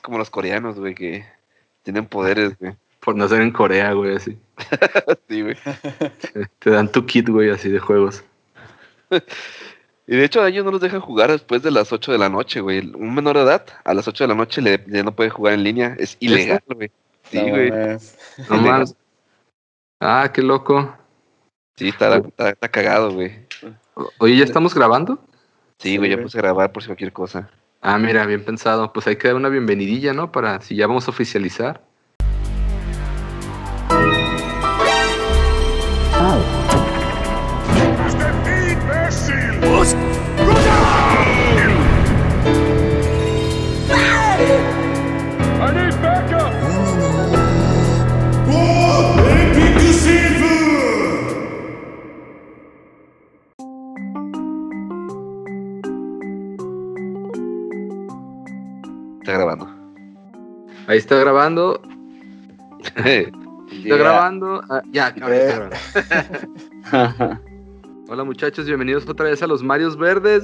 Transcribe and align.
Es 0.00 0.02
como 0.02 0.16
los 0.16 0.30
coreanos, 0.30 0.80
güey, 0.80 0.94
que 0.94 1.26
tienen 1.82 2.06
poderes, 2.06 2.58
güey. 2.58 2.74
Por 3.00 3.16
nacer 3.16 3.42
en 3.42 3.50
Corea, 3.50 3.92
güey, 3.92 4.16
así. 4.16 4.38
Sí, 5.28 5.42
güey. 5.42 5.56
Te 6.58 6.70
dan 6.70 6.90
tu 6.90 7.04
kit, 7.04 7.28
güey, 7.28 7.50
así 7.50 7.68
de 7.68 7.78
juegos. 7.78 8.24
Y 9.10 10.16
de 10.16 10.24
hecho 10.24 10.40
a 10.40 10.48
ellos 10.48 10.64
no 10.64 10.70
los 10.70 10.80
dejan 10.80 11.00
jugar 11.00 11.30
después 11.30 11.62
de 11.62 11.70
las 11.70 11.92
8 11.92 12.12
de 12.12 12.18
la 12.18 12.30
noche, 12.30 12.60
güey. 12.60 12.78
Un 12.94 13.14
menor 13.14 13.36
de 13.36 13.42
edad 13.42 13.66
a 13.84 13.92
las 13.92 14.08
8 14.08 14.24
de 14.24 14.28
la 14.28 14.34
noche 14.34 14.62
le, 14.62 14.82
ya 14.86 15.02
no 15.02 15.14
puede 15.14 15.28
jugar 15.28 15.52
en 15.52 15.64
línea. 15.64 15.96
Es 15.98 16.16
ilegal, 16.20 16.62
güey. 16.66 16.90
Sí, 17.24 17.42
No 17.42 17.50
güey. 17.50 17.70
No 17.70 18.56
más. 18.56 18.96
Ah, 20.00 20.30
qué 20.32 20.40
loco. 20.40 20.96
Sí, 21.76 21.88
está, 21.88 22.16
está, 22.16 22.50
está 22.50 22.68
cagado, 22.70 23.12
güey. 23.12 23.46
Oye, 24.18 24.38
¿ya 24.38 24.44
estamos 24.44 24.74
grabando? 24.74 25.22
Sí, 25.78 25.98
güey, 25.98 26.10
ya 26.10 26.22
puse 26.22 26.38
a 26.38 26.42
grabar 26.42 26.72
por 26.72 26.82
si 26.82 26.88
cualquier 26.88 27.12
cosa. 27.12 27.50
Ah, 27.82 27.98
mira, 27.98 28.26
bien 28.26 28.44
pensado. 28.44 28.92
Pues 28.92 29.06
hay 29.06 29.16
que 29.16 29.28
dar 29.28 29.36
una 29.36 29.48
bienvenidilla, 29.48 30.12
¿no? 30.14 30.30
Para 30.32 30.60
si 30.60 30.76
ya 30.76 30.86
vamos 30.86 31.08
a 31.08 31.10
oficializar. 31.10 31.89
Ahí 60.90 60.98
está 60.98 61.16
grabando. 61.20 61.80
Está 62.82 63.04
Yeah. 63.70 63.96
grabando. 63.98 64.60
Ah, 64.68 64.82
ya, 64.90 65.14
ahora 65.22 65.36
está 65.36 65.70
Yeah. 66.02 66.40
grabando. 66.90 67.40
Hola 68.08 68.24
muchachos, 68.24 68.66
bienvenidos 68.66 69.08
otra 69.08 69.26
vez 69.26 69.40
a 69.44 69.46
los 69.46 69.62
Marios 69.62 69.96
Verdes. 69.96 70.42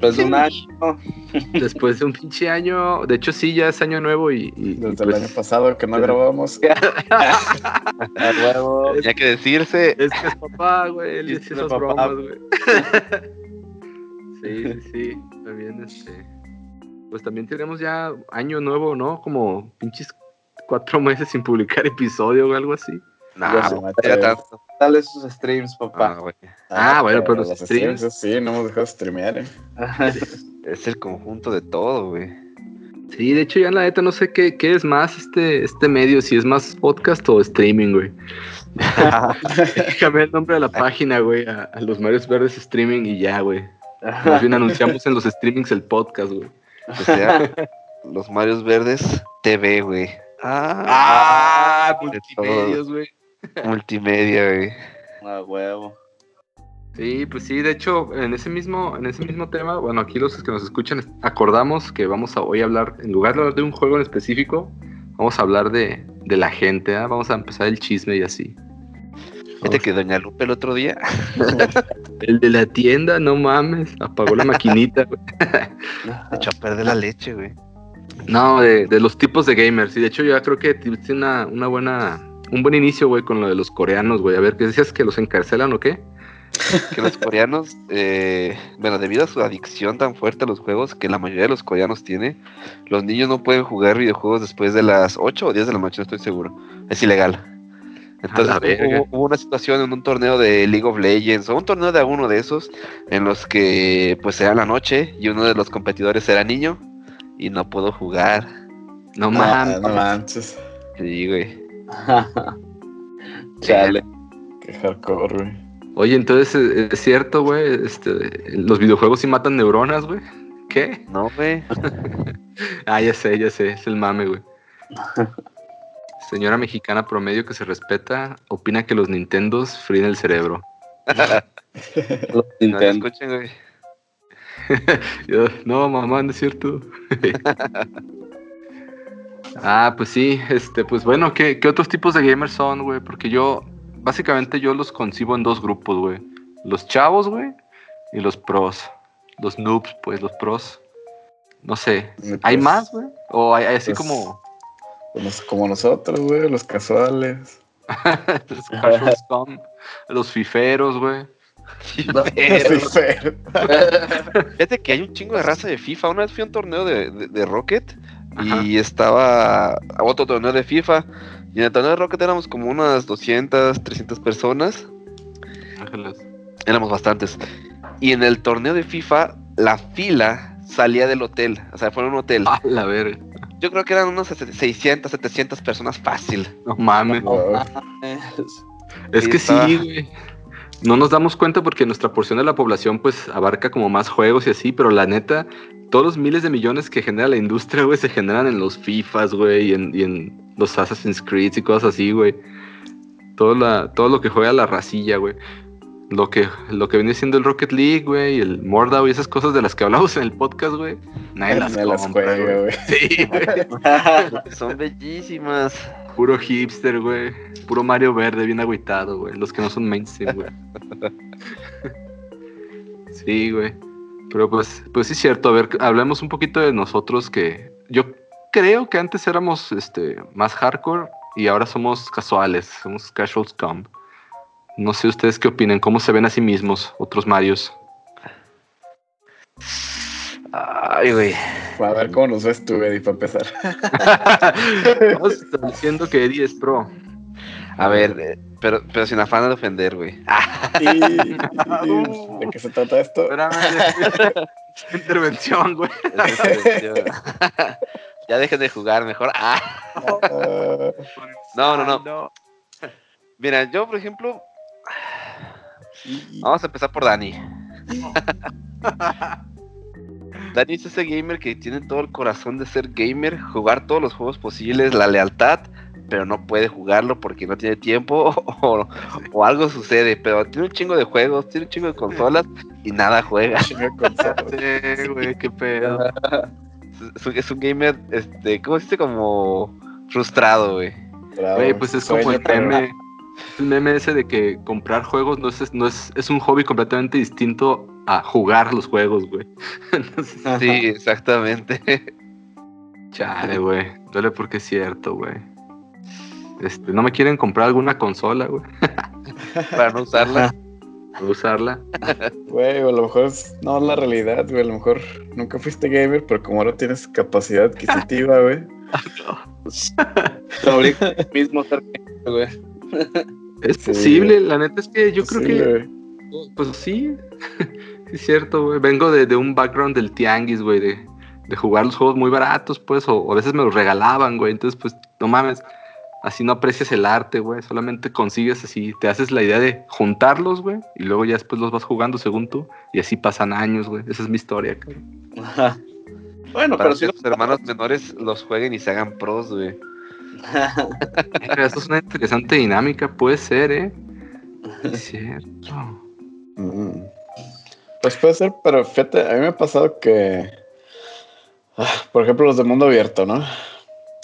Después 0.00 0.16
de 0.16 0.24
un 0.24 0.32
año, 0.34 0.98
Después 1.52 1.98
de 1.98 2.06
un 2.06 2.14
pinche 2.14 2.48
año, 2.48 3.04
de 3.04 3.16
hecho 3.16 3.30
sí, 3.32 3.52
ya 3.52 3.68
es 3.68 3.82
año 3.82 4.00
nuevo 4.00 4.30
y, 4.30 4.54
y- 4.56 4.70
y 4.70 4.74
desde 4.76 5.04
pues, 5.04 5.16
el 5.18 5.22
año 5.24 5.34
pasado 5.34 5.76
que 5.76 5.86
no 5.86 6.00
grabamos. 6.00 6.58
Tenía 6.58 6.82
que 9.14 9.24
decirse. 9.26 9.90
es 9.98 10.10
que 10.10 10.28
es 10.28 10.36
papá, 10.36 10.88
güey, 10.88 11.18
él 11.18 11.26
Sí, 11.28 11.34
dice 11.34 11.44
es 11.44 11.50
esas 11.58 11.64
papá. 11.70 11.76
bromas, 11.76 12.10
güey. 12.14 12.38
sí, 14.40 14.64
sí, 14.64 14.80
sí, 14.92 15.12
también 15.44 15.84
este, 15.84 16.26
pues 17.10 17.22
también 17.22 17.46
tenemos 17.46 17.80
ya 17.80 18.12
año 18.32 18.60
nuevo, 18.60 18.94
¿no? 18.96 19.20
Como 19.20 19.72
pinches 19.78 20.08
cuatro 20.66 21.00
meses 21.00 21.28
sin 21.30 21.42
publicar 21.42 21.86
episodio 21.86 22.48
o 22.48 22.54
algo 22.54 22.72
así. 22.74 22.92
No, 23.36 23.52
Ya 23.54 23.68
se 23.68 23.74
no 23.76 23.90
era 24.02 24.20
tanto. 24.20 24.60
Dale 24.80 25.02
sus 25.02 25.24
streams, 25.32 25.72
Ah, 25.74 25.78
papá. 25.78 26.14
güey. 26.18 26.34
Ah, 26.70 27.02
bueno, 27.02 27.22
pero 27.22 27.36
los 27.36 27.48
los 27.48 27.58
streams. 27.60 28.00
streams, 28.00 28.18
sí, 28.20 28.40
no 28.40 28.50
hemos 28.52 28.64
dejado 28.64 28.80
de 28.82 28.86
streamear. 28.86 29.38
eh. 29.38 29.46
Es 30.64 30.86
el 30.86 30.98
conjunto 30.98 31.50
de 31.50 31.60
todo, 31.62 32.10
güey. 32.10 32.30
Sí, 33.16 33.32
de 33.32 33.40
hecho 33.40 33.58
ya 33.58 33.70
la 33.70 33.82
neta 33.82 34.02
no 34.02 34.12
sé 34.12 34.32
qué, 34.32 34.56
qué 34.58 34.74
es 34.74 34.84
más 34.84 35.16
este, 35.16 35.64
este 35.64 35.88
medio, 35.88 36.20
si 36.20 36.36
es 36.36 36.44
más 36.44 36.76
podcast 36.76 37.26
o 37.30 37.40
streaming, 37.40 37.92
güey. 37.94 38.12
Déjame 39.76 40.24
el 40.24 40.30
nombre 40.32 40.54
de 40.54 40.60
la 40.60 40.68
página, 40.68 41.20
güey, 41.20 41.46
a, 41.46 41.64
a 41.72 41.80
los 41.80 41.98
Marios 42.00 42.28
Verdes 42.28 42.56
Streaming 42.58 43.04
y 43.06 43.18
ya, 43.20 43.40
güey. 43.40 43.64
Más 44.02 44.40
bien 44.42 44.54
anunciamos 44.54 45.04
en 45.06 45.14
los 45.14 45.24
streamings 45.24 45.72
el 45.72 45.82
podcast, 45.82 46.32
güey. 46.32 46.48
O 46.88 46.94
sea, 46.94 47.50
los 48.04 48.30
Marios 48.30 48.64
Verdes 48.64 49.22
TV, 49.42 49.82
güey. 49.82 50.10
Ah, 50.42 51.98
multimedios, 52.00 52.90
güey. 52.90 53.08
Multimedia, 53.64 54.54
güey. 54.54 54.72
A 55.24 55.42
huevo. 55.42 55.94
Sí, 56.94 57.26
pues 57.26 57.44
sí, 57.44 57.62
de 57.62 57.70
hecho, 57.70 58.12
en 58.14 58.34
ese 58.34 58.50
mismo, 58.50 58.96
en 58.96 59.06
ese 59.06 59.24
mismo 59.24 59.48
tema, 59.48 59.78
bueno, 59.78 60.00
aquí 60.00 60.18
los 60.18 60.42
que 60.42 60.50
nos 60.50 60.64
escuchan 60.64 61.00
acordamos 61.22 61.92
que 61.92 62.06
vamos 62.06 62.36
a 62.36 62.40
hoy 62.42 62.60
hablar, 62.60 62.96
en 63.00 63.12
lugar 63.12 63.34
de 63.34 63.40
hablar 63.40 63.54
de 63.54 63.62
un 63.62 63.70
juego 63.70 63.96
en 63.96 64.02
específico, 64.02 64.68
vamos 65.12 65.38
a 65.38 65.42
hablar 65.42 65.70
de, 65.70 66.04
de 66.24 66.36
la 66.36 66.50
gente, 66.50 66.96
¿ah? 66.96 67.06
vamos 67.06 67.30
a 67.30 67.34
empezar 67.34 67.68
el 67.68 67.78
chisme 67.78 68.16
y 68.16 68.22
así. 68.22 68.56
Fíjate 69.58 69.80
que 69.80 69.92
Doña 69.92 70.18
Lupe 70.18 70.44
el 70.44 70.50
otro 70.50 70.74
día. 70.74 70.96
El 72.20 72.38
de 72.40 72.50
la 72.50 72.66
tienda, 72.66 73.18
no 73.18 73.36
mames, 73.36 73.94
apagó 74.00 74.36
la 74.36 74.44
maquinita, 74.44 75.04
güey. 75.04 75.20
echó 76.32 76.50
a 76.50 76.60
perder 76.60 76.86
la 76.86 76.94
leche, 76.94 77.34
güey. 77.34 77.52
No, 78.26 78.60
de, 78.60 78.86
de 78.86 79.00
los 79.00 79.16
tipos 79.16 79.46
de 79.46 79.54
gamers, 79.54 79.96
y 79.96 80.00
de 80.00 80.08
hecho 80.08 80.22
yo 80.22 80.40
creo 80.42 80.58
que 80.58 80.74
tiene 80.74 80.98
una, 81.10 81.46
una 81.46 81.66
buena, 81.66 82.20
un 82.52 82.62
buen 82.62 82.74
inicio, 82.74 83.08
güey, 83.08 83.22
con 83.22 83.40
lo 83.40 83.48
de 83.48 83.54
los 83.54 83.70
coreanos, 83.70 84.20
güey. 84.20 84.36
A 84.36 84.40
ver, 84.40 84.56
¿qué 84.56 84.66
decías 84.66 84.92
que 84.92 85.04
los 85.04 85.18
encarcelan 85.18 85.72
o 85.72 85.80
qué? 85.80 85.98
Que 86.94 87.02
los 87.02 87.16
coreanos, 87.18 87.76
eh, 87.88 88.56
bueno, 88.78 88.98
debido 88.98 89.24
a 89.24 89.26
su 89.26 89.40
adicción 89.40 89.98
tan 89.98 90.14
fuerte 90.14 90.44
a 90.44 90.48
los 90.48 90.60
juegos 90.60 90.94
que 90.94 91.08
la 91.08 91.18
mayoría 91.18 91.42
de 91.42 91.48
los 91.48 91.62
coreanos 91.62 92.04
tiene, 92.04 92.36
los 92.86 93.04
niños 93.04 93.28
no 93.28 93.42
pueden 93.42 93.64
jugar 93.64 93.98
videojuegos 93.98 94.40
después 94.40 94.74
de 94.74 94.82
las 94.82 95.16
8 95.18 95.46
o 95.46 95.52
10 95.52 95.66
de 95.66 95.72
la 95.72 95.78
noche, 95.78 95.98
no 95.98 96.02
estoy 96.02 96.18
seguro. 96.18 96.56
Es 96.90 97.02
ilegal. 97.02 97.57
Entonces 98.22 98.56
hubo, 98.82 99.06
hubo 99.12 99.24
una 99.26 99.36
situación 99.36 99.80
en 99.80 99.92
un 99.92 100.02
torneo 100.02 100.38
de 100.38 100.66
League 100.66 100.84
of 100.86 100.98
Legends 100.98 101.48
o 101.48 101.56
un 101.56 101.64
torneo 101.64 101.92
de 101.92 102.00
alguno 102.00 102.26
de 102.26 102.38
esos 102.38 102.70
en 103.10 103.24
los 103.24 103.46
que 103.46 104.18
pues 104.22 104.40
era 104.40 104.54
la 104.54 104.66
noche 104.66 105.14
y 105.20 105.28
uno 105.28 105.44
de 105.44 105.54
los 105.54 105.70
competidores 105.70 106.28
era 106.28 106.42
niño 106.42 106.78
y 107.38 107.50
no 107.50 107.68
pudo 107.70 107.92
jugar. 107.92 108.46
No 109.16 109.26
Ah, 109.28 109.30
mames. 109.30 109.80
no 109.80 109.88
manches. 109.90 110.58
Sí, 110.98 111.26
güey. 111.28 111.62
Chale. 113.60 114.02
Qué 114.60 114.72
hardcore, 114.74 115.36
güey. 115.36 115.68
Oye, 115.94 116.14
entonces 116.14 116.54
¿es 116.54 116.92
es 116.92 117.00
cierto, 117.00 117.42
güey, 117.42 117.84
este, 117.84 118.10
los 118.56 118.78
videojuegos 118.78 119.20
sí 119.20 119.26
matan 119.26 119.56
neuronas, 119.56 120.04
güey. 120.06 120.20
¿Qué? 120.68 121.04
No, 121.10 121.30
güey. 121.36 121.62
Ah, 122.86 123.00
ya 123.00 123.14
sé, 123.14 123.38
ya 123.38 123.50
sé, 123.50 123.68
es 123.70 123.86
el 123.86 123.94
mame, 123.94 124.26
güey. 124.26 124.40
Señora 126.28 126.58
mexicana 126.58 127.06
promedio 127.06 127.46
que 127.46 127.54
se 127.54 127.64
respeta, 127.64 128.36
opina 128.48 128.84
que 128.84 128.94
los 128.94 129.08
Nintendos 129.08 129.78
fríen 129.78 130.04
el 130.04 130.16
cerebro. 130.16 130.60
Los 132.34 132.34
No, 132.34 132.44
Nintendo. 132.60 133.06
escuchen, 133.06 133.36
güey. 133.36 133.50
Yo, 135.26 135.46
no, 135.64 135.88
mamá, 135.88 136.22
no 136.22 136.30
es 136.30 136.38
cierto. 136.38 136.80
ah, 139.62 139.94
pues 139.96 140.10
sí, 140.10 140.38
este, 140.50 140.84
pues 140.84 141.04
bueno, 141.04 141.32
¿qué, 141.32 141.58
qué 141.60 141.68
otros 141.68 141.88
tipos 141.88 142.12
de 142.12 142.26
gamers 142.26 142.52
son, 142.52 142.82
güey? 142.82 143.00
Porque 143.00 143.30
yo, 143.30 143.64
básicamente 143.98 144.60
yo 144.60 144.74
los 144.74 144.92
concibo 144.92 145.34
en 145.34 145.42
dos 145.42 145.62
grupos, 145.62 145.96
güey. 145.96 146.18
Los 146.64 146.86
chavos, 146.86 147.28
güey, 147.28 147.54
y 148.12 148.20
los 148.20 148.36
pros. 148.36 148.82
Los 149.38 149.58
noobs, 149.58 149.96
pues, 150.02 150.20
los 150.20 150.32
pros. 150.32 150.80
No 151.62 151.76
sé. 151.76 152.12
¿Hay 152.42 152.58
más, 152.58 152.90
güey? 152.90 153.06
O 153.30 153.54
hay, 153.54 153.64
hay 153.64 153.76
así 153.76 153.92
pues, 153.92 153.98
como... 153.98 154.42
como 155.48 155.68
nosotros, 155.68 156.20
güey, 156.20 156.48
los 156.50 156.64
casuales. 156.64 157.60
los 158.48 158.68
casual 158.68 159.16
scum, 159.16 159.58
los 160.08 160.30
fiferos, 160.30 160.98
güey. 160.98 161.26
Feo. 162.92 163.34
Fíjate 164.52 164.78
que 164.80 164.92
hay 164.92 165.02
un 165.02 165.12
chingo 165.12 165.36
de 165.36 165.42
raza 165.42 165.68
de 165.68 165.78
FIFA. 165.78 166.08
Una 166.10 166.22
vez 166.22 166.32
fui 166.32 166.42
a 166.42 166.46
un 166.46 166.52
torneo 166.52 166.84
de, 166.84 167.10
de- 167.10 167.28
de 167.28 167.46
Rocket 167.46 167.96
Ajá. 168.36 168.62
y 168.62 168.78
estaba 168.78 169.72
a 169.72 170.02
otro 170.02 170.26
torneo 170.26 170.52
de 170.52 170.62
FIFA. 170.62 171.04
Y 171.54 171.58
en 171.58 171.64
el 171.64 171.72
torneo 171.72 171.90
de 171.90 171.96
Rocket 171.96 172.20
éramos 172.22 172.48
como 172.48 172.66
unas 172.68 173.06
200, 173.06 173.82
300 173.82 174.20
personas. 174.20 174.86
Ángeles. 175.80 176.16
Éramos 176.66 176.90
bastantes. 176.90 177.38
Y 178.00 178.12
en 178.12 178.22
el 178.22 178.40
torneo 178.40 178.74
de 178.74 178.82
FIFA, 178.82 179.34
la 179.56 179.78
fila 179.78 180.56
salía 180.66 181.06
del 181.06 181.22
hotel. 181.22 181.60
O 181.72 181.78
sea, 181.78 181.90
fue 181.90 182.02
en 182.04 182.10
un 182.10 182.16
hotel. 182.16 182.44
Ah, 182.46 182.60
la 182.64 182.84
verga. 182.84 183.18
Yo 183.60 183.70
creo 183.70 183.84
que 183.84 183.92
eran 183.94 184.08
unas 184.08 184.28
600, 184.28 185.10
700 185.10 185.60
personas 185.62 185.98
fácil. 185.98 186.48
No 186.66 186.76
mames. 186.76 187.22
Wow. 187.22 187.56
Es 189.12 189.24
Sí, 189.24 189.30
que 189.30 189.36
está- 189.36 189.66
sí, 189.66 189.76
güey. 189.76 190.08
No 190.82 190.96
nos 190.96 191.10
damos 191.10 191.34
cuenta 191.36 191.60
porque 191.62 191.84
nuestra 191.84 192.12
porción 192.12 192.38
de 192.38 192.44
la 192.44 192.54
población 192.54 193.00
pues 193.00 193.28
abarca 193.30 193.68
como 193.70 193.88
más 193.88 194.08
juegos 194.08 194.46
y 194.46 194.50
así, 194.50 194.70
pero 194.70 194.90
la 194.90 195.06
neta, 195.06 195.44
todos 195.90 196.04
los 196.04 196.16
miles 196.16 196.44
de 196.44 196.50
millones 196.50 196.88
que 196.88 197.02
genera 197.02 197.26
la 197.26 197.36
industria, 197.36 197.82
güey, 197.82 197.98
se 197.98 198.08
generan 198.08 198.46
en 198.46 198.60
los 198.60 198.78
FIFAs, 198.78 199.34
güey, 199.34 199.70
y 199.70 199.74
en, 199.74 199.90
y 199.92 200.02
en 200.04 200.54
los 200.56 200.78
Assassin's 200.78 201.20
Creed 201.20 201.54
y 201.56 201.62
cosas 201.62 201.94
así, 201.94 202.12
güey. 202.12 202.36
Todo, 203.36 203.56
la, 203.56 203.92
todo 203.92 204.08
lo 204.08 204.20
que 204.20 204.28
juega 204.28 204.52
la 204.52 204.66
racilla, 204.66 205.16
güey. 205.16 205.34
Lo 206.10 206.30
que, 206.30 206.48
lo 206.70 206.88
que 206.88 206.96
viene 206.96 207.12
siendo 207.12 207.36
el 207.36 207.44
Rocket 207.44 207.70
League, 207.70 208.04
güey, 208.04 208.36
y 208.36 208.40
el 208.40 208.62
Mordau 208.62 209.06
y 209.06 209.10
esas 209.10 209.28
cosas 209.28 209.52
de 209.52 209.60
las 209.60 209.74
que 209.74 209.84
hablamos 209.84 210.16
en 210.16 210.22
el 210.22 210.32
podcast, 210.32 210.74
güey. 210.74 210.96
Nadie 211.34 211.56
las 211.56 211.76
las 211.76 212.02
compra, 212.02 212.34
juega, 212.34 212.44
güey. 212.44 212.60
güey. 212.60 212.74
Sí, 212.86 213.26
güey. 213.26 214.50
Son 214.54 214.76
bellísimas. 214.76 215.74
Puro 216.16 216.38
hipster, 216.38 216.98
güey. 217.00 217.32
Puro 217.66 217.84
Mario 217.84 218.14
Verde, 218.14 218.46
bien 218.46 218.58
agüitado, 218.58 219.18
güey. 219.18 219.34
Los 219.34 219.52
que 219.52 219.60
no 219.60 219.68
son 219.68 219.86
mainstream, 219.86 220.34
güey. 220.34 220.48
sí, 223.12 223.50
güey. 223.50 223.74
Pero 224.30 224.48
pues, 224.48 224.82
pues 224.94 225.08
sí 225.08 225.12
es 225.12 225.18
cierto. 225.18 225.50
A 225.50 225.52
ver, 225.52 225.68
hablemos 225.78 226.22
un 226.22 226.30
poquito 226.30 226.60
de 226.60 226.72
nosotros 226.72 227.28
que 227.28 227.70
yo 227.90 228.06
creo 228.52 228.88
que 228.88 228.98
antes 228.98 229.26
éramos 229.26 229.72
este, 229.72 230.16
más 230.34 230.54
hardcore 230.54 231.08
y 231.36 231.46
ahora 231.46 231.66
somos 231.66 232.10
casuales, 232.10 232.66
somos 232.82 233.10
casual 233.12 233.46
scum. 233.46 233.84
No 234.78 234.94
sé 234.94 235.08
ustedes 235.08 235.40
qué 235.40 235.48
opinen, 235.48 235.80
cómo 235.80 235.98
se 235.98 236.12
ven 236.12 236.24
a 236.24 236.30
sí 236.30 236.40
mismos, 236.40 236.94
otros 236.98 237.26
Marios. 237.26 237.72
Ay, 240.52 241.12
güey. 241.12 241.34
A 241.80 241.92
ver 241.94 242.12
cómo 242.12 242.28
nos 242.28 242.44
ves 242.44 242.64
tú, 242.64 242.74
Eddie, 242.82 243.00
para 243.00 243.14
empezar. 243.14 243.42
Estamos 245.00 245.32
estableciendo 245.32 246.08
que 246.08 246.24
Eddie 246.24 246.44
es 246.44 246.54
pro. 246.54 246.88
A 247.76 247.88
ver, 247.88 248.18
eh, 248.20 248.38
pero, 248.60 248.82
pero 248.92 249.04
sin 249.04 249.18
afán 249.18 249.48
de 249.48 249.54
ofender, 249.54 249.96
güey. 249.96 250.22
¿De 250.80 252.48
qué 252.52 252.58
se 252.60 252.70
trata 252.70 253.00
esto? 253.00 253.22
Espérame, 253.24 253.52
intervención, 254.94 255.74
güey. 255.74 255.90
ya 258.28 258.38
dejen 258.38 258.60
de 258.60 258.68
jugar 258.68 259.04
mejor. 259.04 259.32
Ah, 259.34 259.60
Ah, 259.96 260.92
no, 261.56 261.76
no, 261.76 261.98
no. 261.98 262.32
Mira, 263.38 263.70
yo, 263.70 263.86
por 263.86 263.96
ejemplo, 263.96 264.42
y- 266.04 266.40
vamos 266.40 266.62
a 266.62 266.66
empezar 266.66 266.90
por 266.92 267.04
Dani. 267.04 267.34
Dani 270.54 270.74
es 270.74 270.86
ese 270.86 271.04
gamer 271.04 271.38
que 271.38 271.54
tiene 271.54 271.80
todo 271.82 272.00
el 272.00 272.10
corazón 272.10 272.58
de 272.58 272.66
ser 272.66 272.88
gamer, 272.92 273.38
jugar 273.40 273.86
todos 273.86 274.00
los 274.02 274.14
juegos 274.14 274.38
posibles, 274.38 274.94
la 274.94 275.06
lealtad, 275.06 275.60
pero 276.08 276.24
no 276.24 276.46
puede 276.46 276.68
jugarlo 276.68 277.20
porque 277.20 277.46
no 277.46 277.56
tiene 277.56 277.76
tiempo 277.76 278.34
o, 278.62 278.88
o 279.32 279.44
algo 279.44 279.68
sucede. 279.68 280.16
Pero 280.16 280.44
tiene 280.46 280.68
un 280.68 280.72
chingo 280.72 280.96
de 280.96 281.04
juegos, 281.04 281.48
tiene 281.48 281.66
un 281.66 281.70
chingo 281.70 281.86
de 281.88 281.94
consolas 281.94 282.46
y 282.84 282.92
nada 282.92 283.22
juega. 283.22 283.58
chinga 283.60 283.88
consola. 283.98 284.34
Sí, 284.50 285.08
güey, 285.08 285.36
qué 285.38 285.50
pedo. 285.50 285.98
Es 287.14 287.26
un, 287.26 287.36
es 287.36 287.50
un 287.50 287.60
gamer, 287.60 287.98
este, 288.10 288.60
¿cómo 288.62 288.78
se 288.78 288.84
dice? 288.84 288.98
Como 288.98 289.76
frustrado, 290.10 290.74
güey. 290.76 290.92
Pues 291.78 291.94
es 291.94 292.04
como 292.06 292.32
el 292.32 292.40
meme. 292.70 292.90
El 293.58 293.66
meme 293.66 293.96
ese 293.96 294.14
de 294.14 294.24
que 294.26 294.58
comprar 294.64 295.02
juegos 295.02 295.38
no 295.38 295.48
es, 295.48 295.74
no 295.74 295.86
es, 295.86 296.12
es 296.14 296.30
un 296.30 296.38
hobby 296.40 296.64
completamente 296.64 297.18
distinto 297.18 297.86
a 298.06 298.22
jugar 298.22 298.72
los 298.72 298.86
juegos, 298.86 299.28
güey. 299.28 299.46
Entonces. 299.92 300.40
Sí, 300.58 300.70
exactamente. 300.86 301.80
chale, 303.10 303.58
güey. 303.58 303.86
Duele 304.12 304.30
porque 304.30 304.56
es 304.56 304.64
cierto, 304.64 305.14
güey. 305.14 305.34
Este, 306.60 306.92
no 306.92 307.02
me 307.02 307.12
quieren 307.12 307.36
comprar 307.36 307.68
alguna 307.68 307.98
consola, 307.98 308.46
güey. 308.46 308.62
Para 309.70 309.92
no 309.92 310.02
usarla. 310.02 310.54
Para 311.12 311.26
usarla. 311.26 311.80
Güey, 312.48 312.82
o 312.82 312.88
a 312.88 312.92
lo 312.92 313.02
mejor 313.02 313.26
es 313.26 313.54
no 313.62 313.78
la 313.78 313.96
realidad, 313.96 314.46
güey. 314.48 314.62
A 314.62 314.66
lo 314.66 314.74
mejor 314.74 315.00
nunca 315.36 315.58
fuiste 315.58 315.88
gamer, 315.88 316.24
pero 316.26 316.42
como 316.42 316.60
ahora 316.60 316.76
tienes 316.76 317.06
capacidad 317.08 317.66
adquisitiva, 317.66 318.40
güey. 318.40 318.64
Ahorita 320.66 321.14
mismo 321.34 321.62
ser 321.64 321.82
güey. 322.24 322.48
Es 323.62 323.76
Sí, 323.78 323.88
posible, 323.90 324.40
la 324.40 324.58
neta 324.58 324.80
es 324.80 324.88
que 324.88 325.12
yo 325.12 325.24
creo 325.26 325.40
Sí, 325.40 325.46
que, 325.46 325.64
güey. 325.64 325.88
pues 326.54 326.68
sí, 326.76 327.10
sí 327.58 327.66
es 328.12 328.20
cierto, 328.24 328.64
güey. 328.66 328.78
Vengo 328.80 329.10
de, 329.10 329.26
de 329.26 329.36
un 329.36 329.54
background 329.54 329.96
del 329.96 330.12
tianguis, 330.12 330.62
güey, 330.62 330.80
de, 330.80 331.06
de 331.48 331.56
jugar 331.56 331.86
los 331.86 331.96
juegos 331.96 332.16
muy 332.16 332.30
baratos, 332.30 332.78
pues, 332.78 333.08
o, 333.08 333.16
o 333.16 333.32
a 333.32 333.36
veces 333.36 333.54
me 333.54 333.64
los 333.64 333.74
regalaban, 333.74 334.38
güey. 334.38 334.52
Entonces, 334.52 334.78
pues, 334.80 334.94
no 335.20 335.26
mames, 335.28 335.60
así 336.22 336.44
no 336.44 336.52
aprecias 336.52 336.92
el 336.92 337.04
arte, 337.04 337.40
güey. 337.40 337.60
Solamente 337.62 338.12
consigues 338.12 338.62
así, 338.62 338.92
te 339.00 339.08
haces 339.08 339.30
la 339.32 339.42
idea 339.42 339.58
de 339.58 339.82
juntarlos, 339.88 340.62
güey, 340.62 340.78
y 340.94 341.02
luego 341.04 341.24
ya 341.24 341.34
después 341.34 341.60
los 341.60 341.72
vas 341.72 341.82
jugando 341.84 342.16
según 342.18 342.48
tú, 342.48 342.68
y 342.92 343.00
así 343.00 343.16
pasan 343.16 343.52
años, 343.52 343.88
güey. 343.88 344.04
Esa 344.08 344.22
es 344.22 344.28
mi 344.28 344.36
historia, 344.36 344.78
cabrón. 344.78 345.04
Bueno, 346.52 346.76
Para 346.78 346.90
pero 346.90 346.96
si 346.96 347.06
tus 347.08 347.24
hermanos 347.24 347.60
menores 347.62 348.14
los 348.14 348.42
jueguen 348.44 348.72
y 348.72 348.78
se 348.78 348.90
hagan 348.90 349.18
pros, 349.18 349.52
güey. 349.52 349.76
Esto 351.58 351.78
es 351.78 351.86
una 351.86 351.98
interesante 351.98 352.56
dinámica, 352.56 353.08
puede 353.08 353.36
ser, 353.36 353.72
¿eh? 353.72 353.92
Es 354.84 355.04
cierto. 355.10 355.74
Mm. 356.56 357.02
Pues 358.02 358.16
puede 358.16 358.34
ser, 358.34 358.52
pero 358.62 358.84
fíjate, 358.84 359.28
a 359.28 359.34
mí 359.34 359.40
me 359.40 359.46
ha 359.48 359.56
pasado 359.56 359.98
que, 359.98 360.50
ah, 361.76 361.92
por 362.12 362.22
ejemplo, 362.22 362.46
los 362.46 362.56
de 362.56 362.64
mundo 362.64 362.86
abierto, 362.86 363.26
¿no? 363.26 363.44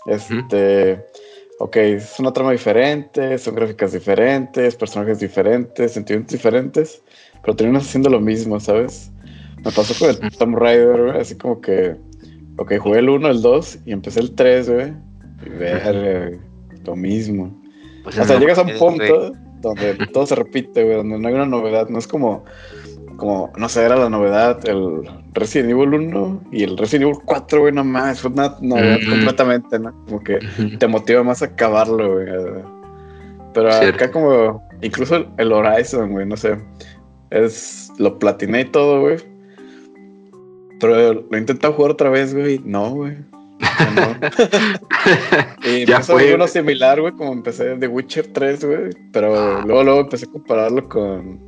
Este, 0.06 1.04
ok, 1.58 1.76
es 1.76 2.18
una 2.20 2.32
trama 2.32 2.52
diferente, 2.52 3.36
son 3.38 3.56
gráficas 3.56 3.92
diferentes, 3.92 4.76
personajes 4.76 5.18
diferentes, 5.18 5.92
sentimientos 5.92 6.32
diferentes, 6.32 7.02
pero 7.42 7.56
terminas 7.56 7.84
haciendo 7.84 8.10
lo 8.10 8.20
mismo, 8.20 8.60
¿sabes? 8.60 9.10
Me 9.64 9.72
pasó 9.72 9.94
con 9.98 10.10
el 10.10 10.36
Tomb 10.36 10.56
Raider, 10.56 11.02
güey, 11.02 11.20
así 11.20 11.36
como 11.36 11.60
que, 11.60 11.96
ok, 12.58 12.74
jugué 12.78 12.98
el 13.00 13.08
1, 13.08 13.28
el 13.28 13.42
2 13.42 13.78
y 13.86 13.92
empecé 13.92 14.20
el 14.20 14.34
3, 14.34 14.70
güey, 14.70 14.92
ver 15.58 16.38
lo 16.84 16.96
mismo. 16.96 17.54
Pues 18.02 18.18
O 18.18 18.24
sea, 18.24 18.34
no, 18.34 18.40
llegas 18.40 18.58
a 18.58 18.62
un 18.62 18.78
punto 18.78 19.32
donde 19.60 19.94
todo 20.12 20.26
se 20.26 20.34
repite, 20.34 20.84
güey, 20.84 20.96
donde 20.96 21.18
no 21.18 21.28
hay 21.28 21.34
una 21.34 21.46
novedad. 21.46 21.88
No 21.88 21.98
es 21.98 22.06
como, 22.06 22.44
como, 23.16 23.52
no 23.56 23.68
sé, 23.68 23.82
era 23.84 23.96
la 23.96 24.10
novedad 24.10 24.66
el 24.68 25.08
Resident 25.32 25.70
Evil 25.70 25.94
1 25.94 26.44
y 26.52 26.64
el 26.64 26.76
Resident 26.76 27.08
Evil 27.08 27.22
4, 27.24 27.60
güey, 27.60 27.72
no 27.72 27.84
más. 27.84 28.20
Fue 28.20 28.30
una 28.30 28.56
novedad 28.60 28.98
completamente, 29.08 29.78
¿no? 29.78 29.92
Como 30.04 30.20
que 30.20 30.38
te 30.78 30.86
motiva 30.86 31.22
más 31.22 31.42
a 31.42 31.46
acabarlo, 31.46 32.14
güey. 32.14 32.26
Pero 33.54 33.72
Cierto. 33.72 34.04
acá 34.04 34.10
como, 34.10 34.68
incluso 34.82 35.16
el, 35.16 35.28
el 35.38 35.52
Horizon, 35.52 36.10
güey, 36.10 36.26
no 36.26 36.36
sé. 36.36 36.58
Es, 37.30 37.90
lo 37.98 38.18
platiné 38.18 38.62
y 38.62 38.64
todo, 38.66 39.00
güey. 39.00 39.16
Pero 40.80 41.14
lo 41.14 41.36
he 41.36 41.38
intentado 41.38 41.72
jugar 41.72 41.92
otra 41.92 42.10
vez, 42.10 42.34
güey. 42.34 42.60
No, 42.64 42.90
güey. 42.90 43.16
Y 45.64 45.80
Ya 45.86 45.98
ya 45.98 46.00
fue, 46.00 46.36
güey. 46.36 46.48
similar, 46.48 47.00
güey, 47.00 47.12
como 47.14 47.32
empecé 47.32 47.76
The 47.76 47.88
Witcher 47.88 48.26
3, 48.32 48.64
güey. 48.64 48.90
Pero 49.12 49.34
Ah. 49.34 49.62
luego, 49.66 49.84
luego 49.84 50.00
empecé 50.00 50.26
a 50.26 50.30
compararlo 50.32 50.88
con 50.88 51.40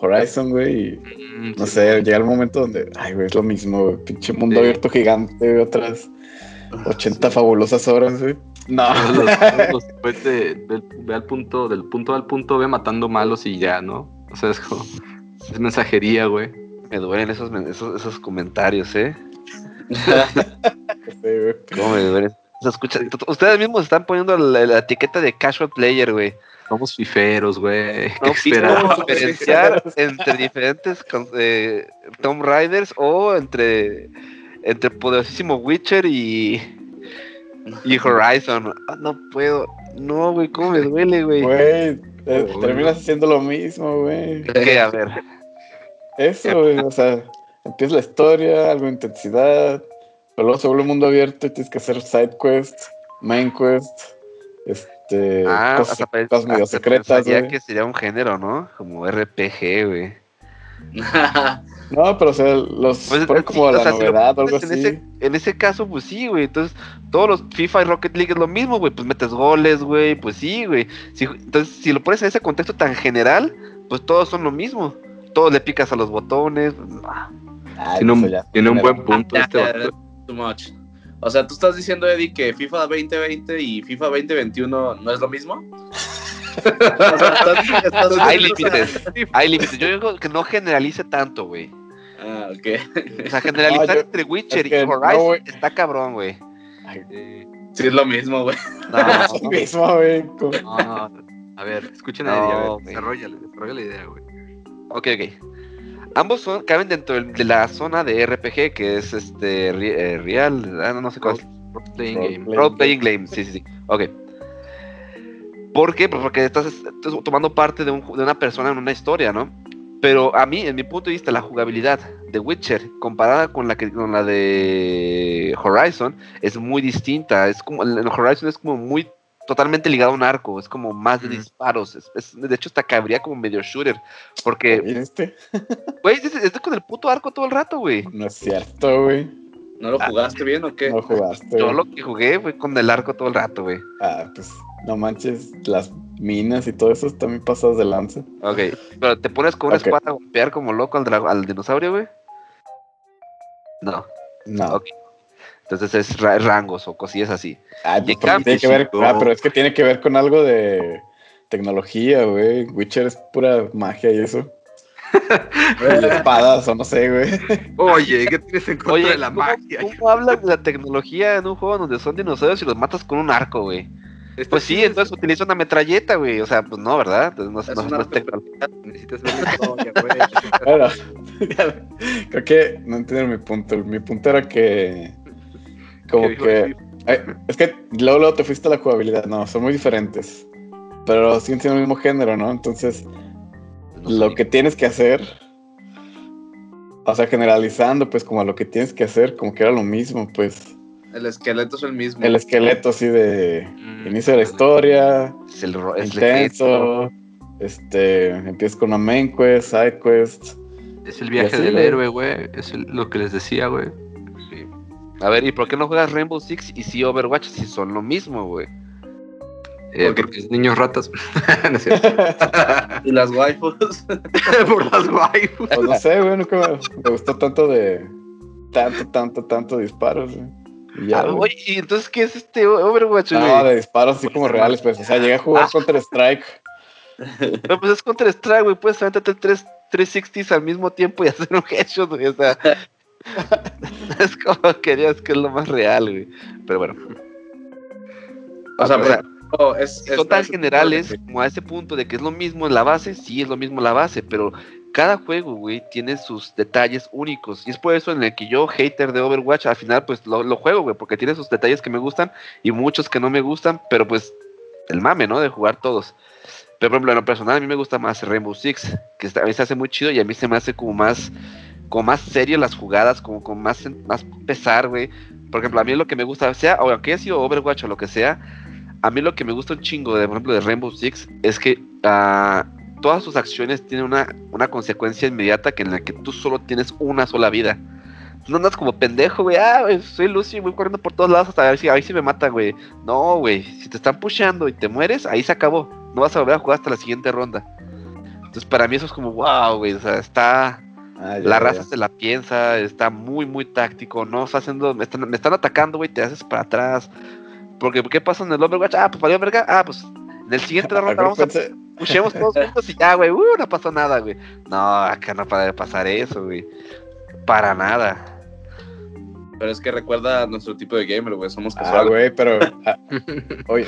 Horizon, 0.00 0.50
güey. 0.50 0.94
Y 0.94 1.00
Mm, 1.38 1.52
no 1.58 1.66
sí. 1.66 1.72
sé, 1.72 2.02
llega 2.02 2.16
el 2.18 2.24
momento 2.24 2.60
donde, 2.60 2.90
ay, 2.98 3.14
güey, 3.14 3.26
es 3.26 3.34
lo 3.34 3.42
mismo, 3.42 3.84
güey. 3.84 3.96
Pinche 4.04 4.32
mundo 4.32 4.56
Sí. 4.56 4.60
abierto 4.60 4.88
gigante, 4.88 5.34
güey, 5.52 5.62
otras 5.62 6.10
80 6.86 7.30
fabulosas 7.30 7.86
horas, 7.88 8.20
güey. 8.20 8.36
No. 8.68 8.84
Los- 9.72 9.84
pues, 10.02 10.22
de- 10.24 10.54
del- 10.54 10.82
ve 11.00 11.14
al 11.14 11.24
punto, 11.24 11.68
del 11.68 11.84
punto 11.84 12.14
al 12.14 12.26
punto 12.26 12.58
B 12.58 12.66
matando 12.68 13.08
malos 13.08 13.46
y 13.46 13.58
ya, 13.58 13.80
¿no? 13.82 14.08
O 14.32 14.36
sea, 14.36 14.50
es 14.50 14.60
como, 14.60 14.84
es 15.52 15.58
mensajería, 15.60 16.26
güey. 16.26 16.50
Me 16.90 16.98
duelen 16.98 17.30
esos, 17.30 17.50
esos, 17.68 18.00
esos 18.00 18.18
comentarios, 18.20 18.94
¿eh? 18.94 19.16
Se 22.60 22.68
escucha- 22.68 23.00
t- 23.00 23.08
Ustedes 23.26 23.58
mismos 23.58 23.82
están 23.84 24.06
poniendo 24.06 24.36
la, 24.38 24.64
la 24.66 24.78
etiqueta 24.78 25.20
de 25.20 25.32
casual 25.36 25.70
player, 25.70 26.12
güey. 26.12 26.34
Somos 26.68 26.94
fiferos, 26.94 27.58
güey. 27.58 28.08
¿Qué 28.22 28.50
No 28.60 28.68
podemos 28.68 29.06
diferenciar 29.06 29.82
entre 29.96 30.34
diferentes 30.34 31.04
eh, 31.36 31.86
Tomb 32.20 32.42
Raiders 32.42 32.94
o 32.96 33.34
entre, 33.34 34.08
entre 34.62 34.90
poderosísimo 34.90 35.56
Witcher 35.56 36.06
y, 36.06 36.62
y 37.84 37.98
Horizon. 37.98 38.72
Ah, 38.88 38.96
no 38.98 39.18
puedo. 39.32 39.66
No, 39.96 40.32
güey, 40.32 40.48
cómo 40.48 40.70
me 40.70 40.80
duele, 40.80 41.24
güey. 41.24 41.42
Güey, 41.42 42.00
eh, 42.26 42.46
terminas 42.60 42.96
haciendo 42.98 43.26
lo 43.26 43.40
mismo, 43.40 44.02
güey. 44.02 44.44
¿Qué? 44.44 44.78
A 44.78 44.88
ver. 44.88 45.08
Eso, 46.16 46.62
güey, 46.62 46.78
o 46.78 46.90
sea, 46.90 47.22
empieza 47.64 47.94
la 47.94 48.00
historia, 48.00 48.70
algo 48.70 48.86
de 48.86 48.92
intensidad, 48.92 49.82
pero 50.36 50.46
luego 50.48 50.58
se 50.58 50.66
vuelve 50.68 50.82
un 50.82 50.88
mundo 50.88 51.06
abierto 51.06 51.46
y 51.46 51.50
tienes 51.50 51.70
que 51.70 51.78
hacer 51.78 52.00
side 52.02 52.36
quest, 52.42 52.74
main 53.20 53.52
quest, 53.52 53.98
este, 54.66 55.44
Ah, 55.46 55.74
cosas, 55.78 55.92
hasta 55.92 56.06
pare- 56.06 56.28
cosas 56.28 56.46
medio 56.46 56.64
hasta 56.64 56.76
secretas, 56.78 57.06
pensaría 57.06 57.40
güey. 57.40 57.50
que 57.50 57.60
sería 57.60 57.84
un 57.84 57.94
género, 57.94 58.38
¿no? 58.38 58.68
Como 58.76 59.06
RPG, 59.06 59.86
güey. 59.86 60.14
No, 61.90 62.16
pero 62.16 62.30
o 62.30 62.34
sea, 62.34 62.54
los 62.54 63.06
Pues, 63.06 63.26
ponen 63.26 63.42
sí, 63.42 63.44
como 63.44 63.64
o 63.64 63.70
la 63.72 63.82
sea, 63.82 63.92
si 63.92 63.98
lo 63.98 64.04
novedad 64.12 64.38
o 64.38 64.40
algo 64.42 64.56
en 64.56 64.64
así. 64.64 64.80
ese, 64.80 65.02
en 65.20 65.34
ese 65.34 65.58
caso, 65.58 65.86
pues 65.86 66.04
sí, 66.04 66.26
güey. 66.26 66.44
Entonces, 66.44 66.74
todos 67.10 67.28
los 67.28 67.44
FIFA 67.54 67.82
y 67.82 67.84
Rocket 67.84 68.16
League 68.16 68.32
es 68.32 68.38
lo 68.38 68.48
mismo, 68.48 68.78
güey. 68.78 68.90
Pues 68.90 69.06
metes 69.06 69.28
goles, 69.28 69.82
güey. 69.82 70.14
Pues 70.14 70.36
sí, 70.36 70.64
güey. 70.64 70.88
Si- 71.12 71.26
entonces, 71.26 71.74
si 71.82 71.92
lo 71.92 72.02
pones 72.02 72.22
en 72.22 72.28
ese 72.28 72.40
contexto 72.40 72.72
tan 72.74 72.94
general, 72.94 73.54
pues 73.90 74.00
todos 74.06 74.30
son 74.30 74.42
lo 74.42 74.50
mismo. 74.50 74.94
Todos 75.34 75.52
le 75.52 75.60
picas 75.60 75.92
a 75.92 75.96
los 75.96 76.08
botones. 76.08 76.72
Ah, 77.84 77.94
Tiene 77.98 78.12
un, 78.12 78.28
ya, 78.28 78.44
tiene 78.52 78.70
un 78.70 78.76
mira. 78.76 78.92
buen 78.92 79.04
punto 79.04 79.36
este. 79.36 79.58
Too 80.26 80.34
much. 80.34 80.68
O 81.20 81.30
sea, 81.30 81.46
tú 81.46 81.54
estás 81.54 81.76
diciendo, 81.76 82.08
Eddie, 82.08 82.32
que 82.32 82.52
FIFA 82.52 82.86
2020 82.86 83.60
y 83.60 83.82
FIFA 83.82 84.06
2021 84.06 84.94
no 84.96 85.10
es 85.12 85.20
lo 85.20 85.28
mismo. 85.28 85.54
O 85.54 86.60
sea, 86.62 86.70
estás- 86.72 87.84
estás- 87.84 88.18
Hay 88.20 88.38
límites. 88.38 89.02
Hay 89.32 89.48
límites. 89.48 89.78
Yo 89.78 89.88
digo 89.88 90.16
que 90.16 90.28
no 90.28 90.42
generalice 90.42 91.04
tanto, 91.04 91.44
güey. 91.44 91.70
Ah, 92.20 92.48
ok. 92.50 92.66
O 93.26 93.30
sea, 93.30 93.40
generalizar 93.40 93.88
No, 93.88 93.94
yo- 93.94 94.00
entre 94.00 94.22
Witcher 94.24 94.66
es 94.66 94.72
que 94.72 94.80
y 94.80 94.84
Horizon 94.84 95.46
está 95.46 95.70
cabrón, 95.70 96.12
güey. 96.14 96.36
Ay, 96.86 97.02
Sí, 97.72 97.86
es 97.86 97.92
lo 97.94 98.04
mismo, 98.04 98.42
güey. 98.42 98.56
No, 98.90 98.98
es 98.98 99.42
lo 99.42 99.50
mismo, 99.50 99.94
güey. 99.96 100.22
como- 100.38 100.52
No, 100.62 101.08
no. 101.08 101.22
A 101.56 101.64
ver, 101.64 101.90
escuchen 101.92 102.26
a 102.28 102.36
Eddie, 102.36 102.52
a 102.52 102.58
ver, 102.76 102.84
desarrolla 102.84 103.28
la 103.74 103.80
idea, 103.80 104.04
güey. 104.06 104.22
Ok, 104.90 105.06
ok. 105.14 105.52
Ambos 106.14 106.40
son, 106.42 106.62
caben 106.64 106.88
dentro 106.88 107.14
del- 107.14 107.32
de 107.32 107.44
la 107.44 107.66
zona 107.68 108.04
de 108.04 108.22
RPG, 108.26 108.72
que 108.74 108.96
es 108.98 109.12
este 109.12 109.72
Ri- 109.74 109.94
eh, 109.96 110.18
Real, 110.18 110.80
ah, 110.84 110.92
no, 110.92 111.00
no 111.00 111.10
sé 111.10 111.20
cuál. 111.20 111.36
es. 111.36 111.46
Playing 111.96 112.16
Role 112.18 112.28
game. 112.32 112.44
play. 112.44 112.56
Role 112.58 112.76
playing 112.76 113.00
game, 113.00 113.26
sí, 113.26 113.44
sí, 113.44 113.52
sí. 113.52 113.64
Ok. 113.86 114.02
¿Por 115.72 115.94
qué? 115.94 116.08
Pues 116.08 116.20
porque 116.22 116.44
estás, 116.44 116.66
estás 116.66 117.14
tomando 117.24 117.54
parte 117.54 117.84
de, 117.84 117.90
un 117.90 118.00
de 118.16 118.22
una 118.22 118.38
persona 118.38 118.70
en 118.70 118.78
una 118.78 118.92
historia, 118.92 119.32
¿no? 119.32 119.48
Pero 120.02 120.34
a 120.36 120.44
mí, 120.46 120.60
en 120.62 120.74
mi 120.76 120.82
punto 120.82 121.08
de 121.08 121.12
vista, 121.12 121.30
la 121.32 121.40
jugabilidad 121.40 122.00
de 122.30 122.38
Witcher 122.38 122.82
comparada 123.00 123.48
con 123.48 123.68
la 123.68 123.76
que 123.76 123.90
con 123.90 124.12
la 124.12 124.22
de 124.24 125.54
Horizon 125.62 126.14
es 126.42 126.56
muy 126.56 126.82
distinta. 126.82 127.48
Es 127.48 127.62
como 127.62 127.84
en 127.84 128.06
Horizon 128.08 128.48
es 128.48 128.58
como 128.58 128.76
muy 128.76 129.06
totalmente 129.46 129.90
ligado 129.90 130.12
a 130.12 130.14
un 130.14 130.22
arco, 130.22 130.58
es 130.60 130.68
como 130.68 130.92
más 130.92 131.20
de 131.22 131.28
disparos. 131.28 131.94
es- 131.96 132.10
es- 132.14 132.40
de 132.40 132.54
hecho, 132.54 132.68
hasta 132.68 132.82
cabría 132.82 133.20
como 133.20 133.36
medio 133.36 133.60
shooter, 133.62 133.96
porque 134.44 134.80
¿Viste? 134.80 135.34
güey, 136.02 136.16
es, 136.16 136.34
es 136.34 136.52
con 136.60 136.74
el 136.74 136.82
puto 136.82 137.08
arco 137.08 137.30
todo 137.32 137.44
el 137.44 137.50
rato, 137.50 137.78
güey. 137.78 138.04
No 138.12 138.26
es 138.26 138.34
cierto, 138.34 139.04
güey. 139.04 139.30
¿No 139.80 139.90
lo 139.90 139.98
jugaste 139.98 140.44
bien 140.44 140.64
o 140.64 140.76
qué? 140.76 140.90
No 140.90 141.02
jugaste. 141.02 141.58
Yo 141.58 141.72
lo 141.72 141.84
que 141.84 142.02
jugué 142.02 142.38
fue 142.38 142.56
con 142.56 142.76
el 142.78 142.88
arco 142.88 143.14
todo 143.14 143.26
el 143.28 143.34
rato, 143.34 143.64
güey. 143.64 143.78
Ah, 144.00 144.30
pues 144.32 144.48
no 144.86 144.96
manches, 144.96 145.50
las 145.66 145.90
minas 146.20 146.68
y 146.68 146.72
todo 146.72 146.92
eso 146.92 147.10
también 147.12 147.44
pasadas 147.44 147.78
de 147.78 147.84
lanza. 147.84 148.20
Ok, 148.42 148.58
pero 149.00 149.18
te 149.18 149.28
pones 149.28 149.56
con 149.56 149.68
una 149.68 149.78
Ok. 149.78 149.86
espada 149.86 150.10
a 150.10 150.12
golpear 150.12 150.52
como 150.52 150.72
loco 150.72 150.98
al, 150.98 151.12
al 151.26 151.44
dinosaurio, 151.46 151.90
güey. 151.90 152.06
No, 153.80 154.04
No. 154.46 154.74
Ok. 154.76 154.84
Entonces 155.72 156.10
es 156.10 156.20
ra- 156.20 156.38
rangos 156.38 156.86
o 156.88 156.96
cosillas 156.96 157.30
así. 157.30 157.58
Ay, 157.84 158.02
Y 158.06 158.14
pues 158.16 158.42
tiene 158.44 158.58
que 158.60 158.66
ver, 158.68 158.90
sí, 158.92 158.98
ah, 159.02 159.16
pero 159.18 159.32
es 159.32 159.40
que 159.40 159.50
tiene 159.50 159.72
que 159.74 159.82
ver 159.82 160.00
con 160.00 160.16
algo 160.16 160.42
de 160.42 161.00
tecnología, 161.48 162.24
güey. 162.24 162.64
Witcher 162.64 163.06
es 163.06 163.16
pura 163.32 163.68
magia 163.72 164.10
y 164.10 164.18
eso. 164.18 164.50
Espadas 166.02 166.66
o 166.68 166.74
no 166.74 166.84
sé, 166.84 167.08
güey. 167.10 167.30
Oye, 167.76 168.26
¿qué 168.28 168.38
tienes 168.38 168.68
en 168.68 168.76
contra 168.78 168.94
Oye, 168.94 169.10
de 169.10 169.18
la 169.18 169.28
¿cómo, 169.28 169.40
magia? 169.40 169.80
¿cómo 169.80 170.08
hablas 170.08 170.40
de 170.40 170.48
la 170.48 170.62
tecnología 170.62 171.36
en 171.36 171.46
un 171.46 171.56
juego 171.56 171.78
donde 171.78 171.98
son 171.98 172.16
dinosaurios 172.16 172.62
y 172.62 172.64
los 172.64 172.76
matas 172.76 173.04
con 173.04 173.18
un 173.18 173.30
arco, 173.30 173.62
güey? 173.62 173.88
Pues 174.48 174.62
sí, 174.64 174.82
entonces 174.82 175.12
utiliza 175.12 175.44
una 175.44 175.54
metralleta, 175.54 176.14
güey. 176.14 176.40
O 176.40 176.46
sea, 176.46 176.62
pues 176.62 176.80
no, 176.80 176.96
¿verdad? 176.96 177.34
Entonces 177.36 177.52
no, 177.52 177.60
Es 177.60 177.90
no- 177.90 177.98
no 177.98 178.08
tecnología. 178.08 178.66
Necesitas 178.82 179.22
ver 179.22 179.32
historia, 179.52 179.92
güey. 180.00 180.14
Bueno, 180.64 180.88
creo 182.30 182.44
que 182.44 182.80
no 182.86 182.96
entiendo 182.96 183.26
mi 183.28 183.36
punto. 183.36 183.76
Mi 183.78 184.00
punto 184.00 184.30
era 184.30 184.42
que. 184.48 185.12
Como 186.12 186.24
¿Qué 186.28 186.30
dijo 186.30 186.44
que. 186.44 186.76
Ay, 187.06 187.18
es 187.48 187.56
que 187.56 187.74
luego, 187.98 188.20
luego 188.20 188.34
te 188.34 188.44
fuiste 188.44 188.68
a 188.68 188.70
la 188.70 188.78
jugabilidad. 188.78 189.24
No, 189.26 189.44
son 189.48 189.62
muy 189.62 189.72
diferentes. 189.72 190.46
Pero 191.06 191.40
siguen 191.40 191.60
siendo 191.60 191.74
el 191.78 191.80
mismo 191.88 191.96
género, 191.96 192.36
¿no? 192.36 192.48
Entonces, 192.52 193.04
No 194.02 194.10
lo 194.10 194.28
sé. 194.30 194.34
que 194.36 194.44
tienes 194.44 194.76
que 194.76 194.86
hacer. 194.86 195.20
O 197.04 197.14
sea, 197.16 197.26
generalizando, 197.26 198.08
pues, 198.08 198.22
como 198.22 198.44
lo 198.44 198.54
que 198.54 198.64
tienes 198.64 198.92
que 198.92 199.02
hacer, 199.04 199.34
como 199.34 199.52
que 199.52 199.64
era 199.64 199.72
lo 199.72 199.82
mismo, 199.82 200.28
pues. 200.32 200.76
El 201.12 201.26
esqueleto 201.26 201.76
es 201.76 201.82
el 201.82 201.92
mismo. 201.92 202.24
El 202.24 202.36
esqueleto 202.36 202.90
así 202.90 203.06
de. 203.06 203.66
Mm, 203.76 204.06
Inicio 204.06 204.32
de 204.32 204.36
la 204.38 204.42
historia, 204.44 205.34
Es 205.48 205.62
el, 205.64 205.74
ro- 205.74 205.96
es 205.96 206.10
el 206.10 206.14
intenso. 206.14 207.10
Este. 207.58 208.28
Empiezas 208.28 208.76
con 208.78 208.90
una 208.90 208.98
main 208.98 209.36
quest, 209.36 209.70
side 209.70 209.98
quest. 210.02 210.56
Es 211.04 211.20
el 211.20 211.30
viaje 211.30 211.60
del 211.60 211.76
héroe, 211.78 212.06
güey. 212.08 212.48
Es 212.54 212.72
el- 212.72 212.82
lo 212.82 213.10
que 213.10 213.18
les 213.18 213.32
decía, 213.32 213.66
güey. 213.66 213.88
A 215.22 215.28
ver, 215.30 215.44
¿y 215.44 215.52
por 215.52 215.68
qué 215.68 215.76
no 215.76 215.86
juegas 215.88 216.12
Rainbow 216.12 216.40
Six 216.40 216.72
y 216.74 216.82
sí 216.82 217.04
Overwatch 217.04 217.46
si 217.46 217.66
son 217.66 217.94
lo 217.94 218.02
mismo, 218.02 218.44
güey? 218.46 218.66
Eh, 219.94 220.06
Porque- 220.06 220.22
porque 220.22 220.38
es 220.40 220.50
niños 220.50 220.76
ratas. 220.78 221.10
No 221.70 221.76
es 221.76 221.84
cierto. 221.84 222.08
Y 223.04 223.12
las 223.12 223.30
waifus. 223.30 224.04
Por 224.68 224.92
las 224.92 225.08
waifus. 225.08 225.68
Pues 225.68 225.80
no 225.80 225.94
sé, 225.98 226.20
güey, 226.20 226.36
nunca 226.36 226.56
me, 226.56 226.78
me 227.04 227.10
gustó 227.10 227.36
tanto 227.36 227.66
de. 227.68 228.06
Tanto, 228.72 229.06
tanto, 229.08 229.44
tanto 229.44 229.76
disparos, 229.78 230.34
güey. 230.34 230.46
Y 230.96 231.08
ya, 231.08 231.20
Ah, 231.20 231.22
güey. 231.24 231.36
oye, 231.50 231.56
¿y 231.66 231.78
entonces 231.78 232.08
qué 232.08 232.22
es 232.22 232.36
este 232.36 232.66
Overwatch, 232.66 233.32
güey? 233.32 233.44
No, 233.44 233.64
de 233.64 233.76
disparos 233.76 234.16
así 234.18 234.28
como 234.28 234.48
reales, 234.48 234.80
pues. 234.82 234.98
O 235.00 235.04
sea, 235.04 235.18
llegué 235.18 235.34
a 235.34 235.38
jugar 235.38 235.68
Counter 235.70 235.96
Strike. 235.96 236.44
Pero 237.38 237.78
pues 237.80 237.92
es 237.92 238.02
Counter 238.02 238.28
Strike, 238.28 238.62
güey. 238.64 238.76
Puedes 238.76 239.00
aventarte 239.02 239.34
tres 239.34 239.64
360s 239.92 240.52
al 240.52 240.62
mismo 240.62 240.90
tiempo 240.90 241.22
y 241.24 241.28
hacer 241.28 241.48
un 241.50 241.62
headshot, 241.68 242.08
güey. 242.08 242.26
O 242.26 242.32
sea, 242.32 242.56
es 244.18 244.36
como 244.36 244.80
querías 244.80 245.20
que 245.20 245.32
es 245.32 245.38
lo 245.38 245.50
más 245.50 245.68
real, 245.68 246.10
güey. 246.10 246.28
Pero 246.66 246.78
bueno, 246.78 246.94
O 248.78 248.86
sea, 248.86 248.96
O 248.96 249.04
sea, 249.04 249.22
es, 249.82 250.04
son 250.06 250.28
tan 250.28 250.44
generales 250.44 251.14
como 251.26 251.40
a 251.40 251.46
ese 251.46 251.60
punto 251.60 251.96
de 251.96 252.06
que 252.06 252.16
es 252.16 252.22
lo 252.22 252.30
mismo 252.30 252.66
en 252.66 252.74
la 252.74 252.82
base, 252.82 253.14
sí 253.14 253.42
es 253.42 253.48
lo 253.48 253.56
mismo 253.56 253.78
en 253.78 253.84
la 253.84 253.92
base, 253.92 254.22
pero 254.22 254.52
cada 254.92 255.16
juego, 255.18 255.54
güey, 255.54 255.82
tiene 255.90 256.16
sus 256.16 256.54
detalles 256.54 257.08
únicos. 257.12 257.66
Y 257.66 257.70
es 257.70 257.78
por 257.78 257.94
eso 257.94 258.12
en 258.12 258.22
el 258.22 258.34
que 258.34 258.48
yo, 258.48 258.66
hater 258.66 259.12
de 259.12 259.20
Overwatch, 259.20 259.66
al 259.66 259.76
final 259.76 260.04
pues 260.04 260.26
lo, 260.26 260.42
lo 260.42 260.56
juego, 260.56 260.82
güey, 260.82 260.96
porque 260.96 261.16
tiene 261.16 261.34
sus 261.34 261.48
detalles 261.48 261.82
que 261.82 261.90
me 261.90 261.98
gustan 261.98 262.32
y 262.62 262.72
muchos 262.72 263.08
que 263.08 263.20
no 263.20 263.30
me 263.30 263.40
gustan, 263.40 263.80
pero 263.90 264.06
pues 264.06 264.32
el 264.88 265.00
mame, 265.00 265.26
¿no? 265.26 265.40
De 265.40 265.48
jugar 265.48 265.80
todos. 265.80 266.14
Pero 266.78 266.90
por 266.90 266.96
ejemplo, 266.96 267.12
en 267.12 267.16
lo 267.16 267.24
personal 267.24 267.56
a 267.56 267.60
mí 267.60 267.66
me 267.66 267.74
gusta 267.74 267.98
más 267.98 268.22
Rainbow 268.22 268.54
Six, 268.54 268.98
que 269.18 269.30
a 269.40 269.44
mí 269.44 269.52
se 269.52 269.62
hace 269.62 269.74
muy 269.74 269.88
chido 269.88 270.10
y 270.10 270.20
a 270.20 270.24
mí 270.24 270.34
se 270.34 270.48
me 270.48 270.56
hace 270.56 270.74
como 270.74 270.92
más, 270.92 271.30
como 271.92 272.04
más 272.04 272.22
serio 272.22 272.56
las 272.56 272.74
jugadas, 272.74 273.20
como 273.20 273.42
con 273.42 273.60
más, 273.60 273.86
más 274.06 274.24
pesar, 274.46 274.88
güey. 274.88 275.10
Por 275.50 275.60
ejemplo, 275.60 275.78
a 275.78 275.84
mí 275.84 275.94
lo 275.94 276.06
que 276.06 276.16
me 276.16 276.24
gusta, 276.24 276.54
sea, 276.54 276.76
o 276.76 276.90
aunque 276.90 277.12
haya 277.12 277.22
sido 277.22 277.38
Overwatch 277.42 277.84
o 277.84 277.86
lo 277.86 277.98
que 277.98 278.08
sea, 278.08 278.40
a 279.02 279.10
mí 279.10 279.20
lo 279.20 279.34
que 279.34 279.44
me 279.44 279.52
gusta 279.52 279.74
un 279.74 279.80
chingo, 279.80 280.16
de, 280.16 280.26
por 280.26 280.38
ejemplo, 280.38 280.54
de 280.54 280.60
Rainbow 280.60 280.90
Six, 280.90 281.28
es 281.42 281.58
que 281.58 281.82
ah, 282.02 282.64
todas 283.02 283.22
sus 283.22 283.36
acciones 283.36 283.86
tienen 283.86 284.06
una, 284.06 284.26
una 284.52 284.68
consecuencia 284.68 285.28
inmediata 285.28 285.70
que 285.70 285.82
en 285.82 285.90
la 285.90 286.00
que 286.00 286.14
tú 286.14 286.32
solo 286.32 286.60
tienes 286.60 286.94
una 286.98 287.26
sola 287.26 287.50
vida. 287.50 287.78
No 288.48 288.56
andas 288.56 288.74
como 288.74 288.94
pendejo, 288.94 289.42
güey. 289.42 289.58
Ah, 289.58 289.82
güey, 289.82 290.00
soy 290.00 290.28
Lucy, 290.28 290.60
voy 290.60 290.72
corriendo 290.72 290.96
por 290.96 291.12
todos 291.12 291.28
lados 291.28 291.50
hasta 291.50 291.68
ver 291.68 291.76
si, 291.76 291.90
a 291.90 291.94
ver 291.94 292.02
si 292.02 292.14
me 292.14 292.22
matan, 292.22 292.52
güey. 292.52 292.74
No, 293.04 293.36
güey. 293.36 293.64
Si 293.64 293.90
te 293.90 293.98
están 293.98 294.18
pusheando 294.18 294.66
y 294.66 294.72
te 294.72 294.88
mueres, 294.88 295.26
ahí 295.26 295.42
se 295.42 295.52
acabó. 295.52 295.90
No 296.14 296.22
vas 296.22 296.34
a 296.36 296.38
volver 296.40 296.54
a 296.54 296.58
jugar 296.58 296.78
hasta 296.78 296.88
la 296.88 296.96
siguiente 296.96 297.30
ronda. 297.30 297.62
Entonces, 298.36 298.64
para 298.64 298.88
mí 298.88 298.96
eso 298.96 299.04
es 299.04 299.12
como, 299.12 299.30
wow, 299.32 299.76
güey. 299.76 299.92
O 299.92 300.00
sea, 300.00 300.18
está. 300.18 300.82
Ah, 301.22 301.38
ya, 301.38 301.44
La 301.48 301.56
ya. 301.56 301.60
raza 301.60 301.82
se 301.84 301.96
la 301.96 302.08
piensa, 302.08 302.78
está 302.78 303.08
muy, 303.10 303.46
muy 303.46 303.64
táctico. 303.64 304.24
No 304.24 304.44
está 304.44 304.58
haciendo. 304.58 304.92
Me 304.94 305.04
están, 305.04 305.28
me 305.28 305.36
están 305.36 305.52
atacando, 305.52 305.98
güey. 305.98 306.08
Te 306.12 306.22
haces 306.22 306.42
para 306.42 306.62
atrás. 306.62 307.08
Porque, 307.78 308.02
¿qué 308.02 308.20
pasa 308.20 308.44
en 308.44 308.52
el 308.52 308.62
Overwatch? 308.62 308.94
Ah, 308.94 309.10
pues 309.10 309.20
valió 309.20 309.38
verga. 309.38 309.64
Ah, 309.68 309.84
pues 309.84 310.02
en 310.04 310.52
el 310.52 310.60
siguiente 310.60 310.94
ronda 311.00 311.22
vamos 311.22 311.38
a 311.40 311.46
pushemos 311.98 312.32
todos 312.32 312.54
juntos 312.56 312.88
y 312.90 312.96
ya, 312.98 313.14
güey, 313.14 313.30
uh, 313.30 313.40
no 313.58 313.68
pasó 313.68 313.92
nada, 313.92 314.18
güey. 314.18 314.36
No, 314.68 315.02
acá 315.02 315.34
no 315.34 315.46
para 315.46 315.66
de 315.66 315.72
pasar 315.72 316.06
eso, 316.06 316.42
güey. 316.44 316.66
Para 317.46 317.74
nada. 317.74 318.24
Pero 319.58 319.70
es 319.70 319.80
que 319.80 319.92
recuerda 319.92 320.42
a 320.42 320.46
nuestro 320.48 320.76
tipo 320.76 320.96
de 320.96 321.06
gamer, 321.06 321.34
güey. 321.34 321.48
Somos 321.50 321.76
Ah, 321.76 321.82
casuales. 321.82 322.08
güey, 322.10 322.34
pero. 322.34 322.58
ah, 322.86 322.96
no, 323.68 323.76
es 323.78 323.86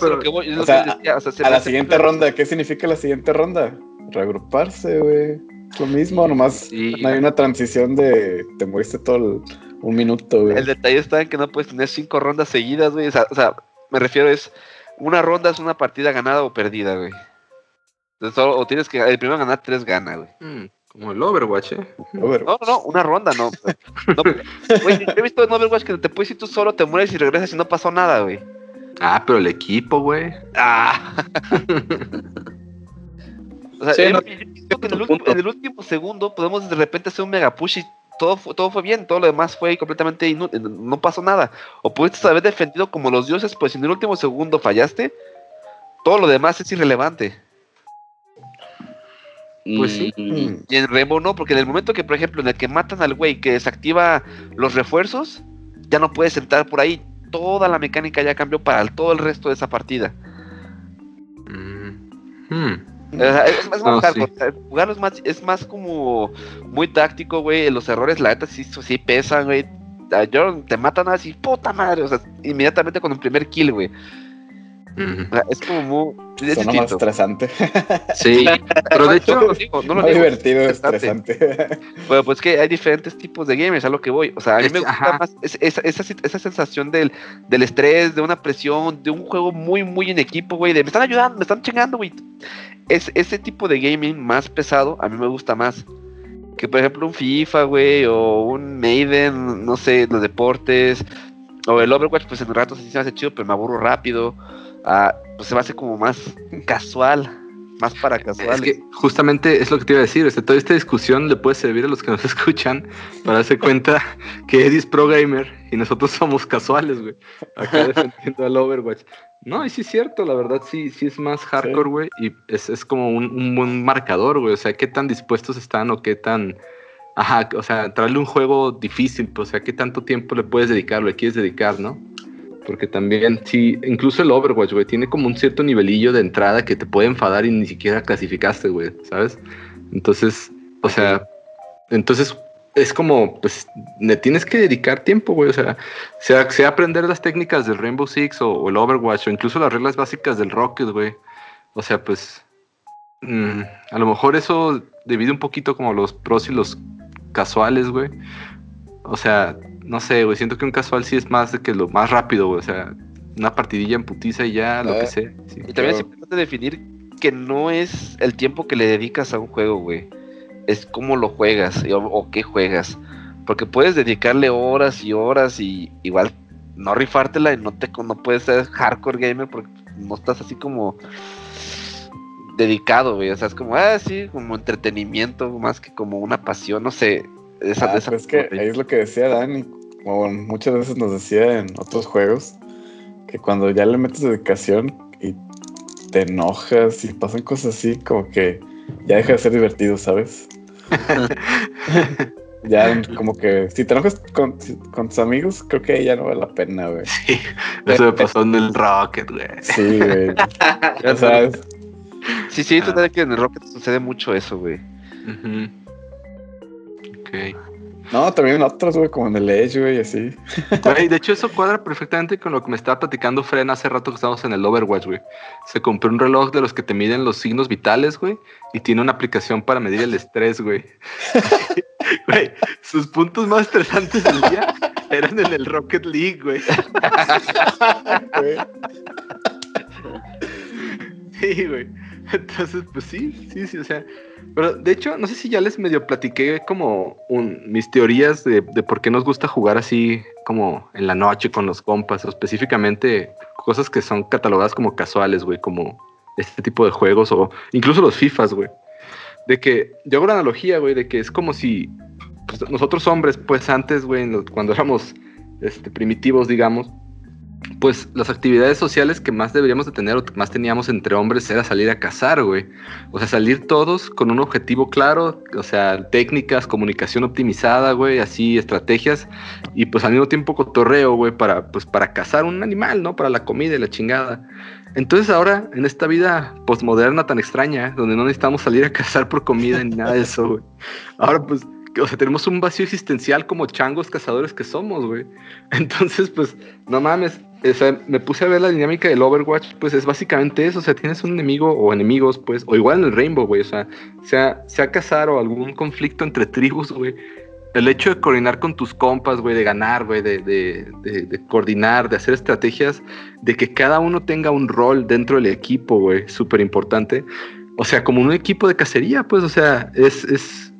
pero- 0.00 0.16
lo 0.16 0.18
que 0.18 0.28
voy- 0.28 0.48
es 0.48 0.54
o 0.56 0.60
lo 0.60 0.66
sea, 0.66 0.84
que 0.84 0.90
decía, 0.96 1.16
o 1.16 1.20
sea, 1.20 1.32
se 1.32 1.44
a 1.44 1.50
la 1.50 1.60
siguiente 1.60 1.96
ronda, 1.96 2.32
¿qué 2.32 2.44
significa 2.44 2.86
la 2.86 2.96
siguiente 2.96 3.32
ronda? 3.32 3.72
Reagruparse, 4.10 4.98
güey. 4.98 5.40
Es 5.72 5.80
lo 5.80 5.86
mismo, 5.86 6.26
nomás 6.28 6.54
Sí. 6.68 6.94
no 7.00 7.08
hay 7.08 7.18
una 7.18 7.34
transición 7.34 7.94
de 7.96 8.44
te 8.58 8.66
moriste 8.66 8.98
todo 8.98 9.16
el- 9.16 9.40
un 9.80 9.94
minuto, 9.94 10.42
güey. 10.42 10.56
El 10.56 10.64
detalle 10.66 10.98
está 10.98 11.20
en 11.20 11.28
que 11.28 11.36
no 11.38 11.48
puedes 11.48 11.68
tener 11.70 11.86
cinco 11.88 12.18
rondas 12.20 12.48
seguidas, 12.48 12.92
güey. 12.92 13.06
O 13.08 13.10
sea, 13.12 13.26
o 13.30 13.34
sea, 13.34 13.54
me 13.90 13.98
refiero 14.00 14.28
es 14.28 14.52
una 14.98 15.22
ronda 15.22 15.50
es 15.50 15.58
una 15.60 15.76
partida 15.76 16.10
ganada 16.12 16.42
o 16.42 16.52
perdida, 16.52 16.96
güey. 16.96 17.10
Entonces, 18.14 18.34
solo- 18.34 18.56
o 18.58 18.66
tienes 18.66 18.88
que 18.88 18.98
el 18.98 19.18
primero 19.18 19.38
ganar 19.38 19.62
tres 19.62 19.84
gana, 19.84 20.16
güey. 20.16 20.28
Mm, 20.40 20.68
Como 20.90 21.12
el 21.12 21.22
Overwatch, 21.22 21.72
¿eh? 21.72 21.94
Over- 22.14 22.44
No, 22.44 22.58
no, 22.60 22.66
no, 22.66 22.80
una 22.80 23.02
ronda, 23.04 23.30
no. 23.38 23.50
no 24.16 24.22
güey, 24.82 25.06
he 25.16 25.22
visto 25.22 25.44
en 25.44 25.52
Overwatch 25.52 25.84
que 25.84 25.96
te 25.98 26.08
puedes 26.08 26.30
ir 26.32 26.38
tú 26.38 26.46
solo, 26.48 26.74
te 26.74 26.84
mueres 26.86 27.12
y 27.12 27.18
regresas 27.18 27.52
y 27.52 27.56
no 27.56 27.68
pasó 27.68 27.92
nada, 27.92 28.20
güey. 28.22 28.40
Ah, 29.00 29.22
pero 29.24 29.38
el 29.38 29.46
equipo, 29.46 30.00
güey. 30.00 30.32
Ah. 30.56 31.14
O 33.80 33.84
sea, 33.84 33.94
Sí, 33.94 34.12
no, 34.12 34.20
en, 34.24 34.40
el 34.92 35.00
último, 35.00 35.24
en 35.26 35.38
el 35.38 35.46
último 35.46 35.82
segundo 35.82 36.34
podemos 36.34 36.68
de 36.68 36.76
repente 36.76 37.08
hacer 37.08 37.24
un 37.24 37.30
mega 37.30 37.54
push 37.54 37.78
y 37.78 37.84
todo, 38.18 38.36
todo 38.54 38.70
fue 38.70 38.82
bien, 38.82 39.06
todo 39.06 39.20
lo 39.20 39.26
demás 39.26 39.56
fue 39.56 39.76
completamente 39.76 40.28
inútil, 40.28 40.60
no 40.62 41.00
pasó 41.00 41.22
nada. 41.22 41.50
O 41.82 41.94
pudiste 41.94 42.26
haber 42.26 42.42
defendido 42.42 42.90
como 42.90 43.10
los 43.10 43.26
dioses, 43.28 43.54
pues 43.54 43.72
si 43.72 43.78
en 43.78 43.84
el 43.84 43.90
último 43.92 44.16
segundo 44.16 44.58
fallaste, 44.58 45.12
todo 46.04 46.18
lo 46.18 46.26
demás 46.26 46.60
es 46.60 46.72
irrelevante. 46.72 47.40
Pues 49.76 49.92
sí. 49.92 50.12
Mm. 50.16 50.64
Y 50.68 50.76
en 50.76 50.88
Rainbow 50.88 51.20
no, 51.20 51.34
porque 51.34 51.52
en 51.52 51.58
el 51.60 51.66
momento 51.66 51.92
que, 51.92 52.02
por 52.02 52.16
ejemplo, 52.16 52.40
en 52.40 52.48
el 52.48 52.54
que 52.54 52.68
matan 52.68 53.02
al 53.02 53.14
güey 53.14 53.40
que 53.40 53.52
desactiva 53.52 54.22
los 54.56 54.74
refuerzos, 54.74 55.42
ya 55.88 55.98
no 55.98 56.12
puedes 56.12 56.36
entrar 56.38 56.66
por 56.66 56.80
ahí. 56.80 57.02
Toda 57.30 57.68
la 57.68 57.78
mecánica 57.78 58.22
ya 58.22 58.34
cambió 58.34 58.58
para 58.58 58.80
el- 58.80 58.92
todo 58.94 59.12
el 59.12 59.18
resto 59.18 59.48
de 59.48 59.54
esa 59.54 59.68
partida. 59.68 60.14
Mm. 61.46 62.10
Hmm. 62.50 62.97
Es, 63.12 63.70
más 63.70 63.82
No, 63.82 64.00
jugarlo 64.68 64.92
es 64.92 64.98
más, 64.98 65.22
es 65.24 65.42
más 65.42 65.64
como 65.64 66.30
muy 66.66 66.88
táctico, 66.88 67.40
güey. 67.40 67.70
Los 67.70 67.88
errores, 67.88 68.20
la 68.20 68.30
neta, 68.30 68.46
sí, 68.46 68.64
sí 68.64 68.98
pesan, 68.98 69.46
güey. 69.46 69.66
Yo 70.30 70.62
te 70.68 70.76
matan 70.76 71.08
así, 71.08 71.32
puta 71.34 71.72
madre. 71.72 72.02
O 72.02 72.08
sea, 72.08 72.20
inmediatamente 72.42 73.00
con 73.00 73.12
el 73.12 73.18
primer 73.18 73.48
kill, 73.48 73.72
güey. 73.72 73.90
Ujú. 74.96 75.22
O 75.30 75.34
sea, 75.34 75.44
es 75.48 75.60
como 75.60 75.82
muy. 75.82 76.28
Es 76.46 76.54
Suena 76.54 76.72
más 76.72 76.90
estresante. 76.92 77.48
Sí, 78.14 78.44
pero 78.90 79.06
de 79.08 79.16
hecho, 79.16 79.34
no 79.36 79.46
lo 79.48 79.54
digo, 79.54 79.82
no 79.82 79.88
lo 79.94 80.02
Más 80.02 80.06
digo, 80.06 80.18
divertido, 80.24 80.60
es 80.62 80.70
estresante. 80.72 81.68
Bueno, 82.08 82.24
pues 82.24 82.40
que 82.40 82.58
hay 82.60 82.68
diferentes 82.68 83.16
tipos 83.16 83.46
de 83.48 83.56
gamers, 83.56 83.84
a 83.84 83.88
lo 83.88 84.00
que 84.00 84.10
voy. 84.10 84.32
O 84.36 84.40
sea, 84.40 84.56
a 84.56 84.58
mí 84.60 84.66
Es- 84.66 84.72
me 84.72 84.80
gusta 84.80 84.92
ajá. 84.92 85.18
más 85.18 85.36
es- 85.42 85.58
esa, 85.60 85.80
esa, 85.82 86.02
esa 86.22 86.38
sensación 86.38 86.90
del, 86.90 87.12
del 87.48 87.62
estrés, 87.62 88.14
de 88.14 88.22
una 88.22 88.40
presión, 88.42 89.02
de 89.02 89.10
un 89.10 89.24
juego 89.24 89.52
muy, 89.52 89.82
muy 89.84 90.10
en 90.10 90.18
equipo, 90.18 90.56
güey. 90.56 90.72
De 90.72 90.82
me 90.82 90.88
están 90.88 91.02
ayudando, 91.02 91.38
me 91.38 91.42
están 91.42 91.62
chingando, 91.62 91.96
güey. 91.96 92.12
Es, 92.88 93.10
ese 93.14 93.38
tipo 93.38 93.68
de 93.68 93.80
gaming 93.80 94.18
más 94.18 94.48
pesado, 94.48 94.96
a 95.00 95.08
mí 95.08 95.16
me 95.18 95.26
gusta 95.26 95.54
más. 95.54 95.84
Que 96.56 96.66
por 96.66 96.80
ejemplo 96.80 97.06
un 97.06 97.14
FIFA, 97.14 97.64
güey, 97.64 98.04
o 98.06 98.40
un 98.42 98.80
Maiden, 98.80 99.64
no 99.64 99.76
sé, 99.76 100.08
los 100.10 100.20
deportes. 100.20 101.04
O 101.66 101.80
el 101.80 101.92
Overwatch, 101.92 102.26
pues 102.26 102.40
en 102.40 102.52
ratos 102.52 102.78
sí 102.78 102.90
se 102.90 102.98
me 102.98 103.02
hace 103.02 103.14
chido, 103.14 103.34
pero 103.34 103.46
me 103.46 103.52
aburro 103.52 103.78
rápido. 103.78 104.34
Ah, 104.84 105.14
pues 105.36 105.48
se 105.48 105.54
me 105.54 105.60
hace 105.60 105.74
como 105.74 105.96
más 105.98 106.34
casual, 106.66 107.30
más 107.80 107.94
para 107.94 108.18
casuales. 108.18 108.54
Es 108.54 108.62
que 108.62 108.82
justamente 108.92 109.60
es 109.60 109.70
lo 109.70 109.78
que 109.78 109.84
te 109.84 109.92
iba 109.92 110.00
a 110.00 110.02
decir. 110.02 110.26
Este, 110.26 110.42
toda 110.42 110.58
esta 110.58 110.74
discusión 110.74 111.28
le 111.28 111.36
puede 111.36 111.54
servir 111.54 111.84
a 111.84 111.88
los 111.88 112.02
que 112.02 112.10
nos 112.10 112.24
escuchan 112.24 112.88
para 113.24 113.38
darse 113.38 113.58
cuenta 113.58 114.02
que 114.48 114.66
Eddie 114.66 114.78
es 114.78 114.86
pro 114.86 115.06
gamer 115.06 115.52
y 115.70 115.76
nosotros 115.76 116.10
somos 116.10 116.46
casuales, 116.46 117.00
güey. 117.00 117.14
Acá 117.56 117.86
defendiendo 117.88 118.44
al 118.44 118.56
Overwatch. 118.56 119.02
No, 119.44 119.64
y 119.64 119.70
sí 119.70 119.82
es 119.82 119.86
cierto, 119.86 120.24
la 120.24 120.34
verdad 120.34 120.62
sí, 120.68 120.90
sí 120.90 121.06
es 121.06 121.18
más 121.18 121.40
hardcore, 121.44 121.88
güey. 121.88 122.08
Y 122.20 122.32
es, 122.48 122.68
es 122.68 122.84
como 122.84 123.10
un, 123.10 123.24
un 123.26 123.54
buen 123.54 123.84
marcador, 123.84 124.40
güey. 124.40 124.54
O 124.54 124.56
sea, 124.56 124.72
qué 124.72 124.86
tan 124.86 125.08
dispuestos 125.08 125.56
están 125.56 125.90
o 125.90 126.02
qué 126.02 126.16
tan. 126.16 126.56
Ajá, 127.16 127.48
o 127.56 127.62
sea, 127.62 127.92
traerle 127.94 128.18
un 128.18 128.24
juego 128.24 128.72
difícil, 128.72 129.28
pues, 129.28 129.48
o 129.48 129.50
sea, 129.50 129.60
qué 129.60 129.72
tanto 129.72 130.04
tiempo 130.04 130.34
le 130.34 130.44
puedes 130.44 130.68
dedicar, 130.68 131.02
le 131.02 131.16
quieres 131.16 131.34
dedicar, 131.34 131.80
¿no? 131.80 131.98
Porque 132.64 132.86
también, 132.86 133.40
sí, 133.44 133.78
incluso 133.82 134.22
el 134.22 134.30
Overwatch, 134.30 134.72
güey, 134.72 134.84
tiene 134.84 135.08
como 135.08 135.26
un 135.26 135.36
cierto 135.36 135.62
nivelillo 135.62 136.12
de 136.12 136.20
entrada 136.20 136.64
que 136.64 136.76
te 136.76 136.86
puede 136.86 137.08
enfadar 137.08 137.44
y 137.44 137.50
ni 137.50 137.66
siquiera 137.66 138.02
clasificaste, 138.02 138.68
güey, 138.68 138.92
¿sabes? 139.02 139.38
Entonces, 139.92 140.52
o 140.82 140.88
sea, 140.88 141.26
entonces 141.90 142.36
es 142.78 142.92
como, 142.94 143.40
pues, 143.40 143.66
le 144.00 144.16
tienes 144.16 144.44
que 144.46 144.58
dedicar 144.58 145.00
tiempo, 145.00 145.32
güey, 145.34 145.50
o 145.50 145.52
sea, 145.52 145.76
sea, 146.20 146.50
sea 146.50 146.68
aprender 146.68 147.04
las 147.04 147.20
técnicas 147.20 147.66
del 147.66 147.78
Rainbow 147.78 148.06
Six 148.06 148.40
o, 148.40 148.52
o 148.52 148.68
el 148.70 148.76
Overwatch 148.76 149.26
o 149.28 149.30
incluso 149.30 149.58
las 149.58 149.72
reglas 149.72 149.96
básicas 149.96 150.38
del 150.38 150.50
Rocket, 150.50 150.88
güey. 150.90 151.14
O 151.74 151.82
sea, 151.82 152.02
pues, 152.02 152.44
mm, 153.22 153.60
a 153.92 153.98
lo 153.98 154.06
mejor 154.06 154.36
eso 154.36 154.82
divide 155.06 155.30
un 155.30 155.38
poquito 155.38 155.76
como 155.76 155.92
los 155.92 156.12
pros 156.12 156.48
y 156.48 156.52
los 156.52 156.78
casuales, 157.32 157.88
güey. 157.88 158.10
O 159.04 159.16
sea, 159.16 159.56
no 159.84 160.00
sé, 160.00 160.24
güey, 160.24 160.36
siento 160.36 160.56
que 160.58 160.64
un 160.64 160.70
casual 160.72 161.04
sí 161.04 161.16
es 161.16 161.30
más 161.30 161.52
de 161.52 161.60
que 161.60 161.74
lo 161.74 161.88
más 161.88 162.10
rápido, 162.10 162.48
güey, 162.48 162.60
o 162.60 162.62
sea, 162.62 162.94
una 163.38 163.54
partidilla 163.54 163.96
en 163.96 164.04
putiza 164.04 164.44
y 164.44 164.52
ya, 164.52 164.82
lo 164.82 164.92
Ah. 164.92 165.00
que 165.00 165.06
sea. 165.06 165.32
sí. 165.46 165.60
Y 165.66 165.72
también 165.72 165.90
es 165.90 165.96
Claro. 165.96 165.98
importante 166.00 166.36
definir 166.36 166.80
que 167.20 167.32
no 167.32 167.70
es 167.70 168.16
el 168.20 168.34
tiempo 168.34 168.66
que 168.66 168.76
le 168.76 168.86
dedicas 168.86 169.32
a 169.34 169.38
un 169.38 169.46
juego, 169.48 169.76
güey. 169.76 170.08
Es 170.68 170.86
cómo 170.86 171.16
lo 171.16 171.30
juegas 171.30 171.84
y- 171.84 171.90
o, 171.92 171.98
o 172.04 172.30
qué 172.30 172.42
juegas. 172.44 172.96
Porque 173.46 173.66
puedes 173.66 173.96
dedicarle 173.96 174.50
horas 174.50 175.02
y 175.02 175.12
horas 175.12 175.58
y 175.58 175.90
igual 176.04 176.30
no 176.76 176.94
rifártela 176.94 177.52
y 177.52 177.56
no 177.56 177.72
te 177.72 177.90
no 178.04 178.14
puedes 178.22 178.44
ser 178.44 178.64
hardcore 178.66 179.18
gamer 179.18 179.48
porque 179.48 179.68
no 179.96 180.14
estás 180.14 180.40
así 180.40 180.54
como 180.54 180.96
dedicado, 182.56 183.16
güey. 183.16 183.30
O 183.30 183.36
sea, 183.36 183.48
es 183.48 183.54
como, 183.54 183.74
ah, 183.76 183.98
sí, 183.98 184.28
como 184.30 184.54
entretenimiento 184.54 185.48
más 185.58 185.80
que 185.80 185.92
como 185.94 186.18
una 186.18 186.42
pasión, 186.42 186.82
no 186.82 186.90
sé. 186.90 187.24
Esa, 187.60 187.92
Ah, 187.92 187.96
esa- 187.96 188.10
pero 188.10 188.16
es 188.18 188.26
que 188.26 188.48
ahí 188.52 188.68
es 188.68 188.76
lo 188.76 188.86
que 188.86 188.96
decía 188.96 189.28
Dani, 189.28 189.64
como 190.04 190.28
muchas 190.30 190.74
veces 190.74 190.96
nos 190.96 191.10
decía 191.12 191.60
en 191.60 191.66
otros 191.78 192.06
juegos, 192.06 192.54
que 193.26 193.38
cuando 193.38 193.70
ya 193.70 193.84
le 193.86 193.98
metes 193.98 194.20
dedicación 194.20 194.94
y 195.20 195.34
te 196.10 196.22
enojas 196.22 197.04
y 197.04 197.12
pasan 197.12 197.42
cosas 197.42 197.74
así, 197.76 197.96
como 197.96 198.28
que 198.30 198.60
ya 199.06 199.16
deja 199.16 199.32
de 199.32 199.38
ser 199.38 199.52
divertido, 199.52 199.96
¿sabes? 199.96 200.48
ya 202.64 203.00
como 203.16 203.36
que 203.36 203.70
si 203.70 203.84
te 203.84 203.94
enojas 203.94 204.20
con, 204.32 204.58
con 204.92 205.08
tus 205.08 205.18
amigos, 205.18 205.64
creo 205.68 205.82
que 205.82 206.02
ya 206.04 206.16
no 206.16 206.24
vale 206.24 206.40
la 206.40 206.48
pena, 206.54 206.88
güey. 206.88 207.04
Sí, 207.06 207.38
eso 207.86 208.04
me 208.04 208.12
pasó 208.12 208.42
en 208.42 208.54
el 208.54 208.74
Rocket, 208.74 209.30
güey. 209.30 209.46
Sí, 209.62 209.98
güey. 209.98 210.30
o 211.12 211.16
sea, 211.16 211.40
es- 211.42 211.60
Sí, 212.50 212.62
sí, 212.64 212.80
tú 212.80 212.90
Ah. 212.90 212.94
sabes 212.96 213.12
que 213.12 213.20
en 213.22 213.30
el 213.32 213.38
Rocket 213.38 213.62
sucede 213.64 213.98
mucho 214.00 214.34
eso, 214.34 214.58
güey. 214.58 214.80
Ujú. 215.26 215.68
Ok. 217.20 217.56
No, 218.12 218.32
también 218.32 218.62
otros, 218.62 218.96
güey, 218.96 219.10
como 219.10 219.28
en 219.28 219.36
el 219.36 219.50
Edge, 219.50 219.80
güey, 219.80 220.00
así. 220.00 220.34
Güey, 220.82 221.08
de 221.08 221.16
hecho, 221.16 221.32
eso 221.32 221.48
cuadra 221.48 221.82
perfectamente 221.82 222.38
con 222.38 222.52
lo 222.52 222.62
que 222.62 222.70
me 222.70 222.76
estaba 222.76 223.00
platicando 223.00 223.42
Fren 223.42 223.70
hace 223.70 223.88
rato 223.88 224.10
que 224.10 224.16
estábamos 224.16 224.44
en 224.44 224.52
el 224.52 224.64
Overwatch, 224.64 225.06
güey. 225.06 225.20
Se 225.66 225.80
compró 225.80 226.10
un 226.10 226.18
reloj 226.18 226.50
de 226.52 226.60
los 226.60 226.72
que 226.72 226.82
te 226.82 226.94
miden 226.94 227.24
los 227.24 227.36
signos 227.36 227.68
vitales, 227.68 228.18
güey, 228.18 228.38
y 228.72 228.80
tiene 228.80 229.02
una 229.02 229.12
aplicación 229.12 229.62
para 229.62 229.80
medir 229.80 230.00
el 230.00 230.14
estrés, 230.14 230.60
güey. 230.60 230.84
Güey, 232.26 232.50
sus 232.80 233.06
puntos 233.06 233.46
más 233.48 233.62
estresantes 233.62 234.24
del 234.24 234.40
día 234.42 234.74
eran 235.10 235.38
en 235.38 235.52
el 235.52 235.66
Rocket 235.66 236.06
League, 236.06 236.40
güey. 236.42 236.60
Sí, 241.40 241.66
güey. 241.66 241.86
Entonces, 242.32 242.82
pues 242.92 243.04
sí, 243.04 243.48
sí, 243.52 243.66
sí, 243.66 243.78
o 243.78 243.84
sea. 243.84 244.04
Pero 244.54 244.74
de 244.74 244.92
hecho, 244.92 245.16
no 245.18 245.26
sé 245.26 245.34
si 245.34 245.48
ya 245.48 245.60
les 245.60 245.78
medio 245.78 246.06
platiqué 246.06 246.60
como 246.66 247.16
mis 247.66 247.90
teorías 247.90 248.44
de, 248.44 248.60
de 248.60 248.82
por 248.82 249.00
qué 249.00 249.10
nos 249.10 249.24
gusta 249.24 249.48
jugar 249.48 249.78
así 249.78 250.22
como 250.44 250.88
en 250.94 251.06
la 251.06 251.14
noche 251.14 251.50
con 251.50 251.66
los 251.66 251.82
compas, 251.82 252.24
o 252.24 252.28
específicamente 252.28 253.30
cosas 253.56 253.90
que 253.90 254.00
son 254.00 254.24
catalogadas 254.24 254.74
como 254.74 254.96
casuales, 254.96 255.44
güey, 255.44 255.60
como 255.60 255.98
este 256.38 256.62
tipo 256.62 256.84
de 256.84 256.90
juegos 256.90 257.30
o 257.32 257.50
incluso 257.72 258.00
los 258.00 258.16
FIFAs, 258.16 258.54
güey. 258.54 258.68
De 259.46 259.60
que 259.60 259.92
yo 260.04 260.18
hago 260.18 260.26
la 260.26 260.34
analogía, 260.34 260.78
güey, 260.78 260.94
de 260.94 261.08
que 261.08 261.18
es 261.18 261.30
como 261.30 261.52
si 261.52 261.88
pues, 262.46 262.68
nosotros 262.70 263.06
hombres, 263.06 263.36
pues 263.36 263.68
antes, 263.68 264.04
güey, 264.04 264.26
cuando 264.52 264.72
éramos 264.72 265.14
este, 265.60 265.90
primitivos, 265.90 266.48
digamos, 266.48 266.90
pues 267.80 268.08
las 268.14 268.30
actividades 268.30 268.78
sociales 268.78 269.20
que 269.20 269.32
más 269.32 269.52
deberíamos 269.52 269.86
de 269.86 269.92
tener 269.92 270.16
o 270.16 270.24
más 270.34 270.50
teníamos 270.50 270.88
entre 270.88 271.14
hombres 271.14 271.48
era 271.50 271.62
salir 271.64 271.90
a 271.90 271.98
cazar, 271.98 272.42
güey. 272.42 272.66
O 273.12 273.18
sea, 273.18 273.28
salir 273.28 273.66
todos 273.66 274.10
con 274.10 274.30
un 274.30 274.40
objetivo 274.40 274.90
claro, 274.90 275.42
o 275.56 275.62
sea, 275.62 276.08
técnicas, 276.10 276.66
comunicación 276.66 277.24
optimizada, 277.24 277.92
güey, 277.92 278.18
así, 278.18 278.58
estrategias, 278.58 279.28
y 279.74 279.86
pues 279.86 280.04
al 280.04 280.12
mismo 280.12 280.28
tiempo 280.28 280.54
cotorreo, 280.54 281.14
güey, 281.14 281.36
para, 281.36 281.70
pues, 281.70 281.84
para 281.84 282.12
cazar 282.12 282.44
un 282.44 282.62
animal, 282.62 283.02
¿no? 283.02 283.16
Para 283.16 283.28
la 283.28 283.44
comida 283.44 283.74
y 283.74 283.78
la 283.78 283.88
chingada. 283.88 284.48
Entonces 284.94 285.30
ahora, 285.30 285.68
en 285.74 285.84
esta 285.84 286.06
vida 286.06 286.54
postmoderna 286.66 287.26
tan 287.26 287.38
extraña, 287.38 287.90
donde 287.96 288.16
no 288.16 288.24
necesitamos 288.24 288.62
salir 288.62 288.84
a 288.84 288.92
cazar 288.92 289.28
por 289.28 289.44
comida 289.44 289.82
ni 289.84 289.96
nada 289.96 290.14
de 290.14 290.22
eso, 290.22 290.48
güey. 290.48 290.62
Ahora, 291.18 291.44
pues, 291.44 291.66
o 292.00 292.06
sea, 292.06 292.16
tenemos 292.16 292.46
un 292.46 292.60
vacío 292.60 292.84
existencial 292.84 293.46
como 293.46 293.66
changos 293.66 294.10
cazadores 294.10 294.52
que 294.52 294.64
somos, 294.64 295.04
güey. 295.04 295.26
Entonces, 295.72 296.30
pues, 296.30 296.56
no 296.86 297.00
mames, 297.00 297.40
me 298.06 298.20
puse 298.20 298.44
a 298.44 298.48
ver 298.48 298.60
la 298.60 298.70
dinámica 298.70 299.08
del 299.08 299.22
Overwatch, 299.22 299.74
pues 299.78 299.92
es 299.92 300.06
básicamente 300.06 300.66
eso, 300.66 300.78
o 300.78 300.82
sea, 300.82 300.94
tienes 300.94 301.24
un 301.24 301.32
enemigo 301.32 301.72
o 301.72 301.92
enemigos, 301.92 302.38
pues, 302.38 302.64
o 302.66 302.76
igual 302.76 303.00
en 303.00 303.04
el 303.06 303.12
Rainbow, 303.12 303.46
güey, 303.46 303.62
o 303.62 303.64
sea, 303.64 303.86
sea, 304.22 304.62
sea 304.66 304.90
cazar 304.90 305.28
o 305.28 305.38
algún 305.38 305.74
conflicto 305.74 306.24
entre 306.24 306.46
tribus, 306.46 306.92
güey. 306.92 307.14
El 307.74 307.86
hecho 307.86 308.14
de 308.14 308.20
coordinar 308.20 308.60
con 308.60 308.74
tus 308.74 308.94
compas, 308.94 309.40
güey, 309.40 309.54
de 309.54 309.62
ganar, 309.62 310.04
güey, 310.04 310.22
de, 310.22 310.38
de 310.38 311.40
coordinar, 311.48 312.08
de 312.08 312.16
hacer 312.16 312.34
estrategias, 312.34 313.02
de 313.42 313.54
que 313.54 313.72
cada 313.72 313.98
uno 313.98 314.22
tenga 314.22 314.50
un 314.50 314.68
rol 314.68 315.06
dentro 315.06 315.36
del 315.36 315.46
equipo, 315.46 315.98
güey, 315.98 316.28
súper 316.28 316.60
importante. 316.60 317.24
O 317.76 317.84
sea, 317.84 318.02
como 318.02 318.22
un 318.22 318.32
equipo 318.32 318.66
de 318.66 318.74
cacería, 318.74 319.22
pues, 319.22 319.44
o 319.44 319.48
sea, 319.48 319.92
es, 319.94 320.24
es, 320.24 320.72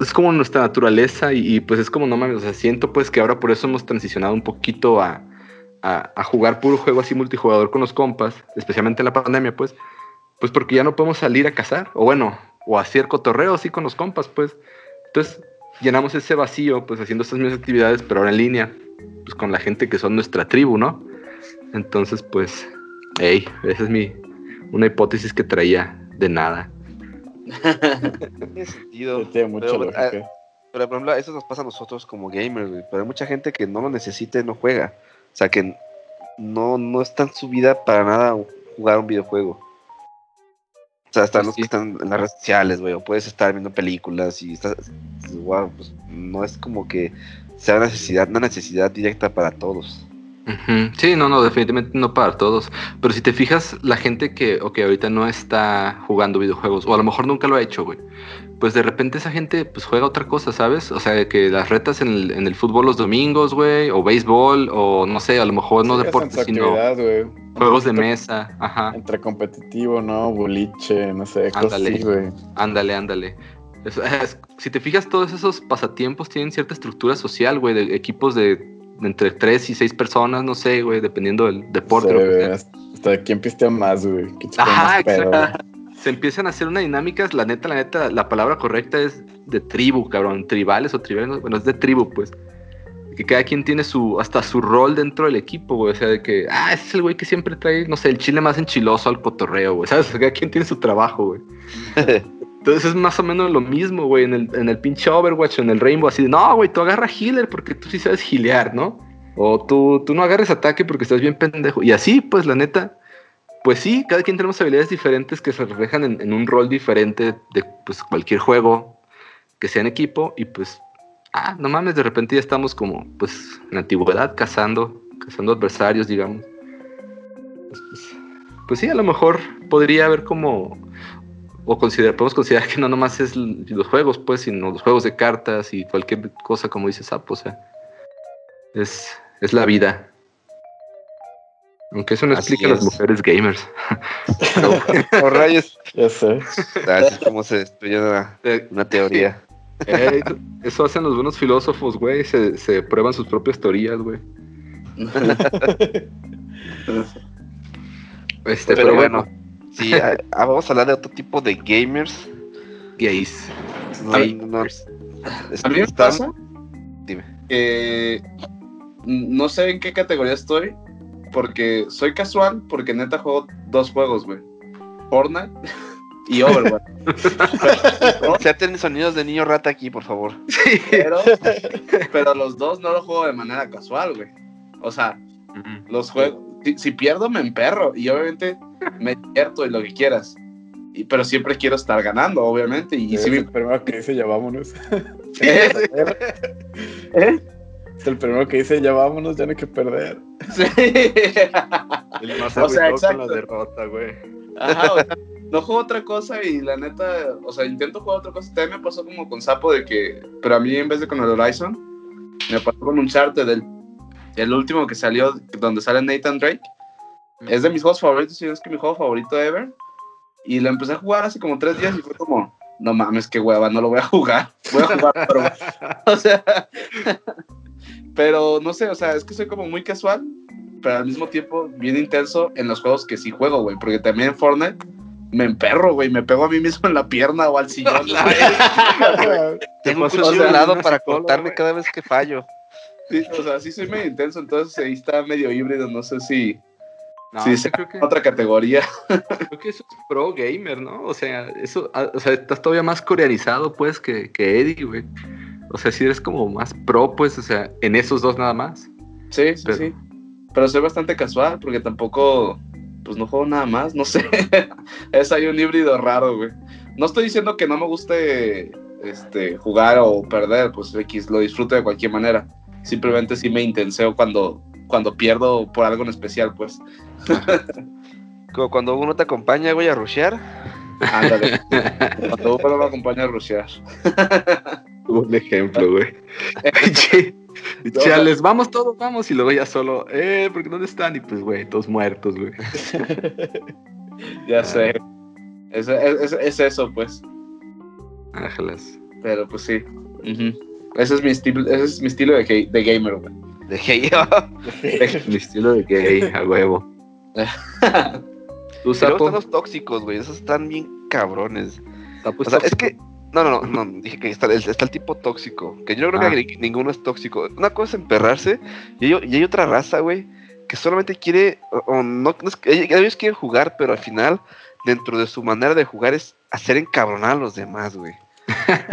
es 0.00 0.12
como 0.12 0.32
nuestra 0.32 0.60
naturaleza 0.62 1.32
y, 1.32 1.56
y, 1.56 1.60
pues 1.60 1.80
es 1.80 1.90
como, 1.90 2.06
no 2.06 2.16
mames, 2.16 2.36
o 2.36 2.40
sea, 2.40 2.54
siento 2.54 2.92
pues 2.92 3.10
que 3.10 3.20
ahora 3.20 3.40
por 3.40 3.50
eso 3.50 3.66
hemos 3.66 3.84
transicionado 3.84 4.32
un 4.32 4.42
poquito 4.42 5.02
a, 5.02 5.20
a, 5.82 6.12
a, 6.14 6.24
jugar 6.24 6.60
puro 6.60 6.76
juego 6.76 7.00
así 7.00 7.14
multijugador 7.14 7.70
con 7.70 7.80
los 7.80 7.92
compas, 7.92 8.34
especialmente 8.56 9.02
en 9.02 9.06
la 9.06 9.12
pandemia, 9.12 9.54
pues, 9.56 9.74
pues 10.38 10.52
porque 10.52 10.76
ya 10.76 10.84
no 10.84 10.96
podemos 10.96 11.18
salir 11.18 11.46
a 11.46 11.52
cazar, 11.52 11.90
o 11.94 12.04
bueno, 12.04 12.38
o 12.66 12.78
hacer 12.78 13.08
cotorreo 13.08 13.54
así 13.54 13.70
con 13.70 13.84
los 13.84 13.94
compas, 13.94 14.28
pues. 14.28 14.56
Entonces 15.06 15.40
llenamos 15.80 16.14
ese 16.14 16.34
vacío, 16.34 16.86
pues 16.86 17.00
haciendo 17.00 17.22
estas 17.22 17.38
mismas 17.38 17.58
actividades, 17.58 18.02
pero 18.02 18.20
ahora 18.20 18.30
en 18.30 18.36
línea, 18.36 18.72
pues 19.24 19.34
con 19.34 19.52
la 19.52 19.58
gente 19.58 19.88
que 19.88 19.98
son 19.98 20.14
nuestra 20.14 20.46
tribu, 20.48 20.78
¿no? 20.78 21.02
Entonces, 21.72 22.22
pues, 22.22 22.68
hey, 23.20 23.44
esa 23.64 23.84
es 23.84 23.88
mi, 23.88 24.12
una 24.72 24.86
hipótesis 24.86 25.32
que 25.32 25.44
traía 25.44 25.96
de 26.16 26.28
nada. 26.28 26.70
Tiene 28.38 28.66
sentido. 28.66 29.26
Tiene 29.28 29.48
mucha 29.48 29.66
Pero, 29.66 29.84
lógica. 29.84 30.30
Pero 30.72 30.88
por 30.88 30.96
ejemplo, 30.96 31.14
eso 31.14 31.32
nos 31.32 31.44
pasa 31.44 31.62
a 31.62 31.64
nosotros 31.64 32.06
como 32.06 32.28
gamers, 32.28 32.70
güey. 32.70 32.84
Pero 32.90 33.02
hay 33.02 33.06
mucha 33.06 33.26
gente 33.26 33.52
que 33.52 33.66
no 33.66 33.80
lo 33.80 33.90
necesita 33.90 34.38
y 34.38 34.44
no 34.44 34.54
juega. 34.54 34.94
O 35.32 35.36
sea, 35.36 35.48
que 35.48 35.76
no, 36.38 36.78
no 36.78 37.02
está 37.02 37.24
en 37.24 37.34
su 37.34 37.48
vida 37.48 37.84
para 37.84 38.04
nada 38.04 38.36
jugar 38.76 38.98
un 38.98 39.06
videojuego. 39.06 39.58
O 41.10 41.12
sea, 41.12 41.24
están 41.24 41.40
Pues 41.40 41.46
los 41.46 41.54
sí. 41.56 41.62
que 41.62 41.64
están 41.66 41.98
en 42.00 42.10
las 42.10 42.20
redes 42.20 42.32
sociales, 42.38 42.80
güey. 42.80 42.94
O 42.94 43.00
puedes 43.00 43.26
estar 43.26 43.52
viendo 43.52 43.70
películas 43.70 44.42
y 44.42 44.52
estás. 44.52 44.76
Wow, 45.32 45.70
pues 45.76 45.92
no 46.08 46.44
es 46.44 46.56
como 46.56 46.86
que 46.86 47.12
sea 47.56 47.76
una 47.76 47.86
necesidad, 47.86 48.28
una 48.28 48.40
necesidad 48.40 48.90
directa 48.90 49.28
para 49.28 49.50
todos. 49.50 50.06
Sí, 50.96 51.14
no, 51.16 51.28
no, 51.28 51.42
definitivamente 51.42 51.90
no 51.96 52.12
para 52.14 52.36
todos. 52.36 52.72
Pero 53.00 53.14
si 53.14 53.20
te 53.20 53.32
fijas, 53.32 53.76
la 53.82 53.96
gente 53.96 54.34
que, 54.34 54.60
ok, 54.60 54.78
ahorita 54.80 55.08
no 55.10 55.28
está 55.28 56.02
jugando 56.06 56.38
videojuegos, 56.38 56.86
o 56.86 56.94
a 56.94 56.96
lo 56.96 57.04
mejor 57.04 57.26
nunca 57.26 57.46
lo 57.46 57.56
ha 57.56 57.60
hecho, 57.60 57.84
güey. 57.84 57.98
Pues 58.58 58.74
de 58.74 58.82
repente 58.82 59.18
esa 59.18 59.30
gente 59.30 59.64
pues 59.64 59.86
juega 59.86 60.04
otra 60.06 60.26
cosa, 60.28 60.52
¿sabes? 60.52 60.90
O 60.92 61.00
sea, 61.00 61.28
que 61.28 61.48
las 61.50 61.68
retas 61.68 62.00
en 62.02 62.08
el, 62.08 62.30
en 62.32 62.46
el 62.46 62.54
fútbol 62.54 62.84
los 62.86 62.96
domingos, 62.96 63.54
güey, 63.54 63.90
o 63.90 64.02
béisbol, 64.02 64.68
o 64.72 65.06
no 65.06 65.20
sé, 65.20 65.40
a 65.40 65.44
lo 65.44 65.52
mejor 65.52 65.86
no 65.86 65.98
Sí, 65.98 66.04
deportes, 66.06 66.44
sino 66.44 66.70
güey. 66.70 67.24
juegos 67.54 67.84
de 67.84 67.90
Entre- 67.90 68.06
mesa. 68.08 68.56
Ajá, 68.58 68.92
Entre 68.94 69.18
competitivo, 69.20 70.02
¿no? 70.02 70.32
Boliche, 70.32 71.12
no 71.14 71.24
sé, 71.26 71.50
cosas 71.52 71.72
Ándale. 71.74 71.94
así, 71.94 72.02
güey. 72.02 72.28
ándale, 72.56 72.94
ándale. 72.94 73.36
Es- 73.84 73.96
es- 73.96 74.38
si 74.58 74.68
te 74.68 74.78
fijas, 74.80 75.08
todos 75.08 75.32
esos 75.32 75.60
pasatiempos 75.62 76.28
tienen 76.28 76.52
cierta 76.52 76.74
estructura 76.74 77.16
social, 77.16 77.58
güey, 77.60 77.72
de 77.74 77.94
equipos 77.94 78.34
de, 78.34 78.56
de 78.56 78.79
entre 79.02 79.30
tres 79.30 79.68
y 79.70 79.74
seis 79.74 79.92
personas, 79.94 80.44
no 80.44 80.54
sé, 80.54 80.82
güey, 80.82 81.00
dependiendo 81.00 81.46
del 81.46 81.64
deporte. 81.72 82.08
Sí, 82.08 82.14
lo 82.14 82.20
que 82.20 82.26
güey, 82.26 82.40
sea. 82.46 82.54
hasta- 82.94 83.22
quién 83.24 83.40
pistea 83.40 83.70
más, 83.70 84.06
güey. 84.06 84.26
¿Quién 84.38 84.52
se 84.52 84.58
pone 84.60 84.70
Ajá, 84.70 84.84
más 84.84 85.04
pedo, 85.04 85.30
güey? 85.30 85.42
se 85.96 86.10
empiezan 86.10 86.46
a 86.46 86.50
hacer 86.50 86.66
una 86.68 86.80
dinámica, 86.80 87.28
la 87.32 87.44
neta, 87.44 87.68
la 87.68 87.74
neta, 87.74 88.10
la 88.10 88.28
palabra 88.28 88.56
correcta 88.56 88.98
es 89.00 89.22
de 89.46 89.60
tribu, 89.60 90.08
cabrón, 90.08 90.46
tribales 90.46 90.94
o 90.94 91.00
tribales, 91.00 91.28
no, 91.28 91.40
bueno, 91.40 91.56
es 91.58 91.64
de 91.64 91.74
tribu, 91.74 92.08
pues. 92.10 92.32
Que 93.16 93.26
cada 93.26 93.42
quien 93.44 93.64
tiene 93.64 93.84
su, 93.84 94.18
hasta 94.18 94.42
su 94.42 94.62
rol 94.62 94.94
dentro 94.94 95.26
del 95.26 95.36
equipo, 95.36 95.76
güey. 95.76 95.92
O 95.92 95.94
sea, 95.94 96.08
de 96.08 96.22
que, 96.22 96.46
ah, 96.50 96.72
ese 96.72 96.86
es 96.86 96.94
el 96.94 97.02
güey 97.02 97.16
que 97.16 97.26
siempre 97.26 97.54
trae, 97.56 97.86
no 97.86 97.96
sé, 97.96 98.08
el 98.08 98.16
chile 98.18 98.40
más 98.40 98.56
enchiloso 98.56 99.10
al 99.10 99.20
cotorreo, 99.20 99.74
güey. 99.74 99.88
¿Sabes? 99.88 100.06
O 100.06 100.10
sea, 100.12 100.20
cada 100.20 100.32
quien 100.32 100.50
tiene 100.50 100.64
su 100.66 100.76
trabajo, 100.76 101.26
güey. 101.26 101.40
Entonces 102.60 102.84
es 102.84 102.94
más 102.94 103.18
o 103.18 103.22
menos 103.22 103.50
lo 103.50 103.62
mismo, 103.62 104.04
güey, 104.04 104.24
en 104.24 104.34
el, 104.34 104.50
en 104.54 104.68
el 104.68 104.78
pinche 104.78 105.08
Overwatch 105.08 105.58
o 105.58 105.62
en 105.62 105.70
el 105.70 105.80
Rainbow, 105.80 106.08
así 106.08 106.22
de, 106.22 106.28
no, 106.28 106.56
güey, 106.56 106.70
tú 106.70 106.82
agarra 106.82 107.08
healer 107.08 107.48
porque 107.48 107.74
tú 107.74 107.88
sí 107.88 107.98
sabes 107.98 108.20
gilear, 108.20 108.74
¿no? 108.74 109.00
O 109.36 109.64
tú, 109.64 110.02
tú 110.04 110.14
no 110.14 110.22
agarres 110.22 110.50
ataque 110.50 110.84
porque 110.84 111.04
estás 111.04 111.22
bien 111.22 111.34
pendejo. 111.34 111.82
Y 111.82 111.92
así, 111.92 112.20
pues, 112.20 112.44
la 112.44 112.54
neta, 112.54 112.98
pues 113.64 113.78
sí, 113.78 114.04
cada 114.06 114.22
quien 114.22 114.36
tenemos 114.36 114.60
habilidades 114.60 114.90
diferentes 114.90 115.40
que 115.40 115.52
se 115.52 115.64
reflejan 115.64 116.20
en, 116.20 116.32
un 116.34 116.46
rol 116.46 116.68
diferente 116.68 117.34
de 117.54 117.64
pues, 117.86 118.02
cualquier 118.02 118.40
juego 118.40 119.00
que 119.58 119.66
sea 119.66 119.80
en 119.80 119.86
equipo. 119.86 120.34
Y 120.36 120.44
pues, 120.44 120.78
ah, 121.32 121.56
no 121.58 121.70
mames, 121.70 121.94
de 121.94 122.02
repente 122.02 122.36
ya 122.36 122.40
estamos 122.40 122.74
como, 122.74 123.06
pues, 123.18 123.58
en 123.70 123.76
la 123.76 123.80
antigüedad 123.80 124.34
cazando, 124.36 125.00
cazando 125.24 125.52
adversarios, 125.52 126.08
digamos. 126.08 126.44
Pues, 127.70 127.80
pues, 127.88 128.16
pues 128.68 128.80
sí, 128.80 128.88
a 128.88 128.94
lo 128.94 129.02
mejor 129.02 129.40
podría 129.70 130.04
haber 130.04 130.24
como 130.24 130.76
o 131.72 131.78
considerar, 131.78 132.16
podemos 132.16 132.34
considerar 132.34 132.66
que 132.68 132.80
no 132.80 132.88
nomás 132.88 133.20
es 133.20 133.36
los 133.36 133.86
juegos, 133.86 134.18
pues, 134.18 134.40
sino 134.40 134.72
los 134.72 134.82
juegos 134.82 135.04
de 135.04 135.14
cartas 135.14 135.72
y 135.72 135.84
cualquier 135.84 136.32
cosa, 136.42 136.68
como 136.68 136.88
dice 136.88 137.04
Sapo, 137.04 137.34
o 137.34 137.36
sea, 137.36 137.56
es, 138.74 139.16
es 139.40 139.52
la 139.52 139.64
vida. 139.66 140.10
Aunque 141.92 142.14
eso 142.14 142.26
no 142.26 142.32
Así 142.36 142.54
explica 142.54 142.66
a 142.66 142.70
las 142.74 142.80
es. 142.80 142.84
mujeres 142.86 143.22
gamers. 143.22 143.68
O 145.22 145.30
rayos. 145.30 145.78
Ya 145.94 146.08
sé. 146.08 146.40
Así 146.88 147.14
es 147.14 147.18
como 147.18 147.44
se 147.44 147.58
destruye 147.58 148.00
una, 148.00 148.36
Eh, 148.42 148.66
una 148.72 148.88
teoría. 148.88 149.40
eh, 149.86 150.20
eso 150.64 150.84
hacen 150.84 151.04
los 151.04 151.14
buenos 151.14 151.38
filósofos, 151.38 151.96
güey, 151.96 152.24
se, 152.24 152.56
se 152.58 152.82
prueban 152.82 153.12
sus 153.12 153.28
propias 153.28 153.60
teorías, 153.60 153.98
güey. 154.00 154.18
Este, 158.44 158.74
Pero, 158.74 158.88
pero, 158.88 158.94
bueno, 158.96 159.22
bueno, 159.24 159.39
sí, 159.80 159.92
vamos 160.30 160.68
a 160.68 160.72
hablar 160.72 160.86
de 160.86 160.92
otro 160.94 161.10
tipo 161.10 161.40
de 161.40 161.54
gamers. 161.54 162.28
gays. 162.98 163.48
No, 164.04 164.10
no, 164.10 164.60
A 164.60 165.68
mí 165.68 165.76
me 165.76 165.80
están- 165.82 165.94
pasa 165.94 166.32
Dime. 167.06 167.24
que 167.48 168.22
no 169.04 169.48
sé 169.48 169.70
en 169.70 169.80
qué 169.80 169.92
categoría 169.92 170.32
estoy, 170.34 170.74
porque 171.32 171.86
soy 171.88 172.12
casual, 172.14 172.62
porque 172.68 172.92
neta 172.94 173.18
juego 173.18 173.46
dos 173.68 173.90
juegos, 173.90 174.24
güey. 174.24 174.38
Fortnite 175.10 175.50
y 176.28 176.42
Overwatch. 176.42 176.82
Pero- 178.20 178.34
Inserten 178.36 178.78
sonidos 178.78 179.14
de 179.14 179.24
niño 179.24 179.44
rata 179.44 179.70
aquí, 179.70 179.90
por 179.90 180.04
favor. 180.04 180.32
pero, 180.90 181.18
pero 182.12 182.34
los 182.34 182.56
dos 182.58 182.80
no 182.80 182.92
los 182.92 183.04
juego 183.04 183.26
de 183.26 183.32
manera 183.32 183.68
casual, 183.70 184.14
güey. 184.14 184.28
O 184.82 184.90
sea, 184.90 185.18
los 185.88 186.10
juegos. 186.10 186.42
Si, 186.64 186.78
si 186.78 186.90
pierdo, 186.92 187.28
me 187.30 187.40
emperro. 187.40 187.92
Y 187.94 188.08
obviamente 188.08 188.58
me 188.98 189.14
divierto 189.16 189.66
y 189.66 189.70
lo 189.70 189.82
que 189.82 189.92
quieras. 189.94 190.34
Y- 190.94 191.04
pero 191.04 191.24
siempre 191.24 191.56
quiero 191.56 191.76
estar 191.76 192.02
ganando, 192.02 192.42
obviamente. 192.44 192.96
Y 192.96 193.14
es 193.14 193.22
si 193.22 193.30
me- 193.30 193.38
el 193.38 193.46
primero 193.46 193.84
que 193.84 193.96
dice 193.98 194.14
ya 194.14 194.26
vámonos. 194.26 194.74
¿Eh? 195.40 195.70
¿Eh? 197.14 197.40
Es 197.98 198.06
el 198.06 198.16
primero 198.16 198.46
que 198.48 198.58
dice 198.58 198.80
ya 198.80 198.92
vámonos, 198.92 199.36
ya 199.36 199.44
no 199.46 199.50
hay 199.50 199.56
que 199.56 199.66
perder. 199.66 200.18
Sí. 200.54 200.62
El 202.22 202.38
más 202.40 202.56
O 202.56 202.68
sea, 202.68 202.90
con 202.90 203.18
la 203.18 203.26
derrota, 203.26 203.84
güey. 203.86 204.14
Ajá, 204.58 204.92
o 204.92 204.96
sea, 204.96 205.06
no 205.50 205.62
juego 205.62 205.80
otra 205.82 206.02
cosa 206.04 206.42
y 206.42 206.60
la 206.60 206.76
neta, 206.76 207.36
o 207.44 207.52
sea, 207.52 207.64
intento 207.64 208.00
jugar 208.00 208.18
otra 208.18 208.32
cosa. 208.32 208.52
También 208.54 208.78
me 208.78 208.84
pasó 208.84 209.04
como 209.04 209.28
con 209.28 209.40
Sapo 209.42 209.72
de 209.72 209.84
que, 209.84 210.22
pero 210.42 210.56
a 210.56 210.60
mí 210.60 210.74
en 210.76 210.88
vez 210.88 211.00
de 211.00 211.08
con 211.08 211.18
el 211.18 211.28
Horizon, 211.28 211.78
me 212.50 212.58
pasó 212.60 212.78
con 212.78 212.90
un 212.90 213.00
Uncharted, 213.00 213.46
del 213.46 213.62
el 214.36 214.52
último 214.52 214.86
que 214.86 214.94
salió, 214.94 215.34
donde 215.58 215.80
sale 215.80 216.02
Nathan 216.02 216.38
Drake. 216.38 216.60
Es 217.48 217.62
de 217.62 217.70
mis 217.70 217.82
juegos 217.82 218.00
favoritos, 218.00 218.36
si 218.36 218.46
no 218.46 218.52
es 218.52 218.60
que 218.60 218.70
mi 218.70 218.76
juego 218.76 218.96
favorito 218.96 219.40
ever. 219.40 219.72
Y 220.44 220.60
lo 220.60 220.68
empecé 220.68 220.92
a 220.92 220.98
jugar 220.98 221.24
hace 221.24 221.38
como 221.38 221.58
tres 221.58 221.78
días 221.78 221.96
y 221.98 222.02
fue 222.02 222.14
como, 222.14 222.58
no 222.80 222.94
mames, 222.94 223.28
qué 223.28 223.38
hueva, 223.38 223.70
no 223.70 223.80
lo 223.80 223.88
voy 223.88 223.98
a 223.98 224.04
jugar. 224.04 224.50
Voy 224.72 224.82
a 224.82 224.86
jugar, 224.86 225.28
pero, 225.28 225.42
o 226.06 226.16
sea, 226.16 226.44
pero 228.14 228.60
no 228.62 228.72
sé, 228.72 228.88
o 228.88 228.94
sea, 228.94 229.14
es 229.14 229.24
que 229.24 229.34
soy 229.34 229.46
como 229.46 229.66
muy 229.66 229.82
casual, 229.82 230.24
pero 230.82 230.98
al 230.98 231.06
mismo 231.06 231.28
tiempo 231.28 231.68
bien 231.76 231.96
intenso 231.96 232.50
en 232.56 232.68
los 232.68 232.80
juegos 232.80 233.06
que 233.06 233.16
sí 233.16 233.30
juego, 233.30 233.62
güey, 233.62 233.76
porque 233.78 233.98
también 233.98 234.30
en 234.30 234.36
Fortnite 234.36 234.78
me 235.32 235.44
emperro, 235.44 235.94
güey, 235.94 236.10
me 236.10 236.22
pego 236.22 236.44
a 236.44 236.48
mí 236.48 236.58
mismo 236.60 236.88
en 236.88 236.94
la 236.94 237.08
pierna 237.08 237.48
o 237.48 237.58
al 237.58 237.70
sillón. 237.70 238.06
güey. 238.06 239.58
Tengo 239.84 240.04
un 240.04 240.10
cuchillo 240.10 240.32
eso? 240.32 240.44
al 240.44 240.52
lado 240.52 240.80
para 240.80 240.98
cortarme 241.00 241.54
cada 241.54 241.72
vez 241.72 241.86
que 241.92 242.02
fallo. 242.02 242.44
Sí, 243.10 243.24
o 243.38 243.42
sea, 243.42 243.60
sí 243.60 243.72
soy 243.72 243.88
medio 243.88 244.06
intenso, 244.06 244.38
entonces 244.40 244.78
ahí 244.78 244.92
está 244.92 245.22
medio 245.24 245.50
híbrido, 245.50 245.88
no 245.88 246.02
sé 246.02 246.20
si 246.20 246.58
No, 247.32 247.40
sí. 247.56 247.70
creo 247.70 247.88
que, 247.88 247.98
otra 248.00 248.22
categoría. 248.22 248.82
creo 249.08 249.58
que 249.60 249.68
eso 249.70 249.84
es 249.90 249.96
pro 250.08 250.32
gamer, 250.32 250.80
¿no? 250.80 251.02
O 251.04 251.14
sea, 251.14 251.48
eso, 251.62 251.90
ah, 251.94 252.10
o 252.14 252.20
sea, 252.20 252.32
estás 252.34 252.62
todavía 252.62 252.82
más 252.82 253.02
coreanizado, 253.02 253.72
pues, 253.72 254.00
que, 254.00 254.30
que 254.30 254.60
Eddie, 254.60 254.84
güey. 254.84 255.04
O 255.72 255.78
sea, 255.78 255.92
si 255.92 256.04
eres 256.04 256.20
como 256.20 256.48
más 256.48 256.72
pro, 256.86 257.14
pues, 257.14 257.38
o 257.38 257.42
sea, 257.42 257.70
en 257.82 257.94
esos 257.96 258.22
dos 258.22 258.36
nada 258.38 258.54
más. 258.54 258.88
Sí, 259.30 259.56
sí, 259.56 259.62
Pero- 259.64 259.76
sí. 259.78 259.94
Pero 260.52 260.66
soy 260.66 260.80
bastante 260.80 261.14
casual 261.14 261.60
porque 261.60 261.78
tampoco, 261.78 262.58
pues 263.04 263.16
no 263.16 263.24
juego 263.28 263.46
nada 263.46 263.66
más, 263.66 263.94
no 263.94 264.04
sé. 264.04 264.28
es 265.12 265.30
ahí 265.30 265.46
un 265.46 265.58
híbrido 265.58 265.96
raro, 265.98 266.36
güey. 266.36 266.50
No 266.96 267.06
estoy 267.06 267.24
diciendo 267.24 267.56
que 267.56 267.68
no 267.68 267.78
me 267.78 267.86
guste 267.86 268.72
este, 269.04 269.56
jugar 269.58 269.98
o 270.00 270.22
perder, 270.28 270.72
pues 270.72 270.92
X, 270.92 271.30
lo 271.30 271.38
disfruto 271.38 271.76
de 271.76 271.84
cualquier 271.84 272.10
manera. 272.10 272.48
Simplemente 272.82 273.36
sí 273.36 273.50
me 273.50 273.62
intenseo 273.62 274.14
cuando, 274.16 274.62
cuando 274.86 275.14
pierdo 275.16 275.70
por 275.72 275.84
algo 275.86 276.02
en 276.02 276.08
especial, 276.10 276.54
pues. 276.54 276.78
Como 278.52 278.70
cuando 278.70 278.96
uno 278.96 279.14
te 279.14 279.22
acompaña, 279.22 279.72
güey, 279.72 279.88
a 279.88 279.94
rushear. 279.94 280.38
Ándale. 281.00 281.60
cuando 282.28 282.56
uno 282.64 282.76
me 282.78 282.84
acompaña 282.84 283.24
a 283.24 283.26
rushear. 283.28 283.66
Un 285.08 285.34
ejemplo, 285.34 285.90
güey. 285.92 286.14
Che, 286.92 287.34
Chales, 287.98 288.40
vamos 288.40 288.70
todos, 288.70 288.96
vamos. 288.96 289.30
Y 289.30 289.34
luego 289.34 289.50
ya 289.52 289.66
solo, 289.66 290.06
eh, 290.10 290.48
porque 290.52 290.68
¿dónde 290.68 290.86
están? 290.86 291.16
Y 291.16 291.20
pues, 291.20 291.40
güey, 291.40 291.68
todos 291.68 291.88
muertos, 291.88 292.36
güey. 292.36 292.52
Ya 294.46 294.62
sé. 294.64 294.94
Es, 295.72 295.88
es- 295.88 296.32
es 296.32 296.60
eso, 296.60 296.90
pues. 296.92 297.22
Ángeles. 298.34 298.98
Pero 299.22 299.48
pues 299.48 299.62
sí. 299.62 299.82
Ese 300.96 301.14
es 301.14 301.22
mi 301.22 301.30
estilo, 301.30 301.60
ese 301.70 301.84
es 301.84 302.00
mi 302.00 302.06
estilo 302.08 302.34
de, 302.34 302.68
de 302.70 302.82
gamer, 302.84 303.14
güey. 303.16 303.32
De 303.68 303.76
Heyo. 303.76 304.18
Mi 305.28 305.36
estilo 305.36 305.74
de 305.74 305.82
gay, 305.84 306.22
a 306.34 306.42
huevo. 306.42 306.84
Tú, 308.82 308.92
Y 308.92 308.98
luego 309.00 309.14
están 309.16 309.32
los 309.34 309.50
tóxicos, 309.50 310.02
güey. 310.02 310.18
Esos 310.18 310.38
están 310.38 310.68
bien 310.68 310.88
cabrones. 311.10 311.80
Sapo 312.22 312.42
O 312.42 312.50
sea, 312.50 312.58
es 312.64 312.74
que. 312.74 312.96
No, 313.32 313.44
no, 313.44 313.60
no, 313.62 313.84
no, 313.84 314.00
dije 314.02 314.18
que 314.18 314.28
está, 314.28 314.46
el- 314.46 314.52
está 314.68 314.84
el 314.84 314.90
tipo 314.90 315.14
tóxico. 315.14 315.76
Que 315.86 315.94
yo 315.94 316.10
no 316.10 316.18
creo 316.18 316.30
Ah. 316.32 316.34
que 316.44 316.56
ninguno 316.58 316.90
es 316.90 317.00
tóxico. 317.02 317.46
Una 317.56 317.70
cosa 317.70 317.96
es 317.96 318.02
emperrarse 318.02 318.58
y 318.98 319.12
hay, 319.12 319.20
y 319.28 319.36
hay 319.36 319.44
otra 319.44 319.66
raza, 319.66 320.00
güey, 320.00 320.26
que 320.68 320.74
solamente 320.74 321.14
quiere. 321.14 321.60
O, 321.70 321.78
o 321.86 322.02
no, 322.02 322.34
no 322.42 322.48
es 322.48 322.56
que- 322.56 322.72
ellos 322.72 322.86
ellos 322.90 323.16
quieren 323.16 323.36
jugar, 323.36 323.76
pero 323.78 323.92
al 323.92 323.98
final, 323.98 324.40
dentro 324.84 325.16
de 325.16 325.28
su 325.28 325.44
manera 325.44 325.76
de 325.76 325.84
jugar, 325.84 326.12
es 326.14 326.34
hacer 326.50 326.76
encabronar 326.76 327.32
a 327.36 327.40
los 327.40 327.54
demás, 327.54 327.96
güey. 327.96 328.14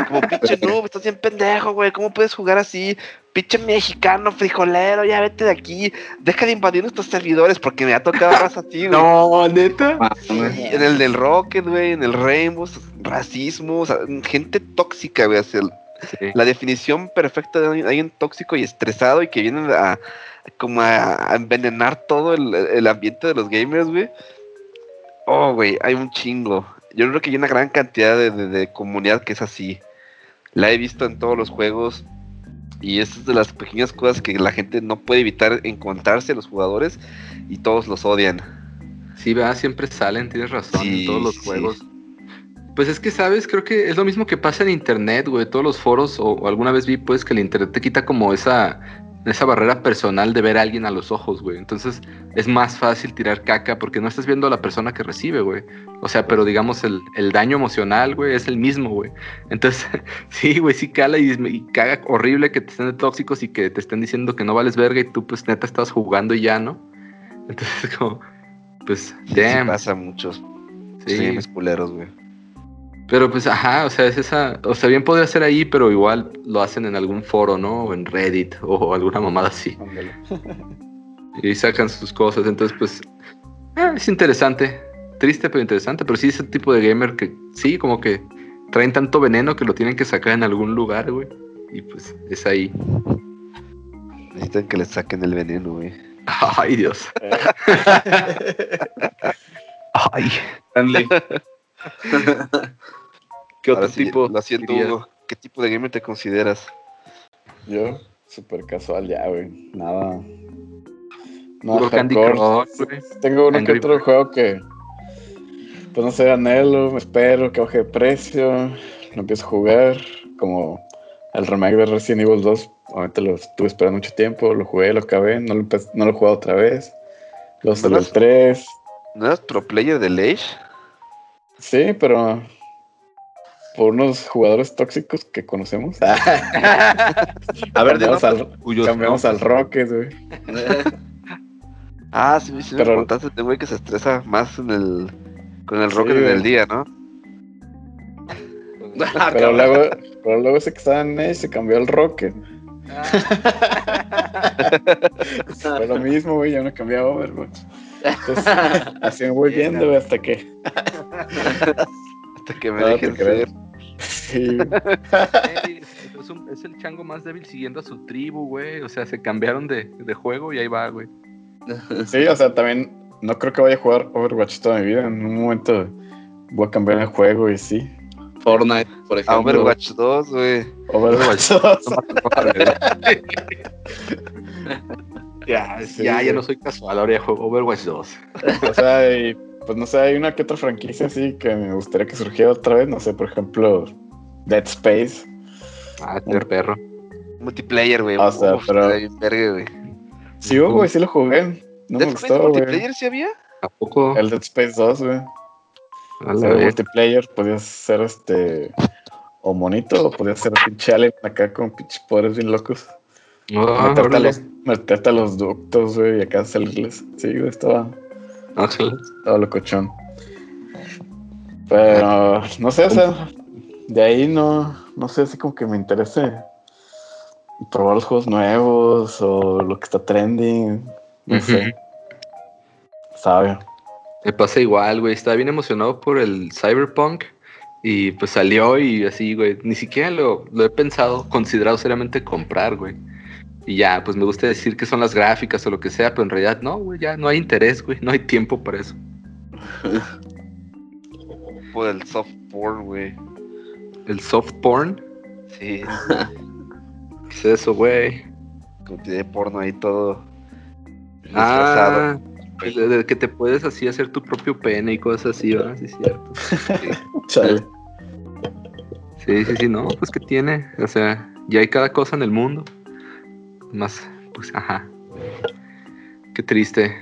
Como 0.07 0.21
pinche 0.21 0.57
noob, 0.61 0.85
estás 0.85 1.03
bien 1.03 1.15
pendejo, 1.15 1.73
güey. 1.73 1.91
¿Cómo 1.91 2.13
puedes 2.13 2.33
jugar 2.33 2.57
así? 2.57 2.97
Pinche 3.33 3.57
mexicano, 3.57 4.31
frijolero, 4.31 5.03
ya 5.03 5.21
vete 5.21 5.45
de 5.45 5.51
aquí. 5.51 5.93
Deja 6.19 6.45
de 6.45 6.53
invadir 6.53 6.83
nuestros 6.83 7.07
servidores 7.07 7.59
porque 7.59 7.85
me 7.85 7.93
ha 7.93 8.03
tocado 8.03 8.31
raza 8.39 8.61
así, 8.61 8.87
güey. 8.87 8.89
No, 8.89 9.47
neta. 9.47 9.97
Sí, 10.21 10.39
en 10.39 10.81
el 10.81 10.97
del 10.97 11.13
Rocket, 11.13 11.65
güey, 11.65 11.91
en 11.91 12.03
el 12.03 12.13
Rainbow, 12.13 12.67
racismo, 13.01 13.81
o 13.81 13.85
sea, 13.85 13.97
gente 14.23 14.59
tóxica, 14.59 15.25
güey, 15.25 15.41
Sí. 15.43 16.29
la 16.35 16.45
definición 16.45 17.09
perfecta 17.09 17.59
de 17.59 17.81
alguien 17.81 18.11
tóxico 18.19 18.55
y 18.55 18.61
estresado 18.61 19.23
y 19.23 19.29
que 19.29 19.41
viene 19.41 19.73
a 19.73 19.97
como 20.57 20.81
a, 20.81 21.31
a 21.31 21.35
envenenar 21.35 22.03
todo 22.07 22.33
el, 22.33 22.53
el 22.53 22.85
ambiente 22.87 23.27
de 23.27 23.33
los 23.33 23.49
gamers, 23.49 23.87
güey. 23.87 24.09
Oh, 25.25 25.53
güey, 25.53 25.77
hay 25.81 25.93
un 25.93 26.09
chingo. 26.11 26.65
Yo 26.95 27.07
creo 27.09 27.21
que 27.21 27.29
hay 27.29 27.35
una 27.35 27.47
gran 27.47 27.69
cantidad 27.69 28.17
de, 28.17 28.31
de- 28.31 28.47
de 28.47 28.71
comunidad 28.73 29.23
que 29.23 29.33
es 29.33 29.41
así. 29.41 29.79
La 30.53 30.71
he 30.71 30.77
visto 30.77 31.05
en 31.05 31.19
todos 31.19 31.37
los 31.37 31.49
juegos. 31.49 32.05
Y 32.79 32.99
es 32.99 33.25
de 33.25 33.33
las 33.33 33.51
pequeñas 33.53 33.91
cosas 33.91 34.21
que 34.21 34.37
la 34.37 34.51
gente 34.51 34.81
no 34.81 34.99
puede 34.99 35.21
evitar 35.21 35.61
encontrarse 35.63 36.35
los 36.35 36.45
jugadores 36.47 36.99
y 37.49 37.57
todos 37.57 37.87
los 37.87 38.05
odian. 38.05 38.39
Sí, 39.15 39.33
va, 39.33 39.55
siempre 39.55 39.87
salen, 39.87 40.29
tienes 40.29 40.51
razón, 40.51 40.81
Sí, 40.83 41.01
en 41.01 41.05
todos 41.07 41.23
los 41.23 41.35
sí. 41.35 41.41
juegos. 41.43 41.83
Pues 42.75 42.87
es 42.87 42.99
que, 42.99 43.09
¿sabes? 43.09 43.47
Creo 43.47 43.63
que 43.63 43.89
es 43.89 43.97
lo 43.97 44.05
mismo 44.05 44.27
que 44.27 44.37
pasa 44.37 44.61
en 44.61 44.69
internet, 44.69 45.27
güey. 45.27 45.49
Todos 45.49 45.65
los 45.65 45.79
foros, 45.79 46.19
o, 46.19 46.33
o 46.33 46.47
alguna 46.47 46.71
vez 46.71 46.85
vi, 46.85 46.97
pues, 46.97 47.25
que 47.25 47.33
el 47.33 47.39
internet 47.39 47.71
te 47.71 47.81
quita 47.81 48.05
como 48.05 48.31
esa, 48.31 48.79
esa 49.31 49.45
barrera 49.45 49.81
personal 49.83 50.33
de 50.33 50.41
ver 50.41 50.57
a 50.57 50.61
alguien 50.61 50.85
a 50.85 50.91
los 50.91 51.11
ojos, 51.11 51.41
güey. 51.41 51.57
Entonces, 51.57 52.01
es 52.35 52.47
más 52.47 52.77
fácil 52.77 53.13
tirar 53.13 53.43
caca 53.43 53.77
porque 53.79 53.99
no 53.99 54.07
estás 54.07 54.25
viendo 54.25 54.47
a 54.47 54.49
la 54.49 54.61
persona 54.61 54.93
que 54.93 55.03
recibe, 55.03 55.41
güey. 55.41 55.63
O 56.01 56.07
sea, 56.07 56.27
pero 56.27 56.45
digamos, 56.45 56.83
el, 56.83 57.01
el 57.15 57.31
daño 57.31 57.57
emocional, 57.57 58.15
güey, 58.15 58.35
es 58.35 58.47
el 58.47 58.57
mismo, 58.57 58.89
güey. 58.89 59.11
Entonces, 59.49 59.87
sí, 60.29 60.59
güey, 60.59 60.73
sí 60.75 60.89
cala 60.89 61.17
y, 61.17 61.31
y 61.31 61.61
caga 61.73 62.01
horrible 62.07 62.51
que 62.51 62.61
te 62.61 62.71
estén 62.71 62.87
de 62.87 62.93
tóxicos 62.93 63.43
y 63.43 63.47
que 63.49 63.69
te 63.69 63.79
estén 63.79 64.01
diciendo 64.01 64.35
que 64.35 64.43
no 64.43 64.53
vales 64.53 64.75
verga 64.75 64.99
y 65.01 65.11
tú, 65.11 65.25
pues, 65.25 65.47
neta, 65.47 65.65
estás 65.65 65.91
jugando 65.91 66.33
y 66.33 66.41
ya, 66.41 66.59
¿no? 66.59 66.77
Entonces, 67.49 67.95
como, 67.97 68.19
pues, 68.85 69.15
Sí, 69.25 69.33
sí 69.35 69.41
damn. 69.41 69.67
pasa 69.67 69.91
a 69.91 69.95
muchos. 69.95 70.43
Sí. 71.05 71.17
Sí, 71.17 71.31
mis 71.31 71.47
culeros, 71.47 71.91
güey. 71.91 72.07
Pero 73.07 73.31
pues, 73.31 73.47
ajá, 73.47 73.85
o 73.85 73.89
sea, 73.89 74.05
es 74.05 74.17
esa, 74.17 74.59
o 74.63 74.75
sea, 74.75 74.89
bien 74.89 75.03
podría 75.03 75.27
ser 75.27 75.43
ahí, 75.43 75.63
pero 75.63 75.91
igual 75.91 76.31
lo 76.45 76.61
hacen 76.61 76.85
en 76.85 76.95
algún 76.95 77.23
foro, 77.23 77.57
¿no? 77.57 77.85
O 77.85 77.93
en 77.93 78.05
Reddit 78.05 78.55
o 78.61 78.93
alguna 78.93 79.21
mamada 79.21 79.47
así. 79.47 79.77
Ándale. 79.79 80.11
Y 81.43 81.53
sacan 81.53 81.87
sus 81.87 82.11
cosas, 82.11 82.47
entonces 82.47 82.75
pues, 82.79 82.99
ah, 83.75 83.93
es 83.95 84.07
interesante. 84.07 84.81
Triste, 85.19 85.49
pero 85.49 85.61
interesante, 85.61 86.03
pero 86.03 86.17
sí 86.17 86.29
ese 86.29 86.43
tipo 86.43 86.73
de 86.73 86.87
gamer 86.87 87.15
que 87.15 87.31
sí, 87.53 87.77
como 87.77 88.01
que 88.01 88.21
traen 88.71 88.91
tanto 88.91 89.19
veneno 89.19 89.55
que 89.55 89.65
lo 89.65 89.73
tienen 89.73 89.95
que 89.95 90.05
sacar 90.05 90.33
en 90.33 90.43
algún 90.43 90.75
lugar, 90.75 91.11
güey. 91.11 91.27
Y 91.71 91.81
pues 91.81 92.15
es 92.29 92.45
ahí. 92.45 92.71
Necesitan 94.33 94.67
que 94.67 94.77
le 94.77 94.85
saquen 94.85 95.23
el 95.23 95.33
veneno, 95.33 95.73
güey. 95.73 95.93
Ay, 96.57 96.75
Dios. 96.75 97.07
Ay. 100.11 100.31
Stanley. 100.69 101.07
¿Qué 103.67 103.73
otro 103.73 103.89
sí, 103.89 104.05
tipo? 104.05 104.29
Hugo. 104.85 105.09
¿Qué 105.27 105.35
tipo 105.35 105.61
de 105.61 105.69
gamer 105.69 105.91
te 105.91 105.99
consideras? 105.99 106.65
Yo, 107.65 107.99
súper 108.25 108.65
casual 108.65 109.09
ya, 109.09 109.27
güey. 109.27 109.49
Nada. 109.73 110.21
Puro 111.59 111.89
Candy. 111.89 112.15
Crush. 112.15 112.65
Tengo 113.21 113.49
uno 113.49 113.57
Angry 113.57 113.73
que 113.73 113.85
otro 113.85 113.99
juego 113.99 114.31
que, 114.31 114.61
pues 115.93 116.05
no 116.05 116.11
sé, 116.13 116.31
anhelo, 116.31 116.91
me 116.91 116.99
espero 116.99 117.51
que 117.51 117.59
baje 117.59 117.79
de 117.79 117.83
precio, 117.83 118.69
lo 119.13 119.19
empiezo 119.19 119.43
a 119.45 119.49
jugar, 119.49 119.97
como 120.39 120.79
el 121.33 121.45
remake 121.45 121.75
de 121.75 121.85
Resident 121.87 122.21
Evil 122.21 122.41
2, 122.41 122.71
obviamente 122.87 123.19
lo 123.19 123.35
estuve 123.35 123.67
esperando 123.67 123.97
mucho 123.97 124.13
tiempo, 124.13 124.53
lo 124.53 124.63
jugué, 124.63 124.93
lo 124.93 125.01
acabé, 125.01 125.41
no 125.41 125.55
lo, 125.55 125.65
no 125.93 126.05
lo 126.05 126.11
he 126.11 126.13
jugado 126.13 126.37
otra 126.37 126.53
vez, 126.53 126.93
los 127.63 127.81
de 127.81 127.89
¿No 127.89 127.95
lo 127.95 127.99
los 127.99 128.07
has- 128.07 128.13
3, 128.13 128.65
¿No 129.15 129.25
eras 129.25 129.41
pro 129.41 129.67
player 129.67 129.99
de 129.99 130.07
Age? 130.31 130.55
sí, 131.59 131.93
pero 131.99 132.41
por 133.77 133.93
unos 133.93 134.27
jugadores 134.27 134.75
tóxicos 134.75 135.23
que 135.25 135.45
conocemos. 135.45 135.97
A 136.01 137.83
ver, 137.83 137.91
cambiamos 137.93 138.23
al, 138.23 138.57
Cuyos 138.59 138.87
cambiamos 138.87 139.23
al 139.23 139.39
Rocket, 139.39 139.87
güey. 139.89 140.09
Ah, 142.11 142.39
sí, 142.41 142.53
sí 142.61 142.73
me 142.75 142.83
Pero- 142.83 142.95
contaste 142.95 143.41
güey 143.41 143.57
que 143.57 143.67
se 143.67 143.75
estresa 143.75 144.23
más 144.25 144.57
en 144.59 144.71
el, 144.71 145.11
con 145.65 145.81
el 145.81 145.91
Sí, 145.91 145.97
rocket 145.97 146.15
en 146.15 146.21
güey. 146.23 146.33
el 146.35 146.43
día, 146.43 146.65
¿no? 146.65 146.83
Ah, 149.15 149.29
Pero 149.31 149.51
luego, 149.51 149.95
pero 150.23 150.39
luego 150.39 150.57
ese 150.57 150.71
que 150.71 150.79
estaba 150.79 151.01
en 151.01 151.19
Edge 151.19 151.35
se 151.35 151.49
cambió 151.51 151.77
al 151.77 151.85
Rocket. 151.85 152.33
Fue 155.59 155.85
lo 155.85 155.99
mismo, 155.99 156.33
güey, 156.35 156.53
ya 156.53 156.63
no 156.63 156.73
cambié 156.73 156.97
a 156.97 157.05
Overwatch. 157.05 157.59
Entonces, 158.03 158.45
así 159.03 159.23
me 159.25 159.29
voy 159.31 159.49
Bien, 159.53 159.71
viendo, 159.71 159.85
güey, 159.87 159.97
hasta 159.97 160.17
que. 160.17 160.51
Hasta 160.63 162.59
que 162.59 162.71
me 162.71 162.81
No, 162.81 162.87
dejen 162.87 163.15
ser. 163.15 163.47
Sí, 164.27 164.57
es, 166.19 166.29
un- 166.29 166.47
es 166.51 166.63
el 166.63 166.77
chango 166.77 167.03
más 167.03 167.23
débil 167.23 167.45
siguiendo 167.45 167.79
a 167.79 167.83
su 167.83 168.05
tribu, 168.05 168.47
güey. 168.47 168.81
O 168.81 168.89
sea, 168.89 169.05
se 169.05 169.21
cambiaron 169.21 169.67
de, 169.67 169.85
de 169.99 170.13
juego 170.13 170.53
y 170.53 170.59
ahí 170.59 170.67
va, 170.67 170.89
güey. 170.89 171.07
Sí, 172.05 172.25
o 172.27 172.35
sea, 172.35 172.53
también 172.53 172.91
no 173.21 173.37
creo 173.39 173.53
que 173.53 173.61
vaya 173.61 173.75
a 173.75 173.79
jugar 173.79 174.09
Overwatch 174.13 174.59
toda 174.59 174.79
mi 174.79 174.87
vida. 174.87 175.05
En 175.07 175.25
un 175.25 175.35
momento 175.41 175.87
voy 176.51 176.67
a 176.67 176.71
cambiar 176.71 176.99
el 176.99 177.07
juego 177.07 177.49
y 177.49 177.57
sí. 177.57 177.89
Fortnite, 178.41 178.89
por 179.07 179.17
A 179.17 179.21
ejemplo. 179.21 179.51
Overwatch 179.51 179.91
2, 179.91 180.29
güey. 180.29 180.65
Overwatch 180.93 181.51
2. 181.51 181.77
Ya, 185.47 185.79
Sí, 185.81 186.03
ya, 186.03 186.21
ya 186.21 186.33
no 186.33 186.41
soy 186.43 186.57
casual, 186.59 186.99
ahora 186.99 187.13
ya 187.13 187.19
juego 187.21 187.45
Overwatch 187.47 187.85
2. 187.85 188.17
O 188.69 188.73
sea, 188.73 189.17
y, 189.17 189.33
pues 189.67 189.77
no 189.77 189.85
sé, 189.85 189.99
hay 189.99 190.15
una 190.15 190.33
que 190.33 190.41
otra 190.41 190.57
franquicia 190.57 191.05
así 191.05 191.33
que 191.33 191.55
me 191.55 191.73
gustaría 191.73 192.07
que 192.07 192.15
surgiera 192.15 192.51
otra 192.51 192.75
vez. 192.75 192.87
No 192.87 192.99
sé, 192.99 193.13
por 193.13 193.29
ejemplo, 193.29 193.85
Dead 194.45 194.63
Space. 194.65 195.25
Ah, 196.01 196.17
este 196.25 196.39
perro. 196.45 196.75
Multiplayer, 197.39 198.01
güey. 198.01 198.17
O 198.17 198.31
sea, 198.31 198.55
Uf, 198.55 198.63
pero- 198.67 198.87
verga, 199.19 199.51
güey. 199.51 199.65
Sí, 200.39 200.59
hubo, 200.59 200.71
güey, 200.73 200.89
sí 200.89 200.99
lo 200.99 201.07
jugué. 201.07 201.63
No 201.89 201.99
me 201.99 202.05
¿Dead 202.05 202.15
Space 202.15 202.33
gustó, 202.33 202.49
güey. 202.49 202.61
multiplayer 202.61 202.93
sí 202.93 203.05
había? 203.05 203.27
¿A 203.61 203.69
poco? 203.69 204.17
El 204.17 204.29
Dead 204.29 204.41
Space 204.41 204.73
2, 204.75 205.01
güey. 205.03 205.19
O 206.25 206.37
sea, 206.39 206.53
multiplayer 206.55 207.27
podías 207.35 207.61
ser 207.61 208.01
este. 208.01 208.71
O 209.41 209.53
monito, 209.53 210.07
o 210.07 210.11
podías 210.11 210.39
ser 210.39 210.51
pinche 210.65 210.93
alien 210.93 211.13
acá 211.23 211.53
con 211.53 211.71
pinches 211.75 212.01
poderes 212.09 212.35
bien 212.35 212.51
locos. 212.51 212.87
Ah, 213.55 213.87
meterte, 213.89 214.17
a 214.17 214.19
los, 214.19 214.41
meterte 214.65 215.09
a 215.09 215.13
los 215.13 215.37
ductos, 215.37 215.97
güey, 215.97 216.19
y 216.19 216.21
acá 216.21 216.43
salirles. 216.43 217.03
Sí, 217.17 217.33
güey, 217.37 217.47
estaba, 217.49 217.87
Ángel. 218.57 218.97
estaba 219.19 219.37
locochón. 219.37 219.91
Pero, 221.69 222.41
no 222.59 222.71
sé, 222.71 222.85
o 222.85 222.89
sea, 222.89 223.29
de 223.87 224.01
ahí 224.01 224.27
no, 224.27 224.75
no 224.95 225.07
sé, 225.07 225.23
así 225.23 225.37
como 225.37 225.53
que 225.53 225.65
me 225.65 225.77
interese 225.77 226.33
probar 227.71 227.95
los 227.95 228.05
juegos 228.05 228.27
nuevos 228.27 229.21
o 229.21 229.61
lo 229.61 229.79
que 229.79 229.85
está 229.85 229.99
trending. 229.99 230.83
No 231.25 231.41
sé, 231.41 231.75
sabe. 233.15 233.57
Me 234.23 234.33
pasa 234.33 234.59
igual, 234.59 235.01
güey. 235.01 235.13
Estaba 235.13 235.35
bien 235.35 235.49
emocionado 235.49 235.99
por 235.99 236.17
el 236.17 236.51
Cyberpunk. 236.53 237.25
Y 237.83 238.11
pues 238.13 238.31
salió 238.31 238.77
y 238.77 239.05
así, 239.05 239.35
güey. 239.35 239.57
Ni 239.63 239.75
siquiera 239.75 240.09
lo, 240.11 240.45
lo 240.51 240.65
he 240.65 240.69
pensado, 240.69 241.27
considerado 241.29 241.77
seriamente 241.77 242.23
comprar, 242.23 242.75
güey. 242.75 242.95
Y 243.67 243.75
ya, 243.75 244.01
pues 244.03 244.15
me 244.15 244.23
gusta 244.23 244.47
decir 244.47 244.77
que 244.77 244.85
son 244.85 245.01
las 245.01 245.13
gráficas 245.13 245.67
o 245.67 245.69
lo 245.69 245.79
que 245.79 245.89
sea, 245.89 246.11
pero 246.11 246.23
en 246.23 246.29
realidad 246.29 246.61
no, 246.61 246.77
güey. 246.77 246.99
Ya 246.99 247.17
no 247.17 247.27
hay 247.27 247.37
interés, 247.37 247.83
güey. 247.83 247.99
No 248.01 248.11
hay 248.11 248.19
tiempo 248.19 248.63
para 248.63 248.79
eso. 248.79 248.95
Por 251.73 251.89
el 251.89 252.01
soft 252.03 252.31
porn, 252.49 252.85
güey. 252.85 253.13
El 254.07 254.21
soft 254.21 254.53
porn. 254.61 255.01
Sí, 255.59 255.81
¿Qué 257.29 257.37
es 257.37 257.45
eso, 257.45 257.73
güey? 257.73 258.25
como 258.85 259.03
tiene 259.03 259.25
porno 259.25 259.59
ahí 259.59 259.73
todo. 259.73 260.23
disfrazado. 261.23 262.01
Ah, 262.01 262.19
el 262.63 262.73
de, 262.73 262.87
de 262.87 263.05
que 263.05 263.15
te 263.17 263.27
puedes 263.27 263.65
así 263.65 263.87
hacer 263.87 264.07
tu 264.09 264.23
propio 264.23 264.57
pene 264.57 264.93
y 264.93 264.97
cosas 264.97 265.37
así, 265.37 265.53
¿verdad? 265.53 265.75
Sí, 265.77 265.85
es 265.85 265.97
cierto. 265.97 266.33
Chale. 267.27 267.63
Sí, 269.25 269.43
sí, 269.43 269.53
sí, 269.59 269.67
no, 269.67 269.89
pues 269.89 270.09
que 270.09 270.21
tiene. 270.21 270.65
O 270.79 270.87
sea, 270.87 271.29
ya 271.49 271.59
hay 271.59 271.67
cada 271.67 271.91
cosa 271.91 272.15
en 272.15 272.23
el 272.23 272.31
mundo. 272.31 272.63
Más, 273.71 274.07
pues, 274.33 274.51
ajá. 274.55 274.87
Qué 276.35 276.43
triste. 276.43 276.95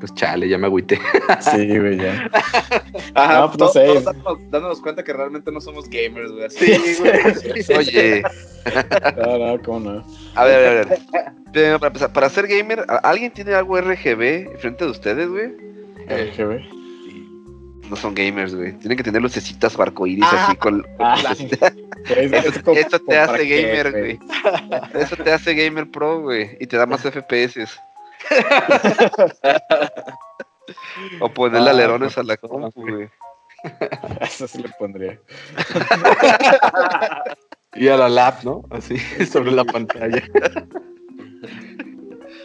Pues 0.00 0.12
chale, 0.14 0.48
ya 0.48 0.58
me 0.58 0.66
agüité. 0.66 0.98
Sí, 1.40 1.78
güey, 1.78 1.96
ya. 1.96 2.28
Ajá, 3.14 3.40
No, 3.42 3.46
pues, 3.52 3.58
no 3.60 3.68
sé. 3.68 3.84
todos 3.86 4.04
dándonos, 4.04 4.50
dándonos 4.50 4.80
cuenta 4.80 5.04
que 5.04 5.12
realmente 5.12 5.52
no 5.52 5.60
somos 5.60 5.88
gamers, 5.88 6.32
güey. 6.32 6.44
Así, 6.46 6.96
güey. 6.98 7.78
Oye, 7.78 8.22
No, 9.16 9.38
no, 9.38 9.62
cómo 9.62 9.78
no. 9.92 10.04
a 10.34 10.44
ver, 10.44 10.56
a 10.56 10.58
ver, 10.72 10.86
a 10.86 10.88
ver. 10.88 10.98
Primero, 11.52 11.78
Para, 11.78 11.86
empezar, 11.88 12.12
para 12.12 12.28
ser 12.30 12.48
gamer, 12.48 12.80
¿a- 12.88 12.96
¿alguien 12.96 13.32
tiene 13.32 13.54
algo 13.54 13.80
RGB 13.80 14.58
frente 14.58 14.84
de 14.84 14.90
ustedes, 14.90 15.28
güey? 15.28 15.52
RGB. 16.08 16.81
No 17.92 17.96
son 17.96 18.14
gamers, 18.14 18.54
güey. 18.54 18.72
Tienen 18.78 18.96
que 18.96 19.02
tener 19.04 19.20
lucecitas 19.20 19.78
arcoíris 19.78 20.24
Ah. 20.26 20.46
así 20.46 20.56
con. 20.56 20.82
Ah, 20.98 21.14
Eso, 22.06 22.48
es 22.48 22.62
como- 22.62 22.78
eso 22.78 22.98
te 23.00 23.18
hace 23.18 23.46
qué, 23.46 23.62
gamer, 23.66 23.90
güey. 23.92 24.18
Eso 24.94 25.14
te 25.16 25.30
hace 25.30 25.54
gamer 25.54 25.90
pro, 25.90 26.22
güey. 26.22 26.56
Y 26.58 26.66
te 26.66 26.78
da 26.78 26.86
más 26.86 27.02
FPS. 27.06 27.68
o 31.20 31.28
ponerle 31.28 31.68
Ah, 31.68 31.72
alerones 31.72 32.12
a 32.12 32.22
pues, 32.22 32.26
la 32.28 32.36
compu, 32.38 32.80
güey. 32.80 33.10
Eso 34.22 34.48
sí 34.48 34.62
le 34.62 34.70
pondría. 34.78 35.18
Y 37.74 37.88
a 37.88 37.96
la 37.98 38.08
lap, 38.08 38.42
¿no? 38.42 38.62
Así, 38.70 38.96
sobre 39.26 39.50
la 39.52 39.64
pantalla. 39.64 40.22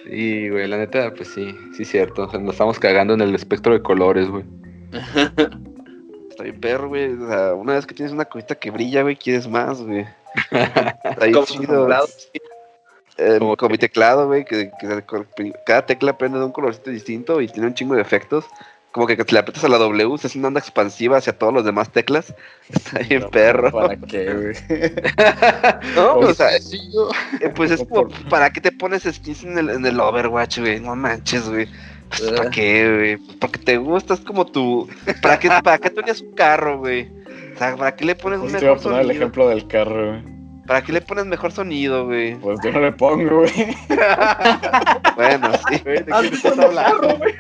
Sí, 0.09 0.49
güey, 0.49 0.67
la 0.67 0.75
neta, 0.77 1.13
pues 1.13 1.29
sí, 1.29 1.55
sí 1.73 1.83
es 1.83 1.89
cierto. 1.89 2.23
O 2.25 2.29
sea, 2.29 2.37
nos 2.41 2.55
estamos 2.55 2.79
cagando 2.79 3.13
en 3.13 3.21
el 3.21 3.33
espectro 3.33 3.71
de 3.71 3.81
colores, 3.81 4.27
güey. 4.29 4.43
Está 6.29 6.43
bien 6.43 6.59
perro, 6.59 6.89
güey. 6.89 7.13
O 7.13 7.27
sea, 7.27 7.53
una 7.53 7.73
vez 7.73 7.85
que 7.85 7.95
tienes 7.95 8.13
una 8.13 8.25
cosita 8.25 8.55
que 8.55 8.71
brilla, 8.71 9.01
güey, 9.01 9.15
quieres 9.15 9.47
más, 9.47 9.81
güey. 9.81 10.05
Está 10.51 11.25
bien 11.25 11.43
chido. 11.45 11.87
Eh, 13.17 13.37
Como 13.39 13.57
con 13.57 13.71
mi 13.71 13.79
teclado, 13.79 14.27
güey, 14.27 14.45
que, 14.45 14.69
que 14.79 15.03
cada 15.65 15.85
tecla 15.85 16.17
prende 16.17 16.37
de 16.37 16.45
un 16.45 16.51
colorcito 16.51 16.91
distinto 16.91 17.41
y 17.41 17.47
tiene 17.47 17.67
un 17.67 17.73
chingo 17.73 17.95
de 17.95 18.01
efectos. 18.01 18.45
Como 18.91 19.05
que 19.05 19.15
si 19.15 19.31
le 19.33 19.39
aprietas 19.39 19.63
a 19.63 19.67
la 19.67 19.77
W, 19.77 20.17
se 20.17 20.27
hace 20.27 20.39
una 20.39 20.47
onda 20.47 20.59
expansiva 20.59 21.17
hacia 21.17 21.37
todos 21.37 21.53
los 21.53 21.65
demás 21.65 21.91
teclas. 21.91 22.33
Está 22.69 22.99
bien 22.99 23.29
perro. 23.29 23.71
¿Para 23.71 23.95
qué, 23.95 24.33
güey? 24.33 24.55
No, 25.95 26.13
Oye, 26.13 26.31
o 26.31 26.33
sea, 26.33 26.55
eh, 26.55 27.49
pues 27.55 27.71
es 27.71 27.83
como, 27.87 28.07
¿para 28.29 28.51
qué 28.51 28.61
te 28.61 28.71
pones 28.71 29.03
skins 29.03 29.43
en 29.43 29.57
el, 29.57 29.69
en 29.69 29.85
el 29.85 29.99
Overwatch, 29.99 30.59
güey? 30.59 30.79
No 30.79 30.95
manches, 30.95 31.49
güey. 31.49 31.67
¿Para 32.35 32.49
qué, 32.49 32.95
güey? 32.95 33.17
Pues, 33.17 33.37
Porque 33.37 33.59
te 33.59 33.77
gusta, 33.77 34.13
es 34.13 34.21
como 34.21 34.45
tu... 34.45 34.87
¿Para 35.21 35.37
qué, 35.39 35.49
para 35.63 35.77
qué 35.77 35.89
tenías 35.89 36.21
un 36.21 36.33
carro, 36.33 36.79
güey? 36.79 37.09
O 37.55 37.57
sea, 37.57 37.75
¿para 37.75 37.95
qué 37.95 38.05
le 38.05 38.15
pones 38.15 38.39
un 38.39 38.49
Pues 38.49 38.55
a 38.55 38.65
mejor 38.65 38.81
poner 38.81 38.99
el 38.99 39.05
sonido? 39.07 39.21
ejemplo 39.23 39.49
del 39.49 39.67
carro, 39.67 40.07
güey. 40.11 40.37
¿Para 40.67 40.81
qué 40.81 40.91
le 40.91 41.01
pones 41.01 41.25
mejor 41.25 41.51
sonido, 41.53 42.05
güey? 42.05 42.35
Pues 42.35 42.59
yo 42.63 42.71
no 42.73 42.81
le 42.81 42.91
pongo, 42.91 43.37
güey. 43.39 43.51
Bueno, 45.15 45.51
sí. 45.69 45.79
¿de 45.79 46.05
¿Has 46.11 46.27
qué 46.27 46.35
estás 46.35 46.59
hablando? 46.59 47.01
carro, 47.07 47.17
güey? 47.17 47.33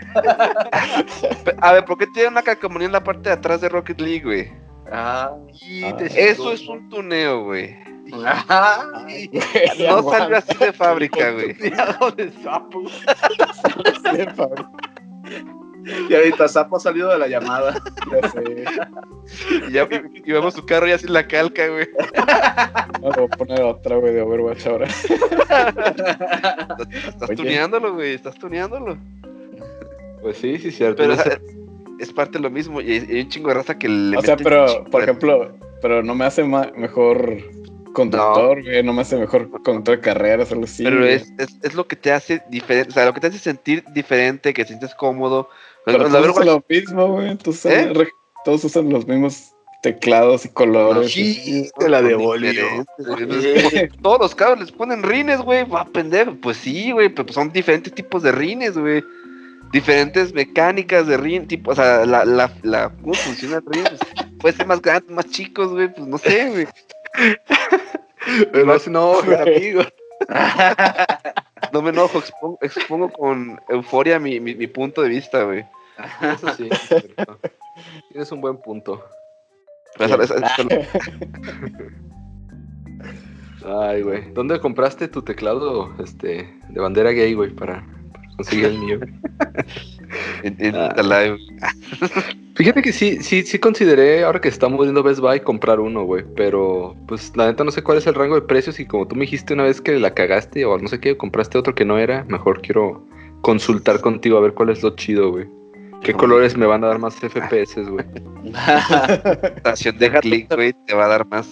A 1.61 1.73
ver, 1.73 1.85
¿por 1.85 1.97
qué 1.97 2.07
tiene 2.07 2.29
una 2.29 2.41
calcomanía 2.41 2.87
en 2.87 2.91
la 2.93 3.03
parte 3.03 3.29
de 3.29 3.35
atrás 3.35 3.61
de 3.61 3.69
Rocket 3.69 3.99
League, 3.99 4.23
güey? 4.23 4.51
Ah. 4.91 5.31
Y 5.61 5.83
Ah. 5.83 5.95
Eso 6.15 6.51
es 6.51 6.67
un 6.67 6.89
tuneo, 6.89 7.43
güey. 7.43 7.75
Güey, 8.09 9.29
No 9.87 10.01
salió 10.09 10.37
así 10.37 10.57
de 10.57 10.73
fábrica, 10.73 11.31
güey. 11.31 11.53
De 11.53 12.31
sapo. 12.43 12.83
sí, 12.89 14.25
Pablo, 14.35 14.71
Y 16.09 16.15
ahorita 16.15 16.47
Sapo 16.47 16.77
ha 16.77 16.79
salido 16.79 17.09
de 17.09 17.19
la 17.19 17.27
llamada. 17.27 17.75
ya 18.11 18.29
sé. 18.29 18.65
Y, 19.69 19.73
ya, 19.73 19.83
y, 19.91 20.21
y 20.25 20.31
vemos 20.31 20.53
su 20.53 20.65
carro 20.65 20.87
ya 20.87 20.97
sin 20.97 21.11
la 21.13 21.27
calca, 21.27 21.67
güey. 21.67 21.87
No, 23.01 23.11
voy 23.11 23.25
a 23.25 23.37
poner 23.37 23.61
otra, 23.61 23.97
güey, 23.97 24.13
de 24.13 24.21
Overwatch 24.21 24.65
ahora. 24.65 24.87
Estás, 24.87 25.75
tuneándolo, 27.35 27.93
güey. 27.93 28.13
Estás 28.15 28.35
tuneándolo. 28.35 28.97
Pues 30.21 30.37
sí, 30.37 30.57
sí, 30.57 30.71
cierto. 30.71 31.03
Pero 31.03 31.15
es 31.99 32.11
parte 32.13 32.37
de 32.39 32.43
lo 32.43 32.49
mismo. 32.49 32.81
Y 32.81 32.91
hay, 32.93 33.21
un 33.21 33.29
chingo 33.29 33.49
de 33.49 33.55
raza 33.55 33.77
que 33.77 33.87
le 33.87 34.17
O 34.17 34.21
sea, 34.21 34.35
pero, 34.35 34.83
por 34.85 35.01
de- 35.01 35.05
ejemplo, 35.05 35.51
pero 35.81 36.01
no 36.03 36.15
me 36.15 36.25
hace 36.25 36.43
mejor 36.43 37.37
conductor, 37.97 38.63
güey. 38.63 38.83
No. 38.83 38.93
me 38.93 39.01
hace 39.01 39.17
mejor 39.17 39.49
conductor 39.63 39.95
de 39.97 40.01
carreras, 40.01 40.51
algo 40.51 40.65
así. 40.65 40.83
Pero 40.83 41.05
es, 41.05 41.31
es, 41.39 41.57
es 41.63 41.73
lo 41.73 41.87
que 41.87 41.95
te 41.95 42.11
hace 42.11 42.41
diferente. 42.49 42.89
O 42.91 42.93
sea, 42.93 43.05
lo 43.05 43.13
que 43.13 43.19
te 43.21 43.27
hace 43.27 43.39
sentir 43.39 43.83
diferente, 43.93 44.53
que 44.53 44.63
te 44.63 44.69
sientes 44.69 44.93
cómodo. 44.95 45.49
Pero 45.85 45.97
La 45.99 46.09
todos 46.09 46.29
usan 46.31 46.45
lo 46.45 46.65
mismo, 46.69 47.07
güey. 47.13 47.35
Todos, 47.37 47.65
usan- 47.65 47.71
¿Eh? 47.97 48.07
todos 48.45 48.63
usan 48.63 48.89
los 48.89 49.07
mismos 49.07 49.51
teclados 49.81 50.45
y 50.45 50.49
colores. 50.49 51.11
Sí, 51.11 51.69
te 51.79 51.89
la 51.89 52.01
devolvió. 52.01 52.85
Todos 54.01 54.19
los 54.19 54.35
cabros 54.35 54.59
les 54.59 54.71
ponen 54.71 55.03
rines, 55.03 55.39
güey. 55.41 55.63
Va 55.65 55.81
a 55.81 55.85
pendejo. 55.85 56.35
Pues 56.41 56.57
sí, 56.57 56.91
güey. 56.91 57.09
Pero 57.09 57.31
son 57.33 57.51
diferentes 57.51 57.93
tipos 57.93 58.23
de 58.23 58.31
rines, 58.31 58.77
güey. 58.77 59.03
Diferentes 59.71 60.33
mecánicas 60.33 61.07
de 61.07 61.17
rin, 61.17 61.45
tipo, 61.45 61.71
o 61.71 61.75
sea, 61.75 62.05
la, 62.05 62.23
la, 62.23 62.49
la, 62.63 62.89
¿cómo 63.01 63.13
funciona 63.15 63.57
el 63.57 63.63
rin? 63.65 63.83
Pues, 63.83 63.99
puede 64.39 64.55
ser 64.55 64.65
más 64.65 64.81
grandes, 64.81 65.11
más 65.11 65.29
chicos, 65.29 65.71
güey, 65.71 65.93
pues 65.93 66.07
no 66.07 66.17
sé, 66.17 66.49
güey. 66.51 66.67
Pero 68.51 68.65
no 68.65 68.79
se 68.79 68.89
enojen, 68.89 69.25
Güey. 69.25 69.55
amigo. 69.55 69.81
No 71.73 71.81
me 71.81 71.89
enojo, 71.89 72.19
expongo, 72.19 72.57
expongo 72.61 73.11
con 73.11 73.59
euforia 73.67 74.19
mi, 74.19 74.39
mi, 74.39 74.55
mi 74.55 74.67
punto 74.67 75.01
de 75.01 75.09
vista, 75.09 75.43
güey. 75.43 75.65
Eso 76.21 76.53
sí, 76.53 76.69
es. 76.71 77.05
Tienes 78.09 78.31
un 78.31 78.41
buen 78.41 78.57
punto. 78.57 79.03
Ay, 83.65 84.01
güey. 84.01 84.31
¿Dónde 84.33 84.59
compraste 84.59 85.07
tu 85.07 85.23
teclado 85.23 85.93
este, 86.01 86.49
de 86.69 86.79
bandera 86.79 87.11
gay, 87.11 87.33
güey, 87.33 87.49
para, 87.49 87.83
para 88.37 88.49
conseguir 88.49 88.65
el 88.65 88.77
mío? 88.79 88.99
en, 90.43 90.55
en 90.59 90.75
Ah. 90.75 90.93
la 90.97 91.21
live. 91.23 91.37
Fíjate 92.55 92.81
que 92.81 92.91
sí, 92.91 93.17
sí, 93.21 93.43
sí 93.43 93.59
consideré, 93.59 94.23
ahora 94.23 94.41
que 94.41 94.47
estamos 94.47 94.79
viendo 94.81 95.03
Best 95.03 95.19
Buy, 95.19 95.41
comprar 95.41 95.79
uno, 95.79 96.03
güey. 96.05 96.23
Pero, 96.35 96.95
pues, 97.07 97.31
la 97.35 97.45
neta 97.47 97.63
no 97.63 97.69
sé 97.71 97.83
cuál 97.83 97.99
es 97.99 98.07
el 98.07 98.15
rango 98.15 98.33
de 98.35 98.41
precios. 98.41 98.79
Y 98.79 98.85
como 98.85 99.07
tú 99.07 99.15
me 99.15 99.21
dijiste 99.21 99.53
una 99.53 99.63
vez 99.63 99.79
que 99.79 99.99
la 99.99 100.13
cagaste 100.15 100.65
o 100.65 100.77
no 100.79 100.87
sé 100.87 100.99
qué, 100.99 101.15
compraste 101.17 101.57
otro 101.59 101.75
que 101.75 101.85
no 101.85 101.99
era, 101.99 102.23
mejor 102.23 102.61
quiero 102.61 103.05
consultar 103.41 104.01
contigo 104.01 104.37
a 104.37 104.41
ver 104.41 104.53
cuál 104.53 104.69
es 104.69 104.81
lo 104.81 104.95
chido, 104.95 105.31
güey. 105.31 105.45
¿Qué 106.01 106.13
No. 106.13 106.17
colores 106.19 106.57
me 106.57 106.65
van 106.65 106.83
a 106.83 106.87
dar 106.87 106.97
más 106.99 107.15
FPS, 107.15 107.83
güey? 107.89 108.05
estación 109.57 109.97
de 109.99 110.11
click, 110.19 110.53
güey, 110.53 110.73
te 110.85 110.95
va 110.95 111.05
a 111.05 111.09
dar 111.09 111.27
más 111.27 111.47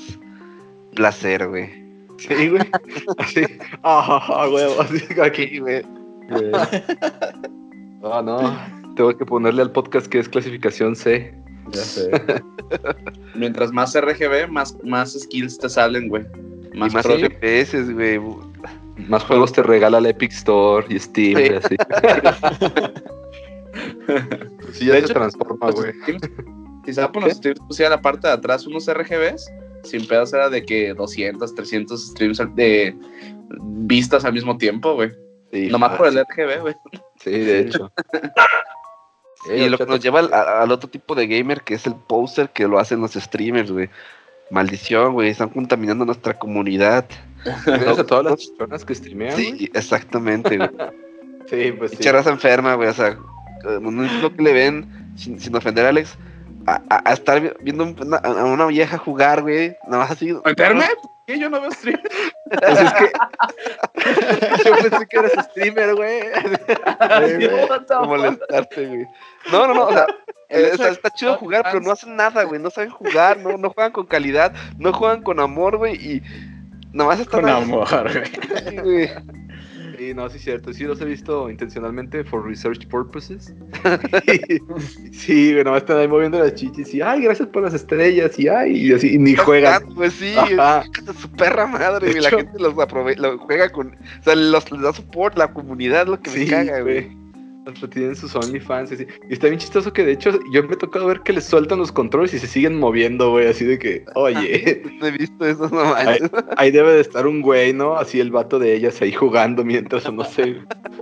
placer, 0.95 1.47
güey. 1.47 1.69
Sí, 2.17 2.47
güey. 2.49 2.63
Así. 3.17 3.41
Ah, 3.83 4.47
güey, 4.49 4.65
así 4.79 5.21
aquí, 5.21 5.59
güey. 5.59 5.83
Ah, 8.07 8.21
no. 8.23 8.95
Tengo 8.95 9.17
que 9.17 9.25
ponerle 9.25 9.63
al 9.63 9.71
podcast 9.71 10.05
que 10.05 10.19
es 10.19 10.29
clasificación 10.29 10.95
C. 10.95 11.33
Ya 11.71 11.81
sé. 11.81 12.11
Mientras 13.35 13.71
más 13.71 13.99
RGB, 13.99 14.47
más, 14.47 14.77
más 14.83 15.13
skills 15.19 15.57
te 15.57 15.67
salen, 15.69 16.09
güey. 16.09 16.23
Y 16.71 16.77
Más, 16.77 16.93
más. 16.93 17.03
FPS, 17.07 17.91
güey. 17.93 18.19
Más 19.07 19.23
juegos 19.23 19.53
te 19.53 19.63
regala 19.63 19.99
la 19.99 20.09
Epic 20.09 20.31
Store 20.33 20.85
y 20.87 20.99
Steam, 20.99 21.37
Sí. 21.37 21.43
y 21.51 21.55
así. 21.55 21.75
Sí, 24.71 24.85
De 24.85 24.91
ya 24.91 24.97
hecho, 24.99 25.07
se 25.07 25.13
transforma, 25.15 25.67
Los 25.67 25.75
güey. 25.75 25.93
Si 26.85 26.93
Sapo 26.93 27.19
nos 27.19 27.33
streams 27.33 27.59
pusiera 27.61 27.89
la 27.89 28.01
parte 28.01 28.27
de 28.27 28.33
atrás 28.33 28.67
unos 28.67 28.87
RGBs, 28.87 29.51
sin 29.83 30.07
pedos 30.07 30.31
era 30.33 30.49
de 30.49 30.63
que 30.63 30.93
200, 30.93 31.55
300 31.55 32.07
streams 32.11 32.41
de 32.55 32.95
vistas 33.61 34.23
al 34.25 34.33
mismo 34.33 34.57
tiempo, 34.57 34.93
güey. 34.93 35.11
Sí, 35.63 35.69
Nomás 35.69 35.95
por 35.97 36.07
el. 36.07 36.17
RGB, 36.19 36.61
güey. 36.61 36.75
Sí, 37.21 37.31
de 37.31 37.59
hecho. 37.61 37.91
Y 39.53 39.69
lo 39.69 39.77
que 39.77 39.85
nos 39.85 39.99
lleva 39.99 40.19
al, 40.21 40.71
otro 40.71 40.89
tipo 40.89 41.13
de 41.15 41.27
gamer, 41.27 41.61
que 41.61 41.75
es 41.75 41.85
el 41.85 41.95
poster 41.95 42.49
que 42.49 42.67
lo 42.67 42.79
hacen 42.79 42.99
los 43.01 43.13
streamers, 43.13 43.71
güey. 43.71 43.89
Maldición, 44.51 45.13
güey, 45.13 45.29
están 45.29 45.49
contaminando 45.49 46.03
nuestra 46.05 46.37
comunidad. 46.37 47.05
Gracias 47.65 47.99
a 47.99 48.05
todas 48.05 48.25
las 48.25 48.45
personas 48.47 48.85
que 48.85 48.95
streamean. 48.95 49.35
Sí, 49.35 49.69
exactamente, 49.73 50.57
güey. 50.57 50.69
Sí, 51.47 51.71
pues 51.73 51.91
sí. 51.91 51.97
Pinche 51.97 52.11
raza 52.11 52.31
enferma, 52.31 52.73
güey. 52.73 52.89
O 52.89 52.93
sea, 52.93 53.09
eh, 53.09 53.77
no 53.79 54.03
es 54.03 54.11
lo 54.13 54.33
que 54.35 54.41
le 54.41 54.51
ven, 54.51 55.13
sin, 55.15 55.39
sin 55.39 55.55
ofender 55.55 55.85
a 55.85 55.89
Alex, 55.89 56.17
a, 56.65 56.81
a- 56.89 57.03
a 57.11 57.13
estar 57.13 57.39
vi- 57.39 57.51
viendo 57.61 57.83
una- 57.83 58.17
a 58.17 58.45
una 58.45 58.65
vieja 58.65 58.97
jugar, 58.97 59.43
güey. 59.43 59.75
Nada 59.87 59.99
más 59.99 60.11
así. 60.11 60.29
¿Enferme? 60.43 60.85
¿Por 60.99 61.11
qué 61.25 61.39
yo 61.39 61.49
no 61.49 61.61
veo 61.61 61.71
stream? 61.71 61.99
Pues 62.49 62.79
es 62.81 62.93
que... 62.93 63.11
Yo 64.65 64.75
pensé 64.75 65.07
que 65.07 65.17
eras 65.17 65.45
streamer, 65.49 65.95
güey. 65.95 66.23
Molestarte, 68.05 68.85
güey. 68.87 69.07
No, 69.51 69.67
no, 69.67 69.73
no. 69.73 69.85
O 69.85 69.93
sea, 69.93 70.05
El 70.49 70.65
eh, 70.65 70.71
está, 70.73 71.09
chido 71.11 71.37
jugar, 71.37 71.63
pero 71.63 71.81
no 71.81 71.91
hacen 71.91 72.15
nada, 72.15 72.43
güey. 72.43 72.61
No 72.61 72.69
saben 72.69 72.91
jugar, 72.91 73.37
no, 73.37 73.57
no 73.57 73.69
juegan 73.69 73.91
con 73.91 74.05
calidad, 74.05 74.53
no 74.77 74.93
juegan 74.93 75.23
con 75.23 75.39
amor, 75.39 75.77
güey. 75.77 75.95
Y 75.95 76.21
nada 76.91 77.09
más 77.09 77.19
están 77.19 77.41
Con 77.41 77.49
amor, 77.49 77.87
güey. 78.83 79.09
Sí, 80.05 80.13
no, 80.13 80.29
sí 80.29 80.37
es 80.37 80.43
cierto. 80.43 80.73
Sí 80.73 80.83
los 80.83 81.01
he 81.01 81.05
visto 81.05 81.49
intencionalmente 81.49 82.23
for 82.23 82.45
research 82.45 82.87
purposes. 82.87 83.53
sí, 85.11 85.53
nomás 85.63 85.81
están 85.81 85.97
ahí 85.97 86.07
moviendo 86.07 86.39
las 86.39 86.53
chichis 86.55 86.93
y 86.93 87.01
ay, 87.01 87.21
gracias 87.21 87.47
por 87.49 87.63
las 87.63 87.73
estrellas 87.73 88.37
y 88.39 88.47
ay, 88.47 88.77
y 88.77 88.93
así, 88.93 89.15
y 89.15 89.17
ni 89.17 89.35
juegan. 89.35 89.81
Jugando, 89.81 89.95
Pues 89.95 90.13
sí, 90.13 90.33
de 90.33 91.13
su 91.19 91.29
perra 91.31 91.67
madre, 91.67 92.11
güey. 92.11 92.21
La 92.21 92.29
gente 92.29 92.59
los 92.59 92.77
aprove 92.79 93.15
lo 93.15 93.37
juega 93.39 93.69
con. 93.71 93.87
O 93.87 94.23
sea, 94.23 94.35
los, 94.35 94.71
les 94.71 94.81
da 94.81 94.93
support, 94.93 95.37
la 95.37 95.51
comunidad, 95.53 96.07
lo 96.07 96.19
que 96.19 96.31
me 96.31 96.37
Sí, 96.37 96.47
caga, 96.47 96.81
güey. 96.81 97.24
Hasta 97.65 97.89
tienen 97.89 98.15
sus 98.15 98.35
OnlyFans 98.35 98.91
y 98.91 98.93
así. 98.95 99.07
Y 99.29 99.33
está 99.33 99.47
bien 99.47 99.59
chistoso 99.59 99.91
que 99.91 100.05
de 100.05 100.11
hecho 100.11 100.31
yo 100.51 100.63
me 100.63 100.73
he 100.73 100.77
tocado 100.77 101.07
ver 101.07 101.21
que 101.21 101.33
les 101.33 101.45
sueltan 101.45 101.79
los 101.79 101.91
controles 101.91 102.33
y 102.35 102.39
se 102.39 102.45
siguen 102.47 102.79
moviendo, 102.79 103.31
güey. 103.31 103.47
Así 103.47 103.65
de 103.65 103.79
que, 103.79 104.05
oye, 104.13 104.83
No 104.99 105.07
he 105.07 105.11
visto 105.11 105.45
eso, 105.45 105.67
no 105.69 105.83
manches. 105.83 106.29
ahí 106.57 106.69
debe 106.71 106.93
de 106.93 107.01
estar 107.01 107.25
un 107.25 107.41
güey, 107.41 107.73
¿no? 107.73 107.95
Así 107.97 108.19
el 108.19 108.29
vato 108.31 108.59
de 108.59 108.73
ellas 108.75 109.01
ahí 109.01 109.11
jugando 109.13 109.63
mientras, 109.65 110.05
o 110.05 110.11
no 110.11 110.23
sé. 110.23 110.57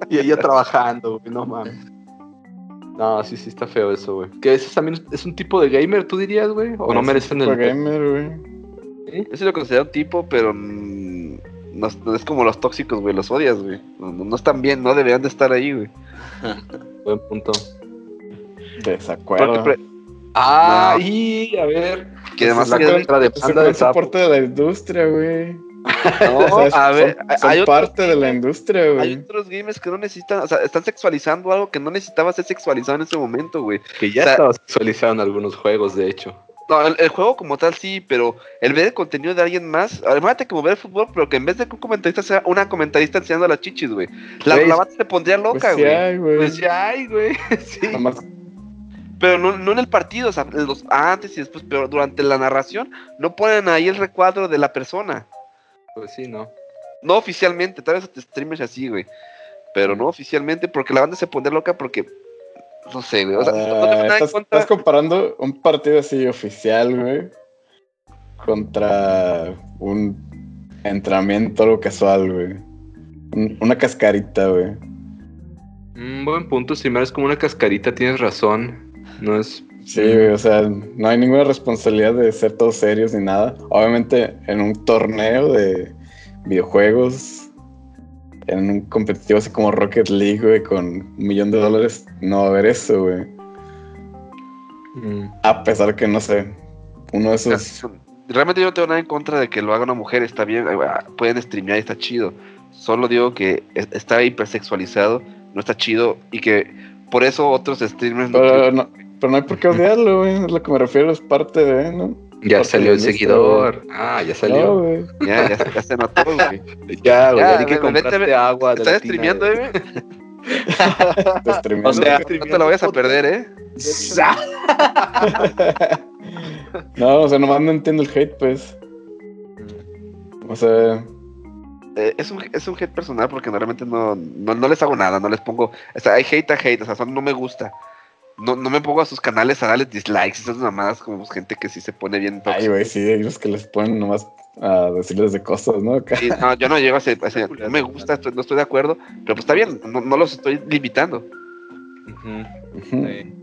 Y 0.09 0.17
ella 0.19 0.37
trabajando, 0.37 1.19
güey, 1.19 1.33
no 1.33 1.45
mames. 1.45 1.75
No, 2.97 3.23
sí, 3.23 3.35
sí 3.37 3.49
está 3.49 3.65
feo 3.67 3.91
eso, 3.91 4.15
güey. 4.15 4.29
Que 4.41 4.53
ese 4.53 4.73
también 4.73 5.03
es 5.11 5.25
un 5.25 5.35
tipo 5.35 5.59
de 5.59 5.69
gamer, 5.69 6.05
tú 6.05 6.15
dirías, 6.17 6.49
güey. 6.49 6.73
O 6.77 6.93
no 6.93 6.99
Es 7.01 7.05
merecen 7.07 7.41
un 7.41 7.49
el. 7.49 7.57
tipo 7.57 7.67
gamer, 7.67 8.09
güey. 8.09 9.25
Yo 9.31 9.37
sí 9.37 9.43
lo 9.43 9.51
considero 9.53 9.83
un 9.83 9.91
tipo, 9.91 10.27
pero 10.29 10.53
no, 10.53 11.87
es- 11.87 11.97
no 12.05 12.15
es 12.15 12.23
como 12.23 12.43
los 12.43 12.59
tóxicos, 12.59 12.99
güey. 13.01 13.15
Los 13.15 13.31
odias, 13.31 13.61
güey. 13.61 13.81
No, 13.99 14.11
no- 14.11 14.23
no 14.25 14.35
están 14.35 14.61
bien, 14.61 14.81
no 14.83 14.93
deberían 14.95 15.21
de 15.23 15.27
estar 15.27 15.51
ahí, 15.51 15.73
güey. 15.73 15.89
Buen 17.05 17.19
punto. 17.29 17.51
Desacuerdo. 18.83 19.63
pre- 19.63 19.79
Ah, 20.35 20.95
No. 20.97 21.05
y 21.05 21.55
a 21.57 21.65
ver. 21.65 22.07
Que 22.37 22.45
además 22.45 22.69
la 22.69 22.79
que- 22.79 22.91
contra 22.91 23.19
de 23.19 23.27
Es 23.27 23.39
Panda 23.39 23.63
de 23.63 23.73
Sapo. 23.73 23.93
soporte 23.93 24.17
de 24.17 24.29
la 24.29 24.37
industria, 24.37 25.05
güey. 25.05 25.55
No, 26.21 26.37
O 26.37 26.57
sea, 26.57 26.67
es- 26.67 26.73
a 26.73 26.91
ver, 26.91 27.17
son, 27.39 27.49
hay 27.51 27.59
otros 27.59 27.79
parte 27.81 28.01
de 28.03 28.15
la 28.15 28.29
industria, 28.29 28.81
Hay 28.83 28.93
güey. 28.95 29.15
otros 29.17 29.49
gamers 29.49 29.79
que 29.79 29.89
no 29.89 29.97
necesitan, 29.97 30.39
o 30.39 30.47
sea, 30.47 30.59
están 30.59 30.83
sexualizando 30.83 31.51
algo 31.51 31.69
que 31.69 31.79
no 31.79 31.91
necesitaba 31.91 32.31
ser 32.33 32.45
sexualizado 32.45 32.95
en 32.95 33.01
ese 33.03 33.17
momento, 33.17 33.61
güey. 33.61 33.79
Que 33.99 34.11
ya 34.11 34.21
O 34.21 34.23
sea- 34.23 34.31
estaba 34.33 34.53
sexualizado 34.53 35.13
en 35.13 35.19
algunos 35.19 35.55
juegos, 35.55 35.95
de 35.95 36.09
hecho. 36.09 36.33
No, 36.73 36.87
el, 36.87 36.95
el 36.97 37.09
juego 37.09 37.35
como 37.35 37.57
tal 37.57 37.73
sí, 37.75 38.01
pero 38.01 38.35
el 38.61 38.73
ver 38.73 38.87
el 38.87 38.93
contenido 38.93 39.35
de 39.35 39.41
alguien 39.43 39.69
más, 39.69 40.01
imagínate 40.01 40.47
como 40.47 40.63
ver 40.63 40.71
el 40.71 40.77
fútbol, 40.77 41.07
pero 41.13 41.29
que 41.29 41.37
en 41.37 41.45
vez 41.45 41.57
de 41.57 41.67
que 41.67 41.73
un 41.75 41.79
comentarista 41.79 42.23
sea 42.23 42.41
una 42.45 42.67
comentarista 42.67 43.19
enseñando 43.19 43.47
las 43.47 43.61
chichis, 43.61 43.91
güey. 43.91 44.07
La, 44.45 44.55
Güey, 44.55 44.67
la 44.67 44.75
banda 44.75 44.93
se 44.95 45.05
pondría 45.05 45.37
Pues 45.37 45.53
loca, 45.53 45.75
sí 45.75 45.81
güey. 45.81 45.93
hay, 45.93 46.17
güey. 46.17 46.37
Pues 46.37 46.57
ya 46.57 46.87
hay, 46.87 47.07
güey. 47.07 47.37
Sí. 47.65 47.87
Nomás 47.91 48.15
Pero 49.19 49.37
no, 49.37 49.57
no 49.57 49.71
en 49.71 49.79
el 49.79 49.87
partido, 49.87 50.29
o 50.29 50.31
sea, 50.31 50.45
los, 50.45 50.83
antes 50.89 51.37
y 51.37 51.41
después, 51.41 51.63
pero 51.69 51.87
durante 51.87 52.23
la 52.23 52.37
narración 52.37 52.91
no 53.19 53.35
ponen 53.35 53.69
ahí 53.69 53.87
el 53.87 53.97
recuadro 53.97 54.47
de 54.47 54.57
la 54.57 54.73
persona. 54.73 55.27
Pues 55.95 56.11
sí, 56.15 56.27
no. 56.27 56.49
No 57.03 57.17
oficialmente, 57.17 57.81
tal 57.81 57.95
vez 57.95 58.09
te 58.09 58.21
streamers 58.21 58.61
así, 58.61 58.87
güey. 58.87 59.05
Pero 59.75 59.95
no 59.95 60.07
oficialmente, 60.07 60.67
porque 60.67 60.93
la 60.93 61.01
banda 61.01 61.15
se 61.15 61.27
pondría 61.27 61.53
loca 61.53 61.77
porque. 61.77 62.05
No 62.93 63.01
sé, 63.01 63.25
güey. 63.25 63.35
O 63.37 63.43
sea, 63.43 63.53
no 63.53 63.59
tengo 63.59 63.75
Ah, 63.83 63.85
nada 63.87 63.99
en 64.07 64.11
estás, 64.13 64.31
contra. 64.31 64.59
estás 64.59 64.65
comparando 64.67 65.35
un 65.39 65.61
partido 65.61 65.99
así 65.99 66.25
oficial, 66.27 66.99
güey, 66.99 67.29
contra 68.45 69.55
un 69.79 70.17
entrenamiento 70.83 71.63
algo 71.63 71.79
casual, 71.79 72.31
güey. 72.31 72.51
Un- 73.35 73.57
una 73.61 73.77
cascarita, 73.77 74.47
güey. 74.47 74.75
Un 75.95 76.25
buen 76.25 76.47
punto, 76.49 76.75
si 76.75 76.89
me 76.89 77.01
es 77.01 77.11
como 77.11 77.27
una 77.27 77.37
cascarita, 77.37 77.93
tienes 77.93 78.19
razón. 78.19 78.91
No 79.21 79.39
es. 79.39 79.63
Sí, 79.85 80.01
güey, 80.01 80.27
o 80.29 80.37
sea, 80.37 80.61
no 80.61 81.07
hay 81.07 81.17
ninguna 81.17 81.43
responsabilidad 81.43 82.13
de 82.13 82.31
ser 82.31 82.53
todos 82.53 82.77
serios 82.77 83.13
ni 83.13 83.23
nada. 83.23 83.55
Obviamente, 83.69 84.33
en 84.47 84.61
un 84.61 84.85
torneo 84.85 85.51
de 85.51 85.91
videojuegos, 86.45 87.49
en 88.47 88.69
un 88.69 88.81
competitivo 88.81 89.39
así 89.39 89.49
como 89.49 89.71
Rocket 89.71 90.09
League, 90.09 90.39
güey, 90.39 90.63
con 90.63 90.85
un 90.85 91.15
millón 91.17 91.51
de 91.51 91.59
dólares, 91.59 92.05
no 92.21 92.41
va 92.41 92.45
a 92.45 92.49
haber 92.49 92.65
eso, 92.65 93.03
güey. 93.03 93.25
Mm. 94.95 95.29
A 95.43 95.63
pesar 95.63 95.95
que, 95.95 96.07
no 96.07 96.19
sé, 96.19 96.47
uno 97.13 97.29
de 97.29 97.35
esos... 97.35 97.85
Realmente 98.29 98.61
yo 98.61 98.67
no 98.67 98.73
tengo 98.73 98.87
nada 98.87 98.99
en 98.99 99.05
contra 99.05 99.39
de 99.39 99.49
que 99.49 99.61
lo 99.61 99.73
haga 99.73 99.83
una 99.83 99.93
mujer, 99.93 100.23
está 100.23 100.45
bien, 100.45 100.65
ah, 100.67 101.03
pueden 101.17 101.41
streamear, 101.41 101.77
está 101.77 101.97
chido. 101.97 102.33
Solo 102.71 103.07
digo 103.07 103.33
que 103.33 103.63
es- 103.75 103.89
está 103.91 104.23
hipersexualizado, 104.23 105.21
no 105.53 105.59
está 105.59 105.75
chido 105.75 106.17
y 106.31 106.39
que 106.39 106.71
por 107.11 107.23
eso 107.23 107.49
otros 107.49 107.79
streamers 107.79 108.31
no 108.31 108.39
Pero 108.39 108.71
no, 108.71 108.89
pero 109.19 109.31
no 109.31 109.37
hay 109.37 109.43
por 109.43 109.59
qué 109.59 109.67
odiarlo, 109.67 110.19
güey. 110.19 110.35
Es 110.35 110.51
lo 110.51 110.63
que 110.63 110.71
me 110.71 110.79
refiero, 110.79 111.11
es 111.11 111.19
parte 111.21 111.63
de, 111.63 111.91
¿no? 111.91 112.15
Ya 112.45 112.63
salió 112.63 112.91
el 112.93 112.99
seguidor. 112.99 113.83
Ah, 113.91 114.21
ya 114.21 114.33
No, 114.33 114.35
salió. 114.35 114.77
güey. 114.79 115.05
ya, 115.25 115.49
ya, 115.49 115.71
ya 115.73 115.81
se 115.81 115.97
notó, 115.97 116.23
güey. 116.25 116.61
ya, 117.03 117.31
güey. 117.31 117.43
Ya, 117.43 117.65
que 117.65 117.79
compraste 117.79 118.35
agua. 118.35 118.73
¿Estás 118.77 118.97
streameando, 118.99 119.45
güey. 119.45 119.67
eh? 119.67 119.71
De 121.45 121.51
streaming. 121.51 121.85
O 121.85 121.93
sea, 121.93 122.19
no 122.19 122.25
te 122.25 122.57
lo 122.57 122.65
vayas 122.65 122.83
a 122.83 122.91
perder, 122.91 123.25
eh. 123.25 123.47
no, 126.97 127.21
o 127.21 127.29
sea, 127.29 127.39
nomás 127.39 127.61
no 127.61 127.71
entiendo 127.71 128.03
el 128.03 128.09
hate, 128.13 128.35
pues. 128.37 128.77
O 130.49 130.55
sea, 130.55 131.03
Eh, 131.95 132.13
es, 132.17 132.31
un, 132.31 132.43
es 132.53 132.67
un 132.67 132.73
hate 132.75 132.91
personal 132.91 133.29
porque 133.29 133.51
normalmente 133.51 133.85
no, 133.85 134.15
no, 134.15 134.55
no 134.55 134.67
les 134.67 134.81
hago 134.81 134.95
nada, 134.95 135.19
no 135.19 135.29
les 135.29 135.39
pongo. 135.41 135.71
O 135.95 135.99
sea, 135.99 136.13
hay 136.13 136.25
hate 136.29 136.49
a 136.51 136.55
hate, 136.55 136.81
o 136.81 136.85
sea, 136.85 136.95
son 136.95 137.13
no 137.13 137.21
me 137.21 137.31
gusta. 137.33 137.71
No, 138.37 138.55
no 138.55 138.69
me 138.69 138.81
pongo 138.81 139.01
a 139.01 139.05
sus 139.05 139.21
canales 139.21 139.61
a 139.61 139.67
darles 139.67 139.89
dislikes, 139.91 140.39
esas 140.41 140.57
mamadas 140.57 140.99
como 140.99 141.25
gente 141.25 141.55
que 141.55 141.69
sí 141.69 141.79
se 141.81 141.93
pone 141.93 142.19
bien 142.19 142.35
ay, 142.45 142.53
tóxica. 142.53 142.69
güey, 142.71 142.85
sí, 142.85 143.13
unos 143.13 143.37
que 143.39 143.49
les 143.49 143.67
ponen 143.67 143.99
nomás 143.99 144.27
a 144.61 144.89
decirles 144.91 145.31
de 145.33 145.41
cosas, 145.43 145.81
¿no? 145.83 146.03
Sí, 146.19 146.29
no, 146.41 146.53
yo 146.55 146.67
no 146.69 146.79
llego 146.79 146.95
a 146.95 146.99
ese, 146.99 147.17
a 147.21 147.27
ese- 147.27 147.47
no 147.47 147.69
me 147.69 147.81
gusta, 147.81 148.13
estoy- 148.15 148.33
no 148.33 148.41
estoy 148.41 148.57
de 148.57 148.63
acuerdo, 148.63 148.97
pero 149.25 149.35
pues 149.35 149.39
está 149.39 149.53
bien, 149.53 149.79
no, 149.85 150.01
no 150.01 150.17
los 150.17 150.33
estoy 150.33 150.61
limitando. 150.67 151.23
Sí. 152.89 153.33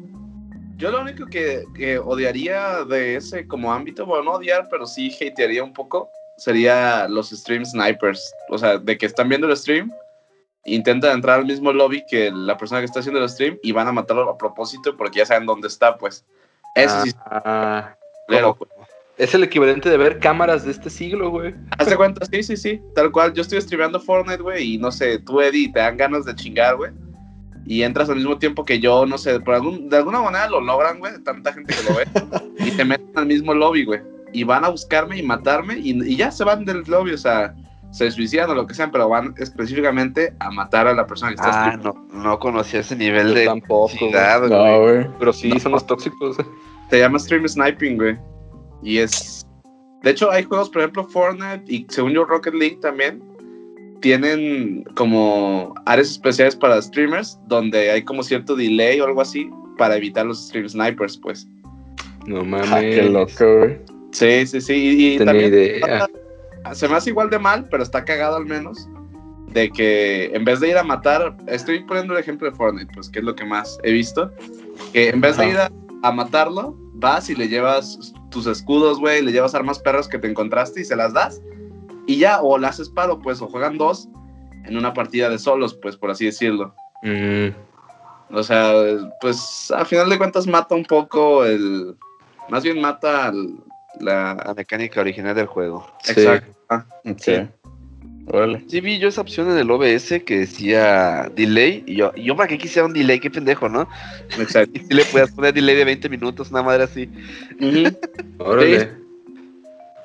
Yo 0.77 0.91
lo 0.91 1.03
único 1.03 1.27
que, 1.27 1.65
que 1.75 1.99
odiaría 1.99 2.85
de 2.85 3.17
ese 3.17 3.47
como 3.47 3.73
ámbito, 3.73 4.07
bueno, 4.07 4.25
no 4.25 4.31
odiar, 4.33 4.69
pero 4.71 4.87
sí 4.87 5.15
hatearía 5.21 5.63
un 5.63 5.73
poco, 5.75 6.11
sería 6.37 7.07
los 7.07 7.31
stream 7.31 7.65
snipers. 7.67 8.33
O 8.49 8.57
sea, 8.57 8.79
de 8.79 8.97
que 8.97 9.07
están 9.07 9.29
viendo 9.29 9.47
el 9.47 9.57
stream, 9.57 9.91
intentan 10.65 11.13
entrar 11.13 11.39
al 11.41 11.47
mismo 11.47 11.73
lobby 11.73 12.05
que 12.09 12.31
la 12.31 12.57
persona 12.57 12.81
que 12.81 12.87
está 12.87 13.01
haciendo 13.01 13.23
el 13.23 13.29
stream 13.29 13.59
y 13.63 13.73
van 13.73 13.89
a 13.89 13.93
matarlo 13.93 14.29
a 14.29 14.39
propósito 14.39 14.97
porque 14.97 15.19
ya 15.21 15.27
saben 15.27 15.47
dónde 15.47 15.69
está, 15.69 15.97
pues. 15.97 16.25
Eso 16.75 17.03
sí, 17.03 17.13
Ah, 17.27 17.95
pero, 18.29 18.55
pues. 18.55 18.71
es 19.19 19.35
el 19.35 19.43
equivalente 19.43 19.89
de 19.91 19.97
ver 19.97 20.19
cámaras 20.21 20.65
de 20.65 20.71
este 20.71 20.91
siglo, 20.91 21.31
güey. 21.31 21.55
Hazte 21.79 21.97
cuenta, 21.97 22.25
sí, 22.27 22.43
sí, 22.43 22.57
sí. 22.57 22.81
Tal 22.95 23.11
cual, 23.11 23.33
yo 23.33 23.43
estoy 23.43 23.61
streameando 23.61 23.99
Fortnite, 24.01 24.43
güey, 24.43 24.75
y 24.75 24.79
no 24.79 24.93
sé, 24.93 25.19
tú, 25.19 25.41
Eddie, 25.41 25.73
te 25.73 25.81
dan 25.81 25.97
ganas 25.97 26.25
de 26.25 26.35
chingar, 26.35 26.77
güey. 26.77 26.93
Y 27.67 27.83
entras 27.83 28.09
al 28.09 28.17
mismo 28.17 28.39
tiempo 28.39 28.65
que 28.65 28.81
yo, 28.81 29.05
no 29.07 29.19
sé, 29.19 29.41
por 29.41 29.55
algún, 29.55 29.89
de 29.89 29.97
alguna 29.99 30.21
manera 30.23 30.49
lo 30.49 30.61
logran, 30.61 30.99
güey, 30.99 31.19
tanta 31.25 31.53
gente 31.53 31.75
que 31.75 31.83
lo 31.91 31.97
ve. 31.97 32.07
y 32.59 32.71
te 32.71 32.85
meten 32.85 33.11
al 33.17 33.27
mismo 33.27 33.53
lobby, 33.55 33.85
güey. 33.85 34.01
Y 34.33 34.45
van 34.45 34.65
a 34.65 34.69
buscarme 34.69 35.19
y 35.19 35.23
matarme 35.23 35.77
y, 35.79 35.91
y 36.05 36.17
ya 36.17 36.31
se 36.31 36.45
van 36.45 36.65
del 36.65 36.83
lobby, 36.87 37.13
o 37.13 37.19
sea, 37.19 37.55
se 37.91 38.11
suicidan 38.11 38.51
o 38.51 38.55
lo 38.55 38.67
que 38.67 38.75
sean, 38.75 38.91
pero 38.91 39.09
van 39.09 39.35
específicamente 39.39 40.33
a 40.39 40.51
matar 40.51 40.87
a 40.87 40.95
la 40.95 41.07
persona 41.07 41.31
que 41.33 41.37
está 41.37 41.65
Ah, 41.65 41.77
no, 41.77 41.95
no 42.13 42.39
conocía 42.39 42.81
ese 42.81 42.97
nivel 42.97 43.29
Yo 43.29 43.35
de 43.35 43.45
tampoco, 43.47 43.89
toxicidad, 43.89 44.41
güey. 44.41 44.51
No, 44.51 44.81
güey. 44.83 45.07
Pero 45.19 45.33
sí, 45.33 45.59
son 45.59 45.73
los 45.73 45.87
tóxicos. 45.87 46.37
Se 46.91 46.99
llama 46.99 47.19
stream 47.19 47.47
sniping, 47.49 47.97
güey. 47.97 48.17
Y 48.83 48.99
es. 48.99 49.47
De 50.03 50.11
hecho, 50.11 50.31
hay 50.31 50.45
juegos, 50.45 50.71
por 50.71 50.83
ejemplo, 50.83 51.05
Fortnite 51.05 51.63
y 51.67 51.87
según 51.89 52.13
yo, 52.13 52.25
Rocket 52.25 52.55
League 52.55 52.79
también. 52.81 53.23
Tienen 54.01 54.85
como 54.95 55.75
áreas 55.85 56.11
especiales 56.13 56.57
para 56.57 56.81
streamers 56.81 57.39
donde 57.49 57.91
hay 57.91 58.03
como 58.03 58.23
cierto 58.23 58.57
delay 58.57 58.99
o 58.99 59.05
algo 59.05 59.21
así 59.21 59.51
para 59.77 59.97
evitar 59.97 60.25
los 60.25 60.47
stream 60.47 60.69
snipers, 60.69 61.19
pues. 61.19 61.47
No 62.27 62.45
mames. 62.45 62.73
Ah, 62.73 62.81
qué 62.81 63.03
loco, 63.03 63.59
güey. 63.59 63.79
Sí, 64.13 64.47
sí, 64.47 64.61
sí. 64.61 64.75
Y, 64.75 65.15
y 65.15 65.19
Tenía 65.19 65.33
también 65.33 65.53
idea. 65.53 66.09
Se 66.73 66.89
me 66.89 66.97
hace 66.97 67.11
igual 67.11 67.31
de 67.31 67.39
mal, 67.39 67.69
pero 67.71 67.83
está 67.83 68.05
cagado 68.05 68.37
al 68.37 68.47
menos. 68.47 68.89
De 69.49 69.71
que 69.71 70.27
en 70.27 70.45
vez 70.45 70.61
de 70.61 70.69
ir 70.69 70.79
a 70.79 70.85
matar, 70.85 71.37
estoy 71.49 71.83
poniendo 71.85 72.15
el 72.15 72.21
ejemplo 72.21 72.49
de 72.49 72.57
Fortnite, 72.57 72.93
pues 72.95 73.09
que 73.09 73.19
es 73.19 73.25
lo 73.25 73.35
que 73.35 73.45
más 73.45 73.79
he 73.83 73.91
visto. 73.93 74.31
Que 74.93 75.09
en 75.09 75.21
vez 75.21 75.37
de 75.37 75.49
ir 75.49 75.59
a, 75.59 75.71
a 76.03 76.13
matarlo, 76.13 76.77
vas 76.95 77.29
y 77.31 77.35
le 77.35 77.49
llevas 77.49 78.13
tus 78.31 78.47
escudos, 78.47 79.01
güey, 79.01 79.23
le 79.23 79.33
llevas 79.33 79.55
armas 79.57 79.81
perras 79.81 80.07
que 80.07 80.19
te 80.19 80.29
encontraste 80.29 80.83
y 80.83 80.85
se 80.85 80.95
las 80.95 81.13
das. 81.13 81.43
Y 82.07 82.19
ya, 82.19 82.41
o 82.43 82.59
le 82.59 82.67
haces 82.69 82.89
paro, 82.89 83.19
pues, 83.19 83.43
o 83.43 83.49
juegan 83.49 83.77
dos 83.77 84.09
en 84.67 84.77
una 84.77 84.95
partida 84.95 85.29
de 85.29 85.39
solos, 85.39 85.75
pues, 85.75 85.97
por 85.97 86.11
así 86.11 86.27
decirlo. 86.27 86.73
Mm, 87.03 87.49
O 88.33 88.43
sea, 88.45 88.73
pues, 89.21 89.73
a 89.77 89.85
final 89.85 90.09
de 90.11 90.19
cuentas 90.19 90.47
mata 90.47 90.77
un 90.77 90.85
poco 90.85 91.45
el... 91.45 91.97
Más 92.49 92.63
bien 92.63 92.81
mata 92.81 93.27
al- 93.27 93.59
la... 93.99 94.43
La 94.47 94.55
mecánica 94.55 95.01
original 95.01 95.35
del 95.35 95.47
juego. 95.47 95.87
sí. 96.03 96.13
Exacto. 96.13 96.55
Ah. 96.69 96.87
Sí. 97.19 97.49
Sí, 98.69 98.81
vi 98.81 98.99
yo 98.99 99.09
esa 99.09 99.23
opción 99.23 99.51
en 99.51 99.59
el 99.59 99.71
OBS 99.71 100.23
que 100.25 100.41
decía 100.41 101.31
delay. 101.35 101.83
Y 101.87 101.97
yo, 101.97 102.13
y 102.15 102.25
yo 102.25 102.37
para 102.37 102.49
qué 102.49 102.59
quisiera 102.59 102.87
un 102.87 102.93
delay, 102.93 103.19
qué 103.19 103.31
pendejo, 103.31 103.69
¿no? 103.69 103.89
exacto. 104.39 104.73
Y 104.81 104.87
si 104.87 104.95
le 104.95 105.05
puedas 105.07 105.33
poner 105.33 105.53
delay 105.53 105.77
de 105.77 105.85
20 105.85 106.09
minutos, 106.09 106.51
una 106.51 106.63
madre 106.63 106.85
así. 106.85 107.11
Órale. 108.39 108.93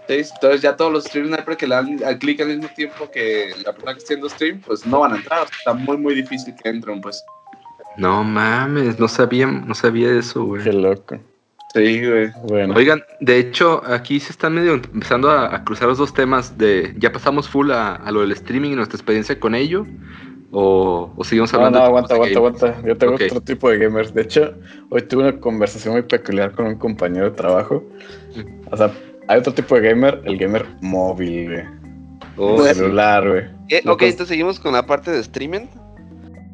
Sí, 0.08 0.22
entonces 0.34 0.62
ya 0.62 0.76
todos 0.76 0.92
los 0.92 1.06
stream 1.06 1.28
sniper 1.28 1.58
que 1.58 1.68
le 1.68 1.76
dan 1.76 2.04
al 2.04 2.20
clic 2.20 2.40
al 2.40 2.48
mismo 2.48 2.68
tiempo 2.76 3.10
que 3.12 3.50
la 3.64 3.74
persona 3.74 3.94
que 3.94 4.00
está 4.00 4.14
haciendo 4.14 4.30
stream, 4.30 4.62
pues 4.62 4.86
no 4.86 5.00
van 5.00 5.14
a 5.14 5.16
entrar. 5.18 5.44
O 5.44 5.48
sea, 5.48 5.58
está 5.58 5.74
muy, 5.74 5.98
muy 5.98 6.16
difícil 6.16 6.54
que 6.62 6.70
entren, 6.70 7.02
pues. 7.02 7.24
No 7.98 8.24
mames, 8.24 9.00
no 9.00 9.08
sabía, 9.08 9.48
no 9.48 9.74
sabía 9.74 10.12
eso, 10.12 10.44
güey. 10.46 10.64
Qué 10.64 10.74
loco. 10.74 11.20
Sí, 11.76 12.08
güey. 12.08 12.32
Bueno. 12.48 12.74
Oigan, 12.74 13.04
de 13.20 13.38
hecho, 13.38 13.82
aquí 13.86 14.22
se 14.22 14.32
están 14.32 14.56
medio 14.56 14.76
empezando 14.76 15.30
a, 15.30 15.54
a 15.54 15.66
cruzar 15.66 15.90
los 15.90 15.98
dos 15.98 16.14
temas 16.14 16.58
de 16.58 16.96
ya 16.98 17.12
pasamos 17.12 17.50
full 17.50 17.70
a, 17.72 17.96
a 17.96 18.12
lo 18.12 18.22
del 18.22 18.32
streaming 18.32 18.72
y 18.72 18.76
nuestra 18.76 18.96
experiencia 18.96 19.38
con 19.38 19.54
ello. 19.54 19.86
O, 20.52 21.12
o 21.18 21.24
seguimos 21.26 21.52
No, 21.52 21.58
hablando 21.60 21.80
no, 21.80 21.84
de 21.84 21.90
aguanta, 21.90 22.14
de 22.14 22.16
aguanta, 22.16 22.68
aguanta. 22.68 22.88
Yo 22.88 22.96
tengo 22.96 23.16
otro 23.16 23.42
tipo 23.42 23.70
de 23.70 23.78
gamers. 23.78 24.14
De 24.14 24.22
hecho, 24.22 24.54
hoy 24.90 25.02
tuve 25.02 25.24
una 25.24 25.40
conversación 25.40 25.96
muy 25.96 26.04
peculiar 26.04 26.54
con 26.54 26.66
un 26.68 26.76
compañero 26.76 27.26
de 27.26 27.36
trabajo. 27.36 27.84
O 28.72 28.78
sea, 28.78 28.90
hay 29.28 29.40
otro 29.40 29.54
tipo 29.54 29.76
de 29.76 29.90
gamer, 29.90 30.22
el 30.24 30.38
gamer 30.38 30.66
móvil, 30.82 31.52
güey. 31.52 31.64
Oh, 32.38 32.62
celular, 32.64 33.28
güey. 33.28 33.44
Eh, 33.68 33.82
ok, 33.86 34.04
entonces 34.04 34.30
seguimos 34.30 34.62
con 34.62 34.72
la 34.72 34.86
parte 34.86 35.12
de 35.12 35.20
streaming. 35.20 35.68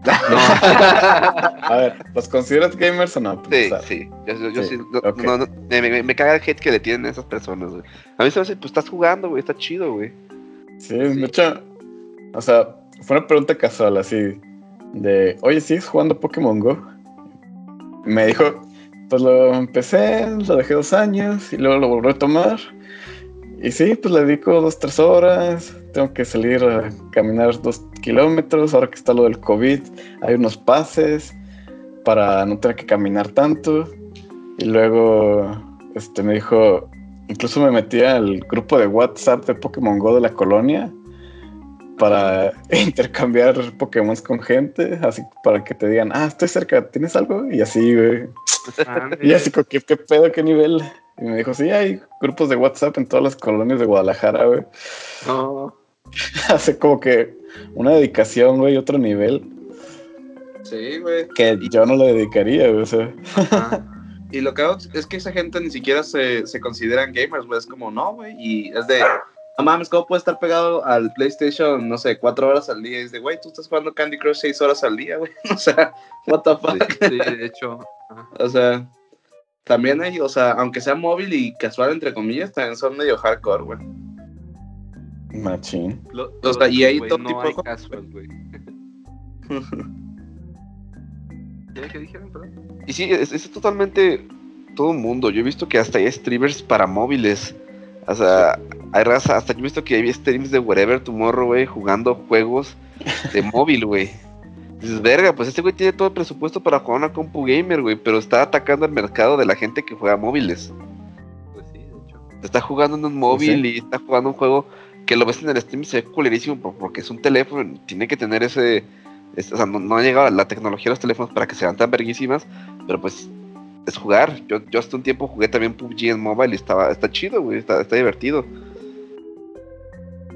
A 0.05 1.75
ver, 1.77 1.95
¿los 2.15 2.27
consideras 2.27 2.75
gamers 2.75 3.15
o 3.17 3.19
no? 3.19 3.41
Sí, 3.49 3.65
O 3.65 3.69
sea, 3.69 3.81
sí. 3.81 4.09
Yo, 4.27 4.63
Sí, 4.63 4.69
sí, 4.69 4.77
no- 4.91 4.99
ok. 4.99 5.17
no- 5.23 5.37
no, 5.37 5.47
me, 5.69 6.15
caga 6.15 6.35
el 6.35 6.41
hate 6.45 6.59
que 6.59 6.71
le 6.71 6.79
tienen 6.79 7.05
a 7.05 7.09
esas 7.09 7.25
personas, 7.25 7.71
güey. 7.71 7.83
A 8.17 8.23
mí 8.23 8.31
se 8.31 8.39
me 8.39 8.43
hace, 8.43 8.55
pues 8.55 8.65
estás 8.71 8.89
jugando, 8.89 9.29
güey, 9.29 9.39
está 9.41 9.55
chido, 9.55 9.93
güey. 9.93 10.11
Sí, 10.79 10.97
de 10.97 11.25
hecho, 11.25 11.61
o 12.33 12.41
sea, 12.41 12.75
fue 13.03 13.17
una 13.17 13.27
pregunta 13.27 13.55
casual 13.55 13.97
así 13.97 14.39
de, 14.93 15.37
oye, 15.41 15.61
¿sigues 15.61 15.87
jugando 15.87 16.19
Pokémon 16.19 16.59
Go? 16.59 16.77
Me 18.05 18.27
dijo, 18.27 18.61
pues 19.09 19.21
lo 19.21 19.53
empecé, 19.53 20.25
lo 20.47 20.55
dejé 20.55 20.73
dos 20.73 20.93
años 20.93 21.53
y 21.53 21.57
luego 21.57 21.77
lo 21.79 21.87
volví 21.89 22.09
a 22.09 22.13
tomar. 22.17 22.59
Y 23.63 23.71
sí, 23.71 23.95
pues 23.95 24.13
le 24.13 24.25
dedico 24.25 24.59
dos, 24.59 24.79
tres 24.79 24.99
horas. 24.99 25.75
Tengo 25.93 26.11
que 26.13 26.25
salir 26.25 26.63
a 26.63 26.89
caminar 27.11 27.61
dos 27.61 27.81
kilómetros. 28.01 28.73
Ahora 28.73 28.89
que 28.89 28.95
está 28.95 29.13
lo 29.13 29.23
del 29.23 29.39
COVID, 29.39 29.79
hay 30.21 30.33
unos 30.33 30.57
pases 30.57 31.35
para 32.03 32.45
no 32.45 32.57
tener 32.57 32.75
que 32.75 32.87
caminar 32.87 33.27
tanto. 33.29 33.87
Y 34.57 34.65
luego 34.65 35.51
este, 35.93 36.23
me 36.23 36.33
dijo, 36.33 36.89
incluso 37.27 37.61
me 37.61 37.71
metí 37.71 38.01
al 38.01 38.39
grupo 38.49 38.79
de 38.79 38.87
WhatsApp 38.87 39.45
de 39.45 39.53
Pokémon 39.53 39.99
Go 39.99 40.15
de 40.15 40.21
la 40.21 40.33
colonia 40.33 40.91
para 41.99 42.51
intercambiar 42.71 43.55
Pokémon 43.77 44.15
con 44.15 44.39
gente, 44.39 44.99
así 45.03 45.21
para 45.43 45.63
que 45.63 45.75
te 45.75 45.87
digan, 45.87 46.09
ah, 46.13 46.25
estoy 46.25 46.47
cerca, 46.47 46.89
¿tienes 46.89 47.15
algo? 47.15 47.45
Y 47.51 47.61
así, 47.61 47.95
güey. 47.95 48.27
Y 49.21 49.33
así, 49.33 49.51
¿qué, 49.51 49.81
qué 49.81 49.97
pedo, 49.97 50.31
qué 50.31 50.41
nivel? 50.41 50.81
Y 51.21 51.25
me 51.25 51.37
dijo, 51.37 51.53
sí, 51.53 51.69
hay 51.69 52.01
grupos 52.19 52.49
de 52.49 52.55
WhatsApp 52.55 52.97
en 52.97 53.05
todas 53.07 53.23
las 53.23 53.35
colonias 53.35 53.79
de 53.79 53.85
Guadalajara, 53.85 54.45
güey. 54.45 54.61
no. 55.27 55.75
Hace 56.49 56.77
como 56.77 56.99
que 56.99 57.33
una 57.73 57.91
dedicación, 57.91 58.57
güey, 58.57 58.75
otro 58.75 58.97
nivel 58.97 59.43
Sí, 60.63 60.97
güey. 60.99 61.27
que 61.35 61.57
yo 61.71 61.85
no 61.85 61.95
le 61.95 62.13
dedicaría, 62.13 62.67
güey. 62.69 62.81
O 62.81 62.85
sea, 62.85 63.13
Ajá. 63.35 63.85
Y 64.33 64.39
lo 64.39 64.53
que 64.53 64.61
hago 64.61 64.77
es 64.93 65.05
que 65.05 65.17
esa 65.17 65.31
gente 65.33 65.59
ni 65.59 65.69
siquiera 65.69 66.03
se, 66.03 66.47
se 66.47 66.61
consideran 66.61 67.11
gamers, 67.11 67.45
güey. 67.45 67.59
Es 67.59 67.65
como, 67.67 67.91
no, 67.91 68.13
güey. 68.13 68.33
Y 68.39 68.69
es 68.69 68.87
de, 68.87 69.01
no 69.57 69.63
mames, 69.65 69.89
¿cómo 69.89 70.07
puedes 70.07 70.21
estar 70.21 70.39
pegado 70.39 70.85
al 70.85 71.11
PlayStation, 71.13 71.89
no 71.89 71.97
sé, 71.97 72.17
cuatro 72.17 72.47
horas 72.47 72.69
al 72.69 72.81
día? 72.81 73.01
Y 73.01 73.03
es 73.03 73.11
de, 73.11 73.19
güey, 73.19 73.37
tú 73.41 73.49
estás 73.49 73.67
jugando 73.67 73.93
Candy 73.93 74.17
Crush 74.17 74.37
seis 74.37 74.61
horas 74.61 74.85
al 74.85 74.95
día, 74.95 75.17
güey. 75.17 75.31
O 75.53 75.57
sea, 75.57 75.93
what 76.27 76.43
the 76.43 76.55
fuck. 76.55 76.81
Sí, 76.89 77.09
sí, 77.09 77.35
de 77.35 77.45
hecho. 77.45 77.79
ajá. 78.09 78.29
O 78.39 78.47
sea, 78.47 78.87
también 79.63 80.01
hay, 80.01 80.19
o 80.19 80.27
sea, 80.29 80.51
aunque 80.53 80.81
sea 80.81 80.95
móvil 80.95 81.33
y 81.33 81.53
casual, 81.55 81.91
entre 81.91 82.13
comillas, 82.13 82.51
también 82.51 82.75
son 82.75 82.97
medio 82.97 83.17
hardcore, 83.17 83.63
güey. 83.63 83.79
machín. 85.33 86.01
Lo- 86.11 86.31
O 86.43 86.53
sea, 86.53 86.67
y 86.67 86.83
hay 86.83 86.97
güey, 86.97 87.09
todo 87.09 87.19
no 87.19 87.27
tipo 87.29 87.41
hay 87.41 87.53
de- 87.53 87.63
casual, 87.63 88.07
güey. 88.11 88.27
¿Qué, 91.75 91.81
qué 91.91 91.99
dijeron, 91.99 92.31
perdón? 92.31 92.51
Y 92.87 92.93
sí, 92.93 93.03
es, 93.11 93.31
es 93.31 93.49
totalmente 93.51 94.27
todo 94.75 94.91
el 94.91 94.97
mundo. 94.97 95.29
Yo 95.29 95.39
he 95.41 95.43
visto 95.43 95.67
que 95.69 95.77
hasta 95.77 95.99
hay 95.99 96.11
streamers 96.11 96.61
para 96.61 96.85
móviles. 96.87 97.55
O 98.07 98.15
sea, 98.15 98.59
hay 98.93 99.03
raza, 99.03 99.37
hasta 99.37 99.53
yo 99.53 99.59
he 99.59 99.63
visto 99.63 99.83
que 99.83 99.95
hay 99.95 100.11
streams 100.13 100.51
de 100.51 100.59
Wherever 100.59 100.99
Tomorrow, 101.01 101.47
güey, 101.47 101.65
jugando 101.65 102.15
juegos 102.15 102.75
de 103.33 103.41
móvil, 103.53 103.85
güey. 103.85 104.09
Dices, 104.81 105.01
verga, 105.01 105.33
pues 105.33 105.47
este 105.49 105.61
güey 105.61 105.73
tiene 105.73 105.93
todo 105.93 106.07
el 106.07 106.13
presupuesto 106.13 106.59
para 106.61 106.79
jugar 106.79 106.99
una 107.01 107.13
compu 107.13 107.45
gamer, 107.45 107.81
güey, 107.81 107.95
pero 107.95 108.17
está 108.17 108.41
atacando 108.41 108.85
el 108.85 108.91
mercado 108.91 109.37
de 109.37 109.45
la 109.45 109.55
gente 109.55 109.83
que 109.83 109.93
juega 109.95 110.17
móviles. 110.17 110.73
Pues 111.53 111.65
sí, 111.71 111.77
de 111.79 111.85
hecho. 111.85 112.19
Está 112.43 112.61
jugando 112.61 112.97
en 112.97 113.05
un 113.05 113.15
móvil 113.17 113.65
y 113.65 113.77
está 113.77 113.99
jugando 113.99 114.29
un 114.29 114.35
juego 114.35 114.65
que 115.05 115.15
lo 115.15 115.25
ves 115.25 115.41
en 115.43 115.49
el 115.49 115.61
stream 115.61 115.83
y 115.83 115.85
se 115.85 116.01
ve 116.01 116.07
culerísimo 116.07 116.55
por- 116.57 116.73
porque 116.75 117.01
es 117.01 117.09
un 117.11 117.21
teléfono, 117.21 117.77
tiene 117.85 118.07
que 118.07 118.17
tener 118.17 118.41
ese... 118.43 118.83
es- 119.35 119.51
o 119.51 119.57
sea, 119.57 119.65
no, 119.67 119.79
no 119.79 119.97
ha 119.97 120.01
llegado 120.01 120.29
la 120.31 120.47
tecnología 120.47 120.85
de 120.85 120.91
los 120.91 120.99
teléfonos 120.99 121.31
para 121.33 121.47
que 121.47 121.55
sean 121.55 121.77
tan 121.77 121.91
verguísimas, 121.91 122.47
pero 122.87 122.99
pues 122.99 123.29
es 123.85 123.97
jugar. 123.97 124.41
Yo, 124.47 124.61
yo 124.71 124.79
hasta 124.79 124.95
un 124.97 125.03
tiempo 125.03 125.27
jugué 125.27 125.47
también 125.47 125.73
PUBG 125.73 126.05
en 126.05 126.19
mobile 126.19 126.53
y 126.53 126.55
estaba, 126.55 126.91
está 126.91 127.09
chido, 127.11 127.41
güey, 127.41 127.59
está, 127.59 127.81
está 127.81 127.95
divertido. 127.95 128.45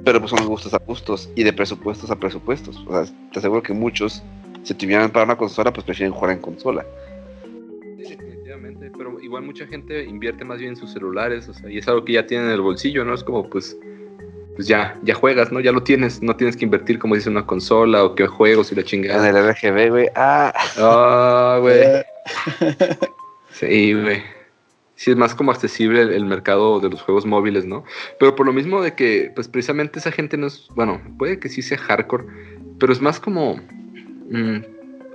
Pero 0.05 0.19
pues 0.19 0.29
son 0.29 0.45
gustos 0.47 0.73
a 0.73 0.77
gustos 0.77 1.29
y 1.35 1.43
de 1.43 1.51
presupuestos 1.51 2.11
a 2.11 2.15
presupuestos. 2.15 2.77
O 2.87 2.91
sea, 2.91 3.11
te 3.33 3.39
aseguro 3.39 3.63
que 3.63 3.73
muchos, 3.73 4.21
si 4.63 4.73
tuvieran 4.75 5.09
para 5.11 5.25
una 5.25 5.35
consola, 5.35 5.73
pues 5.73 5.83
prefieren 5.83 6.13
jugar 6.13 6.31
en 6.33 6.39
consola. 6.39 6.85
Sí, 7.97 8.15
definitivamente. 8.15 8.91
Pero 8.95 9.19
igual 9.19 9.43
mucha 9.43 9.65
gente 9.65 10.03
invierte 10.03 10.45
más 10.45 10.59
bien 10.59 10.71
en 10.71 10.75
sus 10.77 10.93
celulares, 10.93 11.49
o 11.49 11.53
sea, 11.53 11.69
y 11.69 11.79
es 11.79 11.87
algo 11.87 12.05
que 12.05 12.13
ya 12.13 12.27
tienen 12.27 12.47
en 12.47 12.53
el 12.53 12.61
bolsillo, 12.61 13.03
¿no? 13.03 13.15
Es 13.15 13.23
como, 13.23 13.49
pues, 13.49 13.75
pues 14.55 14.67
ya, 14.67 14.97
ya 15.03 15.15
juegas, 15.15 15.51
¿no? 15.51 15.59
Ya 15.59 15.71
lo 15.71 15.81
tienes, 15.81 16.21
no 16.21 16.35
tienes 16.35 16.55
que 16.55 16.65
invertir, 16.65 16.99
como 16.99 17.15
dice, 17.15 17.29
una 17.29 17.45
consola 17.45 18.03
o 18.03 18.13
que 18.13 18.27
juegos 18.27 18.71
y 18.71 18.75
la 18.75 18.81
En 18.81 18.87
chingada. 18.87 19.27
el 19.27 19.35
RGB, 19.53 19.89
güey, 19.89 20.07
ah, 20.15 20.53
Ah, 20.77 21.57
güey. 21.59 21.81
Sí, 23.51 23.93
güey. 23.93 24.21
Sí, 24.95 25.11
es 25.11 25.17
más 25.17 25.35
como 25.35 25.51
accesible 25.51 26.01
el, 26.01 26.11
el 26.13 26.25
mercado 26.25 26.79
de 26.79 26.89
los 26.89 27.01
juegos 27.01 27.25
móviles, 27.25 27.65
¿no? 27.65 27.83
Pero 28.19 28.35
por 28.35 28.45
lo 28.45 28.53
mismo 28.53 28.81
de 28.81 28.93
que, 28.95 29.31
pues 29.35 29.47
precisamente 29.47 29.99
esa 29.99 30.11
gente 30.11 30.37
no 30.37 30.47
es, 30.47 30.67
bueno, 30.75 31.01
puede 31.17 31.39
que 31.39 31.49
sí 31.49 31.61
sea 31.61 31.77
hardcore, 31.77 32.23
pero 32.79 32.93
es 32.93 33.01
más 33.01 33.19
como, 33.19 33.57
mm, 34.29 34.57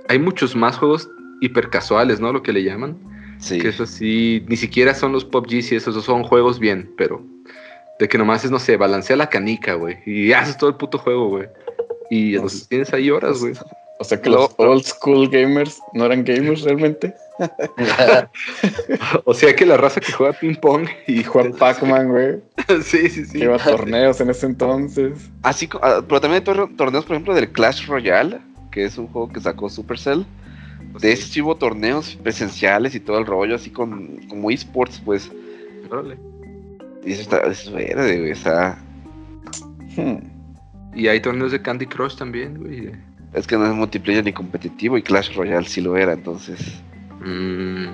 hay 0.07 0.19
muchos 0.19 0.55
más 0.55 0.77
juegos 0.77 1.09
hiper 1.41 1.69
casuales, 1.69 2.19
¿no? 2.19 2.31
Lo 2.31 2.43
que 2.43 2.53
le 2.53 2.63
llaman. 2.63 2.95
sí. 3.39 3.57
Que 3.59 3.69
eso 3.69 3.85
sí, 3.87 4.45
ni 4.47 4.55
siquiera 4.55 4.93
son 4.93 5.13
los 5.13 5.25
PUBG 5.25 5.53
y 5.53 5.57
esos, 5.75 5.95
esos 5.95 6.05
son 6.05 6.23
juegos 6.23 6.59
bien, 6.59 6.91
pero 6.97 7.23
de 7.99 8.07
que 8.07 8.17
nomás 8.17 8.45
es, 8.45 8.51
no 8.51 8.59
sé, 8.59 8.77
balancea 8.77 9.15
la 9.15 9.29
canica, 9.29 9.73
güey, 9.75 9.97
y 10.05 10.31
haces 10.33 10.57
todo 10.57 10.69
el 10.69 10.75
puto 10.75 10.97
juego, 10.99 11.29
güey. 11.29 11.47
Y 12.11 12.33
No 12.33 12.43
los 12.43 12.67
tienes 12.67 12.93
ahí 12.93 13.09
horas, 13.09 13.39
güey. 13.39 13.53
o 13.99 14.03
sea 14.03 14.21
que 14.21 14.29
No, 14.29 14.35
los 14.37 14.53
old 14.57 14.83
school 14.83 15.27
gamers 15.29 15.79
no 15.93 16.05
eran 16.05 16.23
gamers 16.23 16.61
realmente. 16.63 17.13
O 19.25 19.33
sea 19.33 19.55
que 19.55 19.65
la 19.65 19.77
raza 19.77 19.99
que 19.99 20.11
juega 20.11 20.33
ping 20.33 20.55
pong 20.55 20.87
y 21.07 21.23
Juan 21.23 21.53
Pac-Man, 21.53 22.09
güey. 22.09 22.39
sí, 22.83 23.09
sí, 23.09 23.25
sí. 23.25 23.39
Que 23.39 23.45
iba 23.45 23.55
a 23.55 23.59
torneos 23.59 24.19
en 24.21 24.29
ese 24.29 24.45
entonces. 24.45 25.29
Así, 25.43 25.69
ah, 25.81 26.01
pero 26.07 26.21
también 26.21 26.43
hay 26.47 26.53
tor- 26.53 26.75
torneos, 26.77 27.05
por 27.05 27.15
ejemplo, 27.15 27.33
del 27.33 27.51
Clash 27.51 27.87
Royale, 27.87 28.39
que 28.71 28.85
es 28.85 28.97
un 28.97 29.07
juego 29.07 29.29
que 29.29 29.39
sacó 29.39 29.69
Supercell. 29.69 30.25
De 30.99 31.11
ese 31.13 31.23
sí 31.23 31.41
hubo 31.41 31.55
torneos 31.55 32.17
presenciales 32.21 32.95
y 32.95 32.99
todo 32.99 33.17
el 33.17 33.25
rollo, 33.25 33.55
así 33.55 33.69
con 33.69 34.17
como 34.27 34.51
esports, 34.51 35.01
pues. 35.03 35.31
Órale. 35.89 36.17
Y 37.05 37.13
eso 37.13 37.21
está, 37.21 37.37
es 37.47 37.71
verde, 37.71 38.19
güey. 38.19 38.31
Está, 38.31 38.77
Hmm. 39.95 40.17
Y 40.95 41.07
hay 41.09 41.19
torneos 41.19 41.51
de 41.51 41.61
Candy 41.61 41.85
Crush 41.85 42.15
también, 42.15 42.57
güey. 42.57 42.91
es 43.33 43.45
que 43.45 43.57
no 43.57 43.65
es 43.65 43.73
multiplayer 43.73 44.23
ni 44.23 44.31
competitivo 44.31 44.97
y 44.97 45.01
Clash 45.01 45.35
Royale 45.35 45.67
sí 45.67 45.81
lo 45.81 45.97
era, 45.97 46.13
entonces. 46.13 46.59
Mm. 47.23 47.87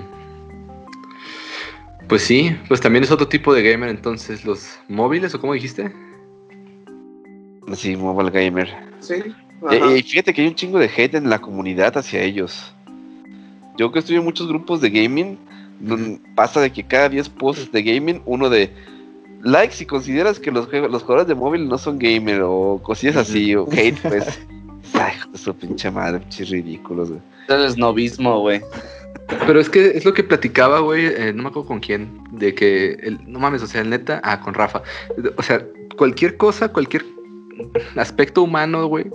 Pues 2.08 2.22
sí, 2.22 2.56
pues 2.68 2.80
también 2.80 3.04
es 3.04 3.10
otro 3.10 3.28
tipo 3.28 3.52
de 3.52 3.62
gamer, 3.62 3.90
entonces, 3.90 4.44
los 4.44 4.78
móviles, 4.88 5.34
o 5.34 5.40
cómo 5.40 5.52
dijiste? 5.52 5.92
Sí, 7.74 7.96
Mobile 7.96 8.30
Gamer. 8.30 8.74
Sí. 9.00 9.16
Y, 9.70 10.02
fíjate 10.02 10.32
que 10.32 10.40
hay 10.40 10.48
un 10.48 10.54
chingo 10.54 10.78
de 10.78 10.86
hate 10.86 11.16
en 11.16 11.28
la 11.28 11.38
comunidad 11.38 11.96
hacia 11.98 12.22
ellos. 12.22 12.72
Yo 13.76 13.92
que 13.92 13.98
estoy 13.98 14.16
en 14.16 14.24
muchos 14.24 14.48
grupos 14.48 14.80
de 14.80 14.90
gaming, 14.90 15.38
donde 15.80 16.18
pasa 16.34 16.60
de 16.60 16.72
que 16.72 16.82
cada 16.82 17.08
10 17.08 17.28
posts 17.30 17.70
de 17.72 17.82
gaming, 17.82 18.22
uno 18.24 18.48
de 18.48 18.72
like 19.42 19.74
si 19.74 19.84
consideras 19.84 20.40
que 20.40 20.50
los, 20.50 20.72
los 20.72 21.02
jugadores 21.02 21.28
de 21.28 21.34
móvil 21.34 21.68
no 21.68 21.78
son 21.78 21.98
gamer 21.98 22.42
o 22.42 22.80
cosillas 22.82 23.16
así, 23.16 23.54
o 23.54 23.68
hate, 23.70 23.98
pues. 24.00 24.40
Ay, 24.94 25.14
su 25.34 25.54
pinche 25.54 25.90
madre, 25.90 26.20
pinches 26.20 26.48
ridículos, 26.48 27.10
güey. 27.10 27.20
Es 27.48 27.54
el 27.54 27.70
snobismo, 27.70 28.40
güey. 28.40 28.62
Pero 29.46 29.60
es 29.60 29.68
que 29.68 29.88
es 29.88 30.04
lo 30.04 30.14
que 30.14 30.24
platicaba, 30.24 30.80
güey, 30.80 31.06
eh, 31.06 31.32
no 31.34 31.42
me 31.42 31.48
acuerdo 31.50 31.68
con 31.68 31.80
quién, 31.80 32.22
de 32.32 32.54
que, 32.54 32.92
el, 33.02 33.18
no 33.30 33.38
mames, 33.38 33.62
o 33.62 33.66
sea, 33.66 33.82
el 33.82 33.90
neta, 33.90 34.20
ah, 34.24 34.40
con 34.40 34.54
Rafa. 34.54 34.82
O 35.36 35.42
sea, 35.42 35.64
cualquier 35.96 36.36
cosa, 36.36 36.72
cualquier 36.72 37.04
aspecto 37.96 38.42
humano, 38.42 38.86
güey, 38.86 39.06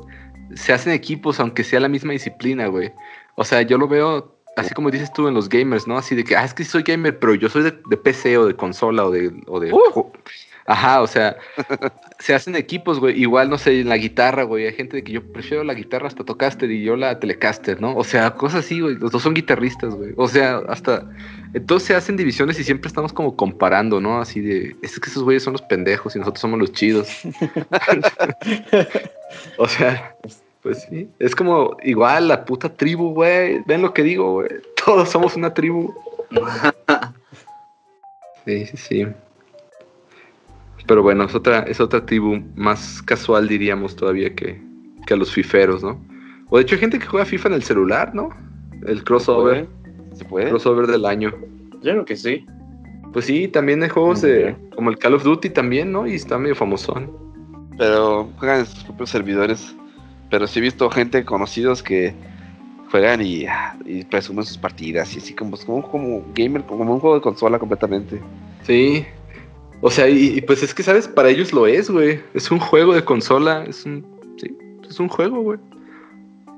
se 0.55 0.73
hacen 0.73 0.93
equipos, 0.93 1.39
aunque 1.39 1.63
sea 1.63 1.79
la 1.79 1.87
misma 1.87 2.13
disciplina, 2.13 2.67
güey. 2.67 2.91
O 3.35 3.43
sea, 3.43 3.63
yo 3.63 3.77
lo 3.77 3.87
veo, 3.87 4.37
así 4.55 4.73
como 4.73 4.91
dices 4.91 5.11
tú 5.13 5.27
en 5.27 5.33
los 5.33 5.49
gamers, 5.49 5.87
¿no? 5.87 5.97
Así 5.97 6.15
de 6.15 6.23
que, 6.23 6.35
ah, 6.35 6.45
es 6.45 6.53
que 6.53 6.63
soy 6.63 6.83
gamer, 6.83 7.17
pero 7.17 7.33
yo 7.33 7.49
soy 7.49 7.63
de, 7.63 7.73
de 7.89 7.97
PC 7.97 8.37
o 8.37 8.45
de 8.45 8.55
consola 8.55 9.05
o 9.05 9.11
de... 9.11 9.31
O 9.47 9.59
de 9.59 9.73
Uh. 9.73 10.11
Ajá, 10.65 11.01
o 11.01 11.07
sea, 11.07 11.37
se 12.19 12.33
hacen 12.33 12.55
equipos, 12.55 12.99
güey. 12.99 13.19
Igual, 13.19 13.49
no 13.49 13.57
sé, 13.57 13.81
en 13.81 13.89
la 13.89 13.97
guitarra, 13.97 14.43
güey. 14.43 14.65
Hay 14.65 14.73
gente 14.73 14.97
de 14.97 15.03
que 15.03 15.11
yo 15.11 15.33
prefiero 15.33 15.63
la 15.63 15.73
guitarra 15.73 16.07
hasta 16.07 16.23
Tocaster 16.23 16.71
y 16.71 16.83
yo 16.83 16.95
la 16.95 17.19
Telecaster, 17.19 17.81
¿no? 17.81 17.95
O 17.95 18.03
sea, 18.03 18.31
cosas 18.31 18.65
así, 18.65 18.79
güey. 18.79 18.95
Los 18.95 19.11
dos 19.11 19.23
son 19.23 19.33
guitarristas, 19.33 19.93
güey. 19.93 20.13
O 20.15 20.27
sea, 20.27 20.61
hasta. 20.69 21.05
Entonces 21.53 21.87
se 21.87 21.95
hacen 21.95 22.15
divisiones 22.15 22.59
y 22.59 22.63
siempre 22.63 22.87
estamos 22.87 23.11
como 23.11 23.35
comparando, 23.35 23.99
¿no? 23.99 24.21
Así 24.21 24.39
de. 24.39 24.75
Es 24.81 24.99
que 24.99 25.09
esos 25.09 25.23
güeyes 25.23 25.43
son 25.43 25.53
los 25.53 25.61
pendejos 25.63 26.15
y 26.15 26.19
nosotros 26.19 26.39
somos 26.39 26.59
los 26.59 26.71
chidos. 26.71 27.09
o 29.57 29.67
sea, 29.67 30.15
pues 30.61 30.87
sí. 30.89 31.09
Es 31.19 31.35
como 31.35 31.75
igual 31.83 32.29
la 32.29 32.45
puta 32.45 32.69
tribu, 32.69 33.13
güey. 33.13 33.61
Ven 33.65 33.81
lo 33.81 33.93
que 33.93 34.03
digo, 34.03 34.33
güey. 34.33 34.49
Todos 34.85 35.09
somos 35.09 35.35
una 35.35 35.53
tribu. 35.53 35.93
Sí, 38.45 38.65
sí, 38.65 38.75
sí. 38.75 39.07
Pero 40.87 41.01
bueno, 41.01 41.23
es 41.23 41.35
otra, 41.35 41.59
es 41.61 41.79
otra 41.79 42.05
tribu 42.05 42.41
más 42.55 43.01
casual, 43.01 43.47
diríamos 43.47 43.95
todavía, 43.95 44.33
que, 44.35 44.61
que 45.05 45.13
a 45.13 45.17
los 45.17 45.31
fiferos, 45.31 45.83
¿no? 45.83 45.99
O 46.49 46.57
de 46.57 46.63
hecho 46.63 46.75
hay 46.75 46.81
gente 46.81 46.99
que 46.99 47.05
juega 47.05 47.25
FIFA 47.25 47.49
en 47.49 47.53
el 47.55 47.63
celular, 47.63 48.13
¿no? 48.13 48.29
El 48.85 49.03
crossover, 49.03 49.67
¿Se 50.13 50.25
puede? 50.25 50.49
crossover 50.49 50.87
del 50.87 51.05
año. 51.05 51.31
Yo 51.81 51.91
creo 51.91 52.05
que 52.05 52.15
sí. 52.15 52.45
Pues 53.13 53.25
sí, 53.25 53.47
también 53.47 53.81
hay 53.83 53.89
juegos 53.89 54.21
de, 54.21 54.55
como 54.75 54.89
el 54.89 54.97
Call 54.97 55.13
of 55.13 55.23
Duty 55.23 55.49
también, 55.49 55.91
¿no? 55.91 56.07
Y 56.07 56.15
está 56.15 56.37
medio 56.37 56.55
famosón. 56.55 57.11
Pero 57.77 58.29
juegan 58.37 58.59
en 58.59 58.65
sus 58.65 58.83
propios 58.83 59.09
servidores. 59.09 59.75
Pero 60.29 60.47
sí 60.47 60.59
he 60.59 60.61
visto 60.61 60.89
gente 60.89 61.23
conocidos 61.23 61.83
que 61.83 62.13
juegan 62.91 63.21
y, 63.21 63.45
ah, 63.45 63.77
y 63.85 64.03
presumen 64.03 64.45
sus 64.45 64.57
partidas 64.57 65.15
y 65.15 65.19
así 65.19 65.33
como, 65.33 65.57
como, 65.57 65.81
como 65.89 66.25
gamer, 66.35 66.63
como 66.63 66.91
un 66.91 66.99
juego 66.99 67.15
de 67.15 67.21
consola 67.21 67.59
completamente. 67.59 68.19
Sí. 68.63 69.05
O 69.85 69.91
sea, 69.91 70.07
y, 70.07 70.37
y 70.37 70.41
pues 70.41 70.63
es 70.63 70.73
que, 70.73 70.81
¿sabes? 70.81 71.09
Para 71.09 71.29
ellos 71.29 71.51
lo 71.51 71.67
es, 71.67 71.89
güey. 71.89 72.21
Es 72.33 72.49
un 72.51 72.59
juego 72.59 72.93
de 72.93 73.03
consola. 73.03 73.65
Es 73.67 73.85
un. 73.85 74.05
Sí, 74.37 74.57
es 74.89 74.97
un 74.97 75.09
juego, 75.09 75.41
güey. 75.41 75.59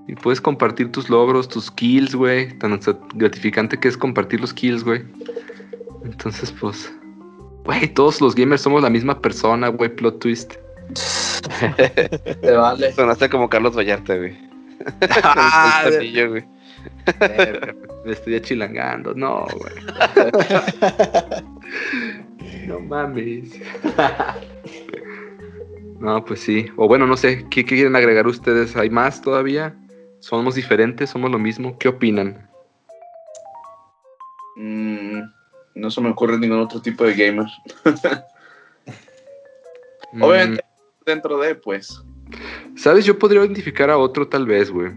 Y 0.08 0.14
puedes 0.14 0.40
compartir 0.40 0.92
tus 0.92 1.10
logros, 1.10 1.50
tus 1.50 1.72
kills, 1.72 2.14
güey. 2.14 2.56
Tan 2.60 2.80
gratificante 3.16 3.80
que 3.80 3.88
es 3.88 3.98
compartir 3.98 4.42
los 4.42 4.54
kills, 4.54 4.84
güey. 4.84 5.02
Entonces, 6.04 6.52
pues. 6.52 6.94
Güey, 7.64 7.92
todos 7.96 8.22
los 8.22 8.36
gamers 8.36 8.62
somos 8.62 8.84
la 8.84 8.92
misma 8.92 9.20
persona, 9.20 9.70
güey. 9.70 9.90
Plot 9.96 10.20
twist. 10.20 10.54
Te 12.42 12.52
vale. 12.52 12.94
Sonaste 12.94 13.28
como 13.28 13.50
Carlos 13.50 13.76
Vallarta, 13.76 14.16
güey. 14.16 14.38
Ah, 15.24 15.86
El 15.88 16.30
güey. 16.30 16.55
Me 18.06 18.12
estoy 18.12 18.36
achilangando. 18.36 19.14
No, 19.14 19.48
güey. 19.58 19.74
No 22.68 22.80
mames. 22.80 23.60
No, 26.00 26.24
pues 26.26 26.42
sí. 26.42 26.68
O 26.78 26.88
bueno, 26.88 27.08
no 27.08 27.18
sé. 27.18 27.46
¿Qué, 27.50 27.66
qué 27.66 27.76
quieren 27.76 27.96
agregar 27.96 28.28
ustedes? 28.28 28.76
¿Hay 28.76 28.90
más 28.90 29.22
todavía? 29.22 29.76
¿Somos 30.20 30.56
diferentes? 30.56 31.10
¿Somos 31.10 31.32
lo 31.32 31.40
mismo? 31.40 31.78
¿Qué 31.78 31.88
opinan? 31.88 32.50
Mm, 34.56 35.20
no 35.76 35.92
se 35.92 36.02
me 36.02 36.10
ocurre 36.10 36.38
ningún 36.38 36.60
otro 36.60 36.82
tipo 36.82 37.04
de 37.06 37.14
gamer. 37.14 37.46
Obviamente, 40.22 40.64
dentro 41.06 41.38
de, 41.40 41.56
pues. 41.56 42.02
¿Sabes? 42.76 43.06
Yo 43.06 43.20
podría 43.20 43.42
identificar 43.42 43.90
a 43.90 43.98
otro 43.98 44.28
tal 44.28 44.46
vez, 44.46 44.72
güey. 44.72 44.92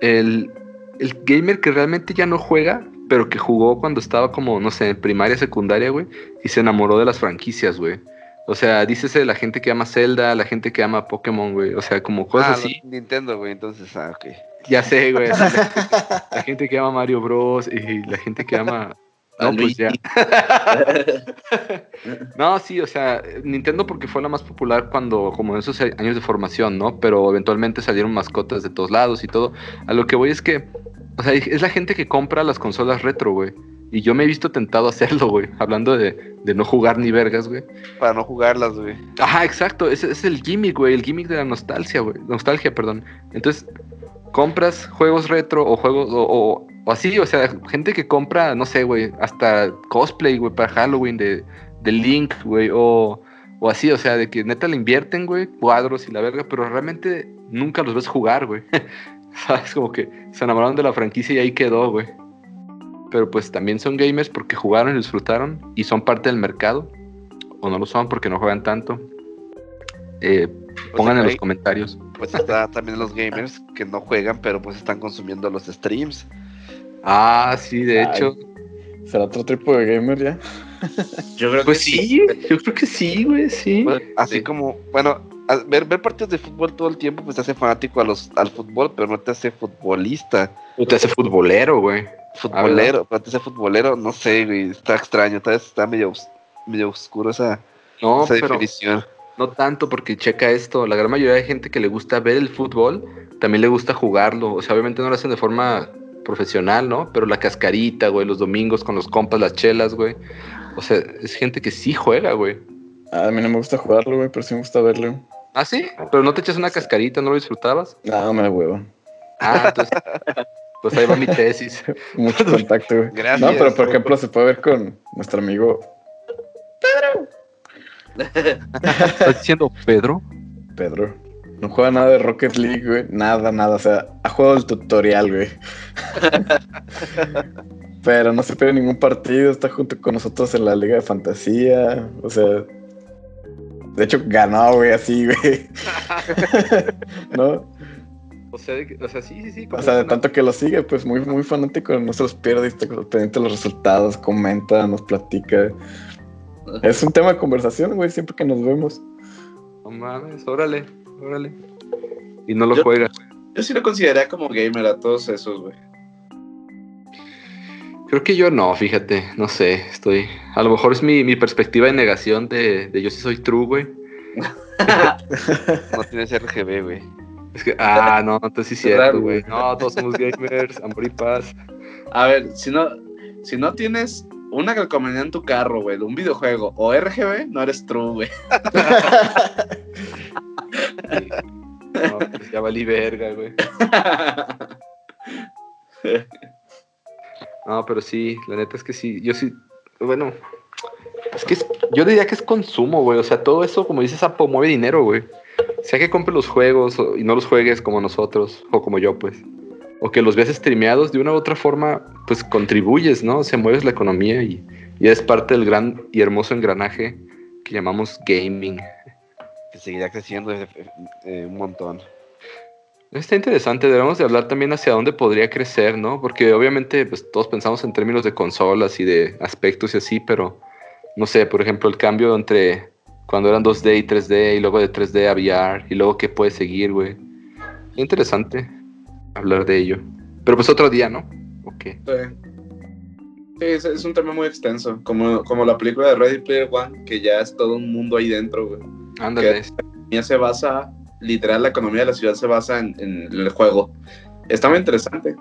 El, 0.00 0.50
el 0.98 1.16
gamer 1.24 1.60
que 1.60 1.70
realmente 1.70 2.14
ya 2.14 2.26
no 2.26 2.38
juega, 2.38 2.86
pero 3.08 3.28
que 3.28 3.38
jugó 3.38 3.80
cuando 3.80 4.00
estaba 4.00 4.32
como, 4.32 4.60
no 4.60 4.70
sé, 4.70 4.90
en 4.90 5.00
primaria, 5.00 5.36
secundaria, 5.36 5.90
güey, 5.90 6.06
y 6.44 6.48
se 6.48 6.60
enamoró 6.60 6.98
de 6.98 7.04
las 7.04 7.18
franquicias, 7.18 7.78
güey. 7.78 8.00
O 8.48 8.54
sea, 8.54 8.84
dícese 8.86 9.20
de 9.20 9.24
la 9.24 9.34
gente 9.34 9.60
que 9.60 9.70
ama 9.70 9.86
Zelda, 9.86 10.34
la 10.34 10.44
gente 10.44 10.72
que 10.72 10.82
ama 10.82 11.06
Pokémon, 11.06 11.52
güey. 11.52 11.74
O 11.74 11.82
sea, 11.82 12.02
como 12.02 12.26
cosas 12.26 12.48
Ah, 12.50 12.52
así. 12.54 12.80
Nintendo, 12.82 13.38
güey, 13.38 13.52
entonces, 13.52 13.96
ah, 13.96 14.10
ok. 14.16 14.32
Ya 14.68 14.82
sé, 14.82 15.12
güey. 15.12 15.28
la 16.32 16.42
gente 16.44 16.68
que 16.68 16.78
ama 16.78 16.90
Mario 16.90 17.20
Bros. 17.20 17.68
y 17.68 18.04
la 18.06 18.18
gente 18.18 18.44
que 18.44 18.56
ama. 18.56 18.96
No, 19.40 19.52
pues 19.56 19.76
ya. 19.76 19.90
No, 22.36 22.58
sí, 22.58 22.80
o 22.80 22.86
sea, 22.86 23.22
Nintendo 23.44 23.86
porque 23.86 24.08
fue 24.08 24.22
la 24.22 24.28
más 24.28 24.42
popular 24.42 24.90
cuando, 24.90 25.32
como 25.34 25.54
en 25.54 25.60
esos 25.60 25.80
años 25.80 26.14
de 26.14 26.20
formación, 26.20 26.78
¿no? 26.78 26.98
Pero 27.00 27.30
eventualmente 27.30 27.82
salieron 27.82 28.12
mascotas 28.12 28.62
de 28.62 28.70
todos 28.70 28.90
lados 28.90 29.22
y 29.24 29.26
todo. 29.26 29.52
A 29.86 29.92
lo 29.94 30.06
que 30.06 30.16
voy 30.16 30.30
es 30.30 30.42
que, 30.42 30.64
o 31.18 31.22
sea, 31.22 31.32
es 31.32 31.62
la 31.62 31.68
gente 31.68 31.94
que 31.94 32.08
compra 32.08 32.44
las 32.44 32.58
consolas 32.58 33.02
retro, 33.02 33.32
güey. 33.32 33.52
Y 33.90 34.00
yo 34.00 34.14
me 34.14 34.24
he 34.24 34.26
visto 34.26 34.50
tentado 34.50 34.86
a 34.86 34.90
hacerlo, 34.90 35.28
güey. 35.28 35.50
Hablando 35.58 35.96
de, 35.98 36.34
de 36.44 36.54
no 36.54 36.64
jugar 36.64 36.96
ni 36.96 37.10
vergas, 37.10 37.46
güey. 37.46 37.62
Para 37.98 38.14
no 38.14 38.24
jugarlas, 38.24 38.72
güey. 38.72 38.96
Ajá, 39.18 39.44
exacto. 39.44 39.90
Ese 39.90 40.10
es 40.10 40.24
el 40.24 40.42
gimmick, 40.42 40.78
güey. 40.78 40.94
El 40.94 41.02
gimmick 41.02 41.28
de 41.28 41.36
la 41.36 41.44
nostalgia, 41.44 42.00
güey. 42.00 42.16
Nostalgia, 42.26 42.74
perdón. 42.74 43.04
Entonces, 43.34 43.66
compras 44.32 44.86
juegos 44.86 45.28
retro 45.28 45.66
o 45.66 45.76
juegos 45.76 46.08
o, 46.10 46.26
o- 46.26 46.66
o 46.84 46.92
así, 46.92 47.18
o 47.18 47.26
sea, 47.26 47.48
gente 47.68 47.92
que 47.92 48.06
compra, 48.06 48.54
no 48.54 48.66
sé, 48.66 48.82
güey, 48.82 49.12
hasta 49.20 49.72
cosplay, 49.88 50.38
güey, 50.38 50.52
para 50.54 50.72
Halloween 50.72 51.16
de, 51.16 51.44
de 51.82 51.92
Link, 51.92 52.34
güey, 52.44 52.70
o, 52.72 53.20
o 53.60 53.70
así, 53.70 53.90
o 53.90 53.96
sea, 53.96 54.16
de 54.16 54.28
que 54.28 54.42
neta 54.42 54.66
le 54.66 54.76
invierten, 54.76 55.26
güey, 55.26 55.46
cuadros 55.46 56.08
y 56.08 56.12
la 56.12 56.20
verga, 56.20 56.44
pero 56.48 56.68
realmente 56.68 57.28
nunca 57.50 57.82
los 57.82 57.94
ves 57.94 58.08
jugar, 58.08 58.46
güey. 58.46 58.62
¿Sabes? 59.46 59.72
Como 59.74 59.92
que 59.92 60.10
se 60.32 60.44
enamoraron 60.44 60.76
de 60.76 60.82
la 60.82 60.92
franquicia 60.92 61.36
y 61.36 61.38
ahí 61.38 61.52
quedó, 61.52 61.90
güey. 61.90 62.06
Pero 63.10 63.30
pues 63.30 63.50
también 63.50 63.78
son 63.78 63.96
gamers 63.96 64.28
porque 64.28 64.56
jugaron 64.56 64.94
y 64.94 64.96
disfrutaron 64.96 65.60
y 65.74 65.84
son 65.84 66.02
parte 66.02 66.28
del 66.28 66.38
mercado. 66.38 66.90
O 67.60 67.70
no 67.70 67.78
lo 67.78 67.86
son 67.86 68.08
porque 68.08 68.28
no 68.28 68.38
juegan 68.38 68.62
tanto. 68.62 69.00
Eh, 70.20 70.48
pongan 70.96 71.18
en 71.18 71.24
los 71.24 71.36
comentarios. 71.36 71.98
Pues 72.18 72.34
está 72.34 72.70
también 72.70 72.98
los 72.98 73.14
gamers 73.14 73.60
que 73.74 73.84
no 73.84 74.00
juegan, 74.00 74.40
pero 74.40 74.60
pues 74.60 74.76
están 74.76 74.98
consumiendo 74.98 75.48
los 75.50 75.66
streams. 75.66 76.26
Ah, 77.02 77.56
sí, 77.58 77.84
de 77.84 78.00
Ay. 78.00 78.06
hecho. 78.08 78.36
¿Será 79.06 79.24
otro 79.24 79.44
tipo 79.44 79.76
de 79.76 79.84
gamer 79.86 80.18
ya? 80.22 80.38
Yo 81.36 81.50
creo 81.50 81.64
Pues 81.64 81.78
que 81.78 81.84
sí, 81.84 82.26
yo 82.48 82.58
creo 82.58 82.74
que 82.74 82.86
sí, 82.86 83.24
güey, 83.24 83.50
sí. 83.50 83.86
Así 84.16 84.36
Sí. 84.36 84.42
como, 84.42 84.76
bueno, 84.92 85.20
ver, 85.66 85.84
ver 85.84 86.00
partidos 86.00 86.30
de 86.30 86.38
fútbol 86.38 86.74
todo 86.74 86.88
el 86.88 86.96
tiempo, 86.96 87.22
pues 87.22 87.36
te 87.36 87.42
hace 87.42 87.54
fanático 87.54 88.00
a 88.00 88.04
los, 88.04 88.30
al 88.36 88.48
fútbol, 88.50 88.92
pero 88.94 89.08
no 89.08 89.18
te 89.20 89.30
hace 89.32 89.50
futbolista. 89.50 90.50
O 90.76 90.86
te 90.86 90.96
hace 90.96 91.08
futbolero, 91.08 91.80
güey. 91.80 92.06
Futbolero, 92.36 93.04
pero 93.04 93.20
te 93.22 93.28
hace 93.28 93.38
futbolero, 93.40 93.94
no 93.96 94.12
sé, 94.12 94.46
güey, 94.46 94.70
está 94.70 94.96
extraño, 94.96 95.40
tal 95.42 95.54
vez 95.54 95.66
está 95.66 95.86
medio, 95.86 96.12
medio 96.66 96.88
oscuro 96.88 97.30
esa, 97.30 97.60
No, 98.00 98.24
esa 98.24 98.34
pero 98.34 98.48
definición. 98.48 99.04
no 99.36 99.48
tanto 99.50 99.88
porque 99.88 100.16
checa 100.16 100.50
esto. 100.50 100.86
La 100.86 100.96
gran 100.96 101.10
mayoría 101.10 101.34
de 101.34 101.42
gente 101.44 101.70
que 101.70 101.80
le 101.80 101.88
gusta 101.88 102.20
ver 102.20 102.38
el 102.38 102.48
fútbol, 102.48 103.04
también 103.40 103.60
le 103.60 103.68
gusta 103.68 103.92
jugarlo. 103.92 104.54
O 104.54 104.62
sea, 104.62 104.72
obviamente 104.74 105.02
no 105.02 105.08
lo 105.10 105.14
hacen 105.14 105.30
de 105.30 105.36
forma 105.36 105.88
profesional, 106.24 106.88
¿no? 106.88 107.12
Pero 107.12 107.26
la 107.26 107.38
cascarita, 107.38 108.08
güey, 108.08 108.26
los 108.26 108.38
domingos 108.38 108.84
con 108.84 108.94
los 108.94 109.08
compas, 109.08 109.40
las 109.40 109.54
chelas, 109.54 109.94
güey. 109.94 110.16
O 110.76 110.82
sea, 110.82 110.98
es 111.20 111.34
gente 111.34 111.60
que 111.60 111.70
sí 111.70 111.92
juega, 111.92 112.32
güey. 112.32 112.58
Ah, 113.12 113.28
a 113.28 113.30
mí 113.30 113.42
no 113.42 113.48
me 113.48 113.56
gusta 113.56 113.76
jugarlo, 113.76 114.16
güey, 114.16 114.28
pero 114.28 114.42
sí 114.42 114.54
me 114.54 114.60
gusta 114.60 114.80
verlo. 114.80 115.20
¿Ah, 115.54 115.64
sí? 115.64 115.86
Pero 116.10 116.22
no 116.22 116.32
te 116.32 116.40
echas 116.40 116.56
una 116.56 116.70
cascarita, 116.70 117.20
¿no 117.20 117.30
lo 117.30 117.36
disfrutabas? 117.36 117.96
No, 118.04 118.32
me 118.32 118.42
da 118.42 118.50
huevo. 118.50 118.80
Ah, 119.40 119.64
entonces. 119.68 119.98
Pues 120.82 120.96
ahí 120.96 121.06
va 121.06 121.14
mi 121.14 121.28
tesis. 121.28 121.84
Mucho 122.16 122.44
contacto, 122.44 122.96
güey. 122.96 123.10
Gracias. 123.12 123.52
No, 123.52 123.56
pero 123.56 123.72
por 123.72 123.88
ejemplo 123.88 124.16
se 124.16 124.26
puede 124.26 124.46
ver 124.46 124.60
con 124.60 124.98
nuestro 125.14 125.38
amigo 125.38 125.78
¿Estás 128.16 129.38
diciendo 129.38 129.72
Pedro? 129.86 130.22
Pedro. 130.76 131.14
No 131.62 131.68
juega 131.68 131.92
nada 131.92 132.08
de 132.08 132.18
Rocket 132.18 132.56
League, 132.56 132.84
güey. 132.84 133.06
Nada, 133.08 133.52
nada. 133.52 133.76
O 133.76 133.78
sea, 133.78 134.08
ha 134.24 134.28
jugado 134.28 134.56
el 134.56 134.66
tutorial, 134.66 135.30
güey. 135.30 135.48
Pero 138.04 138.32
no 138.32 138.42
se 138.42 138.56
pierde 138.56 138.74
ningún 138.74 138.96
partido. 138.96 139.52
Está 139.52 139.68
junto 139.68 139.98
con 140.00 140.14
nosotros 140.14 140.52
en 140.56 140.64
la 140.64 140.74
Liga 140.74 140.96
de 140.96 141.02
Fantasía. 141.02 142.10
O 142.24 142.28
sea. 142.28 142.64
De 143.94 144.04
hecho, 144.04 144.20
ganó, 144.26 144.74
güey, 144.74 144.90
así, 144.90 145.26
güey. 145.26 145.68
¿No? 147.36 147.64
O 148.50 148.58
sea, 148.58 148.74
de 148.74 148.98
o 149.00 149.08
sea, 149.08 149.22
sí, 149.22 149.40
sí, 149.44 149.52
sí. 149.52 149.68
O 149.70 149.82
sea, 149.82 149.98
de 149.98 150.04
tanto 150.04 150.32
que 150.32 150.42
lo 150.42 150.52
sigue, 150.52 150.82
pues 150.82 151.06
muy, 151.06 151.20
muy 151.20 151.44
fanático. 151.44 151.96
No 152.00 152.12
se 152.12 152.24
los 152.24 152.34
pierde, 152.34 152.66
está 152.66 152.88
pendiente 152.88 153.38
de 153.38 153.44
los 153.44 153.52
resultados, 153.52 154.16
comenta, 154.16 154.84
nos 154.88 155.02
platica. 155.02 155.70
Es 156.82 157.04
un 157.04 157.12
tema 157.12 157.34
de 157.34 157.38
conversación, 157.38 157.94
güey, 157.94 158.10
siempre 158.10 158.34
que 158.34 158.44
nos 158.44 158.64
vemos. 158.64 159.00
No 159.84 159.90
mames, 159.92 160.46
órale, 160.48 160.84
órale. 161.22 161.52
Y 162.46 162.54
no 162.54 162.66
lo 162.66 162.76
Yo- 162.76 162.82
juega. 162.82 163.10
Yo 163.54 163.62
sí 163.62 163.74
lo 163.74 163.82
consideraría 163.82 164.28
como 164.28 164.48
gamer 164.48 164.86
a 164.86 164.98
todos 164.98 165.28
esos, 165.28 165.60
güey. 165.60 165.74
Creo 168.08 168.22
que 168.24 168.36
yo 168.36 168.50
no, 168.50 168.74
fíjate, 168.74 169.24
no 169.36 169.48
sé, 169.48 169.74
estoy... 169.90 170.26
A 170.54 170.62
lo 170.62 170.70
mejor 170.70 170.92
es 170.92 171.02
mi, 171.02 171.24
mi 171.24 171.34
perspectiva 171.36 171.86
de 171.86 171.94
negación 171.94 172.48
de, 172.48 172.88
de 172.88 173.02
yo 173.02 173.10
sí 173.10 173.20
soy 173.20 173.38
true, 173.38 173.66
güey. 173.66 173.86
No 175.96 176.04
tienes 176.04 176.30
RGB, 176.30 176.82
güey. 176.82 177.02
Es 177.54 177.64
que, 177.64 177.76
ah, 177.78 178.22
no, 178.24 178.34
entonces 178.42 178.66
sí 178.68 178.74
es 178.74 178.80
cierto, 178.80 179.20
güey. 179.20 179.42
No, 179.46 179.76
todos 179.76 179.94
somos 179.94 180.14
gamers, 180.14 180.78
amor 180.82 181.04
y 181.04 181.10
paz. 181.10 181.54
A 182.12 182.26
ver, 182.26 182.50
si 182.54 182.70
no, 182.70 182.88
si 183.44 183.56
no 183.56 183.72
tienes 183.74 184.26
una 184.50 184.74
calcomanía 184.74 185.20
en 185.20 185.30
tu 185.30 185.42
carro, 185.42 185.80
güey, 185.82 185.98
un 185.98 186.14
videojuego 186.14 186.72
o 186.76 186.92
RGB, 186.94 187.48
no 187.48 187.62
eres 187.62 187.84
true, 187.86 188.12
güey. 188.12 188.28
Sí. 191.18 191.28
No, 191.94 192.18
pues 192.18 192.50
ya 192.50 192.60
valí 192.60 192.84
verga, 192.84 193.32
güey. 193.34 193.52
No, 197.66 197.86
pero 197.86 198.00
sí, 198.00 198.36
la 198.48 198.56
neta 198.56 198.76
es 198.76 198.82
que 198.82 198.92
sí, 198.92 199.20
yo 199.22 199.34
sí, 199.34 199.52
bueno, 200.00 200.32
es 201.34 201.44
que 201.44 201.54
es- 201.54 201.66
yo 201.94 202.04
diría 202.04 202.26
que 202.26 202.34
es 202.34 202.42
consumo, 202.42 203.02
güey, 203.02 203.18
o 203.18 203.22
sea, 203.22 203.44
todo 203.44 203.62
eso, 203.62 203.86
como 203.86 204.02
dices, 204.02 204.22
Apo, 204.22 204.48
mueve 204.48 204.66
dinero, 204.68 205.04
güey. 205.04 205.22
Sea 205.84 205.98
que 205.98 206.10
compres 206.10 206.34
los 206.34 206.48
juegos 206.48 206.98
o- 206.98 207.16
y 207.16 207.22
no 207.22 207.34
los 207.36 207.46
juegues 207.46 207.80
como 207.80 208.00
nosotros, 208.00 208.64
o 208.72 208.82
como 208.82 208.98
yo, 208.98 209.18
pues. 209.18 209.42
O 210.00 210.10
que 210.10 210.22
los 210.22 210.34
veas 210.34 210.48
streameados 210.48 211.12
de 211.12 211.20
una 211.20 211.30
u 211.32 211.36
otra 211.36 211.54
forma, 211.54 212.02
pues 212.26 212.42
contribuyes, 212.42 213.22
¿no? 213.22 213.44
Se 213.44 213.56
mueves 213.56 213.84
la 213.84 213.92
economía 213.92 214.42
y, 214.42 214.64
y 214.98 215.06
eres 215.06 215.22
parte 215.22 215.54
del 215.54 215.64
gran 215.64 216.02
y 216.10 216.20
hermoso 216.20 216.54
engranaje 216.54 217.16
que 217.64 217.74
llamamos 217.74 218.18
gaming. 218.26 218.80
Seguirá 219.82 220.10
creciendo 220.10 220.52
eh, 220.52 220.68
eh, 221.24 221.44
un 221.44 221.56
montón. 221.56 222.00
Está 223.10 223.34
interesante, 223.34 223.88
debemos 223.88 224.16
de 224.16 224.24
hablar 224.24 224.46
también 224.46 224.72
hacia 224.72 224.92
dónde 224.92 225.12
podría 225.12 225.50
crecer, 225.50 225.98
¿no? 225.98 226.20
Porque 226.20 226.52
obviamente 226.52 227.04
pues, 227.04 227.28
todos 227.32 227.48
pensamos 227.48 227.82
en 227.82 227.92
términos 227.92 228.22
de 228.22 228.32
consolas 228.32 229.00
y 229.00 229.04
de 229.04 229.36
aspectos 229.40 229.94
y 229.94 229.98
así, 229.98 230.20
pero 230.20 230.60
no 231.16 231.26
sé, 231.26 231.46
por 231.46 231.60
ejemplo, 231.60 231.90
el 231.90 231.96
cambio 231.96 232.36
entre 232.36 232.90
cuando 233.26 233.48
eran 233.48 233.64
2D 233.64 233.98
y 233.98 234.02
3D 234.06 234.56
y 234.56 234.60
luego 234.60 234.78
de 234.78 234.90
3D 234.90 235.28
a 235.28 235.32
VR 235.32 235.84
y 235.90 235.96
luego 235.96 236.16
qué 236.16 236.28
puede 236.28 236.52
seguir, 236.52 236.92
güey. 236.92 237.16
Interesante 237.96 238.70
hablar 239.34 239.66
de 239.66 239.78
ello. 239.78 239.98
Pero 240.44 240.56
pues 240.56 240.68
otro 240.68 240.88
día, 240.88 241.08
¿no? 241.08 241.28
Ok. 241.64 241.84
Sí. 241.84 242.12
Sí, 243.58 243.66
es, 243.66 243.84
es 243.84 244.04
un 244.04 244.14
tema 244.14 244.32
muy 244.32 244.46
extenso, 244.46 245.00
como, 245.02 245.42
como 245.42 245.64
la 245.64 245.76
película 245.76 246.08
de 246.08 246.14
Ready 246.14 246.38
Player 246.38 246.68
One, 246.70 247.04
que 247.04 247.20
ya 247.20 247.40
es 247.40 247.56
todo 247.56 247.74
un 247.74 247.92
mundo 247.92 248.16
ahí 248.16 248.28
dentro, 248.28 248.68
güey. 248.68 249.01
Ándale. 249.20 249.58
economía 249.58 250.22
se 250.22 250.36
basa, 250.36 250.92
literal, 251.20 251.62
la 251.62 251.68
economía 251.68 252.00
de 252.00 252.06
la 252.06 252.12
ciudad 252.14 252.34
se 252.34 252.46
basa 252.46 252.78
en, 252.78 252.94
en 252.98 253.32
el 253.32 253.48
juego. 253.50 253.90
Está 254.48 254.68
muy 254.68 254.78
interesante. 254.78 255.34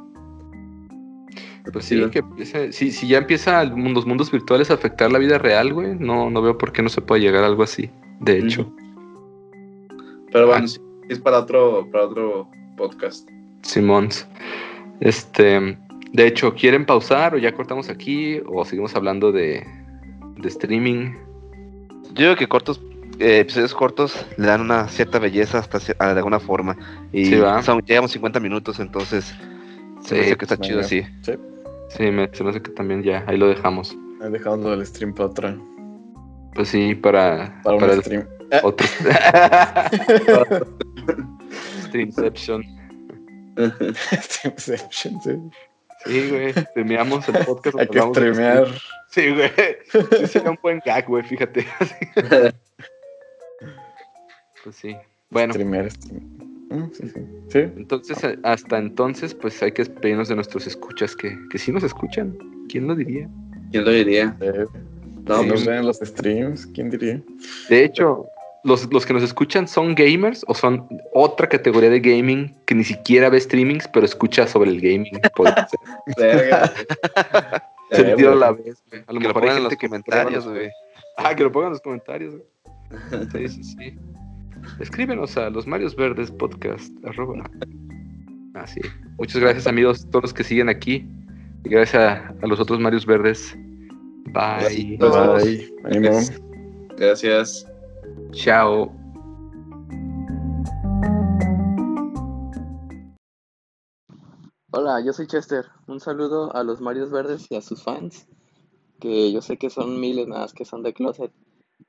Pues 1.71 1.85
sí, 1.85 2.01
que 2.09 2.19
empiece- 2.19 2.71
si, 2.71 2.91
si 2.91 3.07
ya 3.07 3.19
empieza 3.19 3.61
el 3.61 3.71
mundo- 3.75 3.99
los 3.99 4.05
mundos 4.07 4.31
virtuales 4.31 4.71
a 4.71 4.73
afectar 4.73 5.11
la 5.11 5.19
vida 5.19 5.37
real, 5.37 5.73
güey, 5.73 5.95
no, 5.95 6.29
no 6.29 6.41
veo 6.41 6.57
por 6.57 6.71
qué 6.71 6.81
no 6.81 6.89
se 6.89 7.01
puede 7.01 7.21
llegar 7.21 7.43
a 7.43 7.47
algo 7.47 7.63
así. 7.63 7.89
De 8.19 8.37
hecho, 8.39 8.71
Pero 10.31 10.47
bueno, 10.47 10.63
Ah. 10.65 10.67
sí, 10.67 10.79
es 11.09 11.19
para 11.19 11.39
otro, 11.39 11.87
para 11.91 12.05
otro 12.05 12.49
podcast. 12.77 13.29
Simons. 13.63 14.25
Este, 15.01 15.77
de 16.13 16.27
hecho, 16.27 16.53
¿quieren 16.55 16.85
pausar 16.85 17.35
o 17.35 17.37
ya 17.37 17.53
cortamos 17.53 17.89
aquí 17.89 18.39
o 18.47 18.63
seguimos 18.65 18.95
hablando 18.95 19.31
de, 19.31 19.63
de 20.37 20.47
streaming? 20.47 21.11
Yo 22.13 22.23
digo 22.25 22.35
que 22.37 22.47
cortos, 22.47 22.81
eh, 23.21 23.39
episodios 23.39 23.73
cortos 23.73 24.25
le 24.37 24.47
dan 24.47 24.61
una 24.61 24.87
cierta 24.87 25.19
belleza 25.19 25.59
hasta 25.59 25.79
de 25.79 25.95
alguna 25.99 26.39
forma. 26.39 26.75
Y 27.13 27.25
Sí, 27.25 27.41
son- 27.63 27.81
llevamos 27.85 28.11
50 28.11 28.39
minutos, 28.39 28.79
entonces 28.79 29.33
se 30.01 30.15
me 30.15 30.21
hace 30.21 30.35
que 30.37 30.45
está 30.45 30.57
chido 30.57 30.77
venga. 30.77 30.85
así. 30.87 31.03
Sí, 31.21 31.33
Sí, 31.89 32.03
me, 32.09 32.29
se 32.33 32.43
me 32.43 32.49
hace 32.51 32.61
que 32.61 32.71
también 32.71 33.03
ya, 33.03 33.23
ahí 33.27 33.37
lo 33.37 33.47
dejamos. 33.49 33.95
he 34.23 34.29
dejado 34.29 34.55
lo 34.57 34.69
del 34.71 34.85
stream 34.85 35.13
para 35.13 35.27
otra. 35.29 35.57
Pues 36.55 36.69
sí, 36.69 36.95
para, 36.95 37.61
Para 37.63 37.75
un 37.77 37.83
el 37.83 38.01
stream. 38.03 38.27
otro. 38.63 38.87
Streamception. 41.87 42.63
Streamception, 44.21 45.21
sí. 45.21 45.37
Sí, 46.05 46.29
güey, 46.29 46.51
streameamos 46.53 47.27
el 47.29 47.45
podcast. 47.45 47.77
Hay 47.79 47.87
que 47.87 47.99
streamear. 48.01 48.67
Sí, 49.09 49.29
güey. 49.35 49.51
Sí, 49.91 50.27
sería 50.27 50.51
un 50.51 50.59
buen 50.61 50.81
gag, 50.85 51.05
güey, 51.07 51.23
fíjate. 51.23 51.65
Pues 54.63 54.75
sí. 54.75 54.95
Bueno. 55.29 55.53
Mm, 55.53 56.91
sí, 56.93 57.03
sí. 57.09 57.19
Sí. 57.49 57.59
entonces, 57.59 58.23
eh, 58.23 58.39
hasta 58.43 58.77
entonces, 58.77 59.33
pues 59.33 59.61
hay 59.61 59.71
que 59.71 59.83
despedirnos 59.83 60.29
de 60.29 60.35
nuestros 60.35 60.67
escuchas 60.67 61.15
que, 61.15 61.37
que 61.49 61.57
sí 61.57 61.71
nos 61.71 61.83
escuchan. 61.83 62.37
¿Quién 62.69 62.87
lo 62.87 62.95
diría? 62.95 63.29
¿Quién 63.71 63.85
lo 63.85 63.91
diría? 63.91 64.35
Eh, 64.39 64.65
No, 65.27 65.37
nos 65.37 65.47
pues, 65.47 65.65
ven 65.65 65.77
en 65.79 65.85
los 65.85 65.97
streams, 65.97 66.65
¿quién 66.67 66.89
diría? 66.89 67.21
De 67.69 67.83
hecho, 67.83 68.25
los, 68.63 68.91
los 68.91 69.05
que 69.05 69.13
nos 69.13 69.23
escuchan 69.23 69.67
son 69.67 69.95
gamers 69.95 70.45
o 70.47 70.53
son 70.53 70.87
otra 71.13 71.49
categoría 71.49 71.89
de 71.89 71.99
gaming 71.99 72.55
que 72.65 72.75
ni 72.75 72.83
siquiera 72.83 73.29
ve 73.29 73.39
streamings, 73.39 73.87
pero 73.87 74.05
escucha 74.05 74.47
sobre 74.47 74.69
el 74.69 74.79
gaming. 74.79 75.19
Puede 75.35 75.53
ser. 75.53 75.79
verga. 76.17 76.73
Sentido 77.91 78.31
a 78.31 78.35
la 78.35 78.51
vez, 78.53 78.81
güey. 78.89 79.03
A 79.05 79.13
lo 79.13 79.19
Que 79.19 79.27
lo 79.27 79.33
mejor 79.33 79.43
hay 79.43 79.49
pongan 79.49 79.57
en 79.57 79.63
los 79.63 79.71
gente 79.71 79.77
que 79.77 79.87
comentarios, 79.87 80.47
güey. 80.47 80.69
Ah, 81.17 81.35
que 81.35 81.43
lo 81.43 81.51
pongan 81.51 81.67
en 81.67 81.73
los 81.73 81.81
comentarios, 81.81 82.35
güey. 82.35 82.45
Sí, 83.31 83.47
sí, 83.49 83.63
sí. 83.63 83.99
Escríbenos 84.79 85.37
a 85.37 85.49
los 85.49 85.67
Marios 85.67 85.95
Verdes 85.95 86.31
Podcast. 86.31 86.93
Arroba. 87.05 87.49
Ah, 88.53 88.67
sí. 88.67 88.81
Muchas 89.17 89.41
gracias, 89.41 89.67
amigos, 89.67 90.07
todos 90.09 90.23
los 90.23 90.33
que 90.33 90.43
siguen 90.43 90.69
aquí. 90.69 91.07
Y 91.63 91.69
gracias 91.69 91.95
a, 91.95 92.33
a 92.41 92.47
los 92.47 92.59
otros 92.59 92.79
Marios 92.79 93.05
Verdes. 93.05 93.55
Bye. 94.25 94.97
Gracias. 94.97 95.43
Bye. 95.43 95.73
Ánimo. 95.83 96.19
Gracias. 96.97 97.67
Chao. 98.31 98.91
Hola, 104.73 105.03
yo 105.05 105.11
soy 105.11 105.27
Chester. 105.27 105.65
Un 105.87 105.99
saludo 105.99 106.55
a 106.55 106.63
los 106.63 106.79
Marios 106.79 107.11
Verdes 107.11 107.45
y 107.49 107.55
a 107.55 107.61
sus 107.61 107.83
fans, 107.83 108.25
que 108.99 109.31
yo 109.31 109.41
sé 109.41 109.57
que 109.57 109.69
son 109.69 109.99
miles 109.99 110.27
nada 110.27 110.43
más 110.43 110.53
que 110.53 110.63
son 110.63 110.81
de 110.81 110.93
closet. 110.93 111.31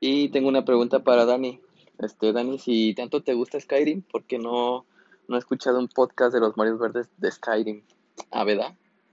Y 0.01 0.31
tengo 0.31 0.49
una 0.49 0.65
pregunta 0.65 1.05
para 1.05 1.25
Dani. 1.25 1.61
Este, 2.03 2.33
Dani, 2.33 2.59
si 2.59 2.95
tanto 2.95 3.23
te 3.23 3.35
gusta 3.35 3.61
Skyrim, 3.61 4.03
¿por 4.03 4.25
qué 4.25 4.39
no, 4.39 4.85
no 5.29 5.37
he 5.37 5.39
escuchado 5.39 5.79
un 5.79 5.89
podcast 5.89 6.35
de 6.35 6.41
los 6.41 6.57
Marios 6.57 6.79
Verdes 6.81 7.09
de 7.17 7.31
Skyrim? 7.31 7.83
Ah, 8.31 8.45
¿verdad? 8.45 8.75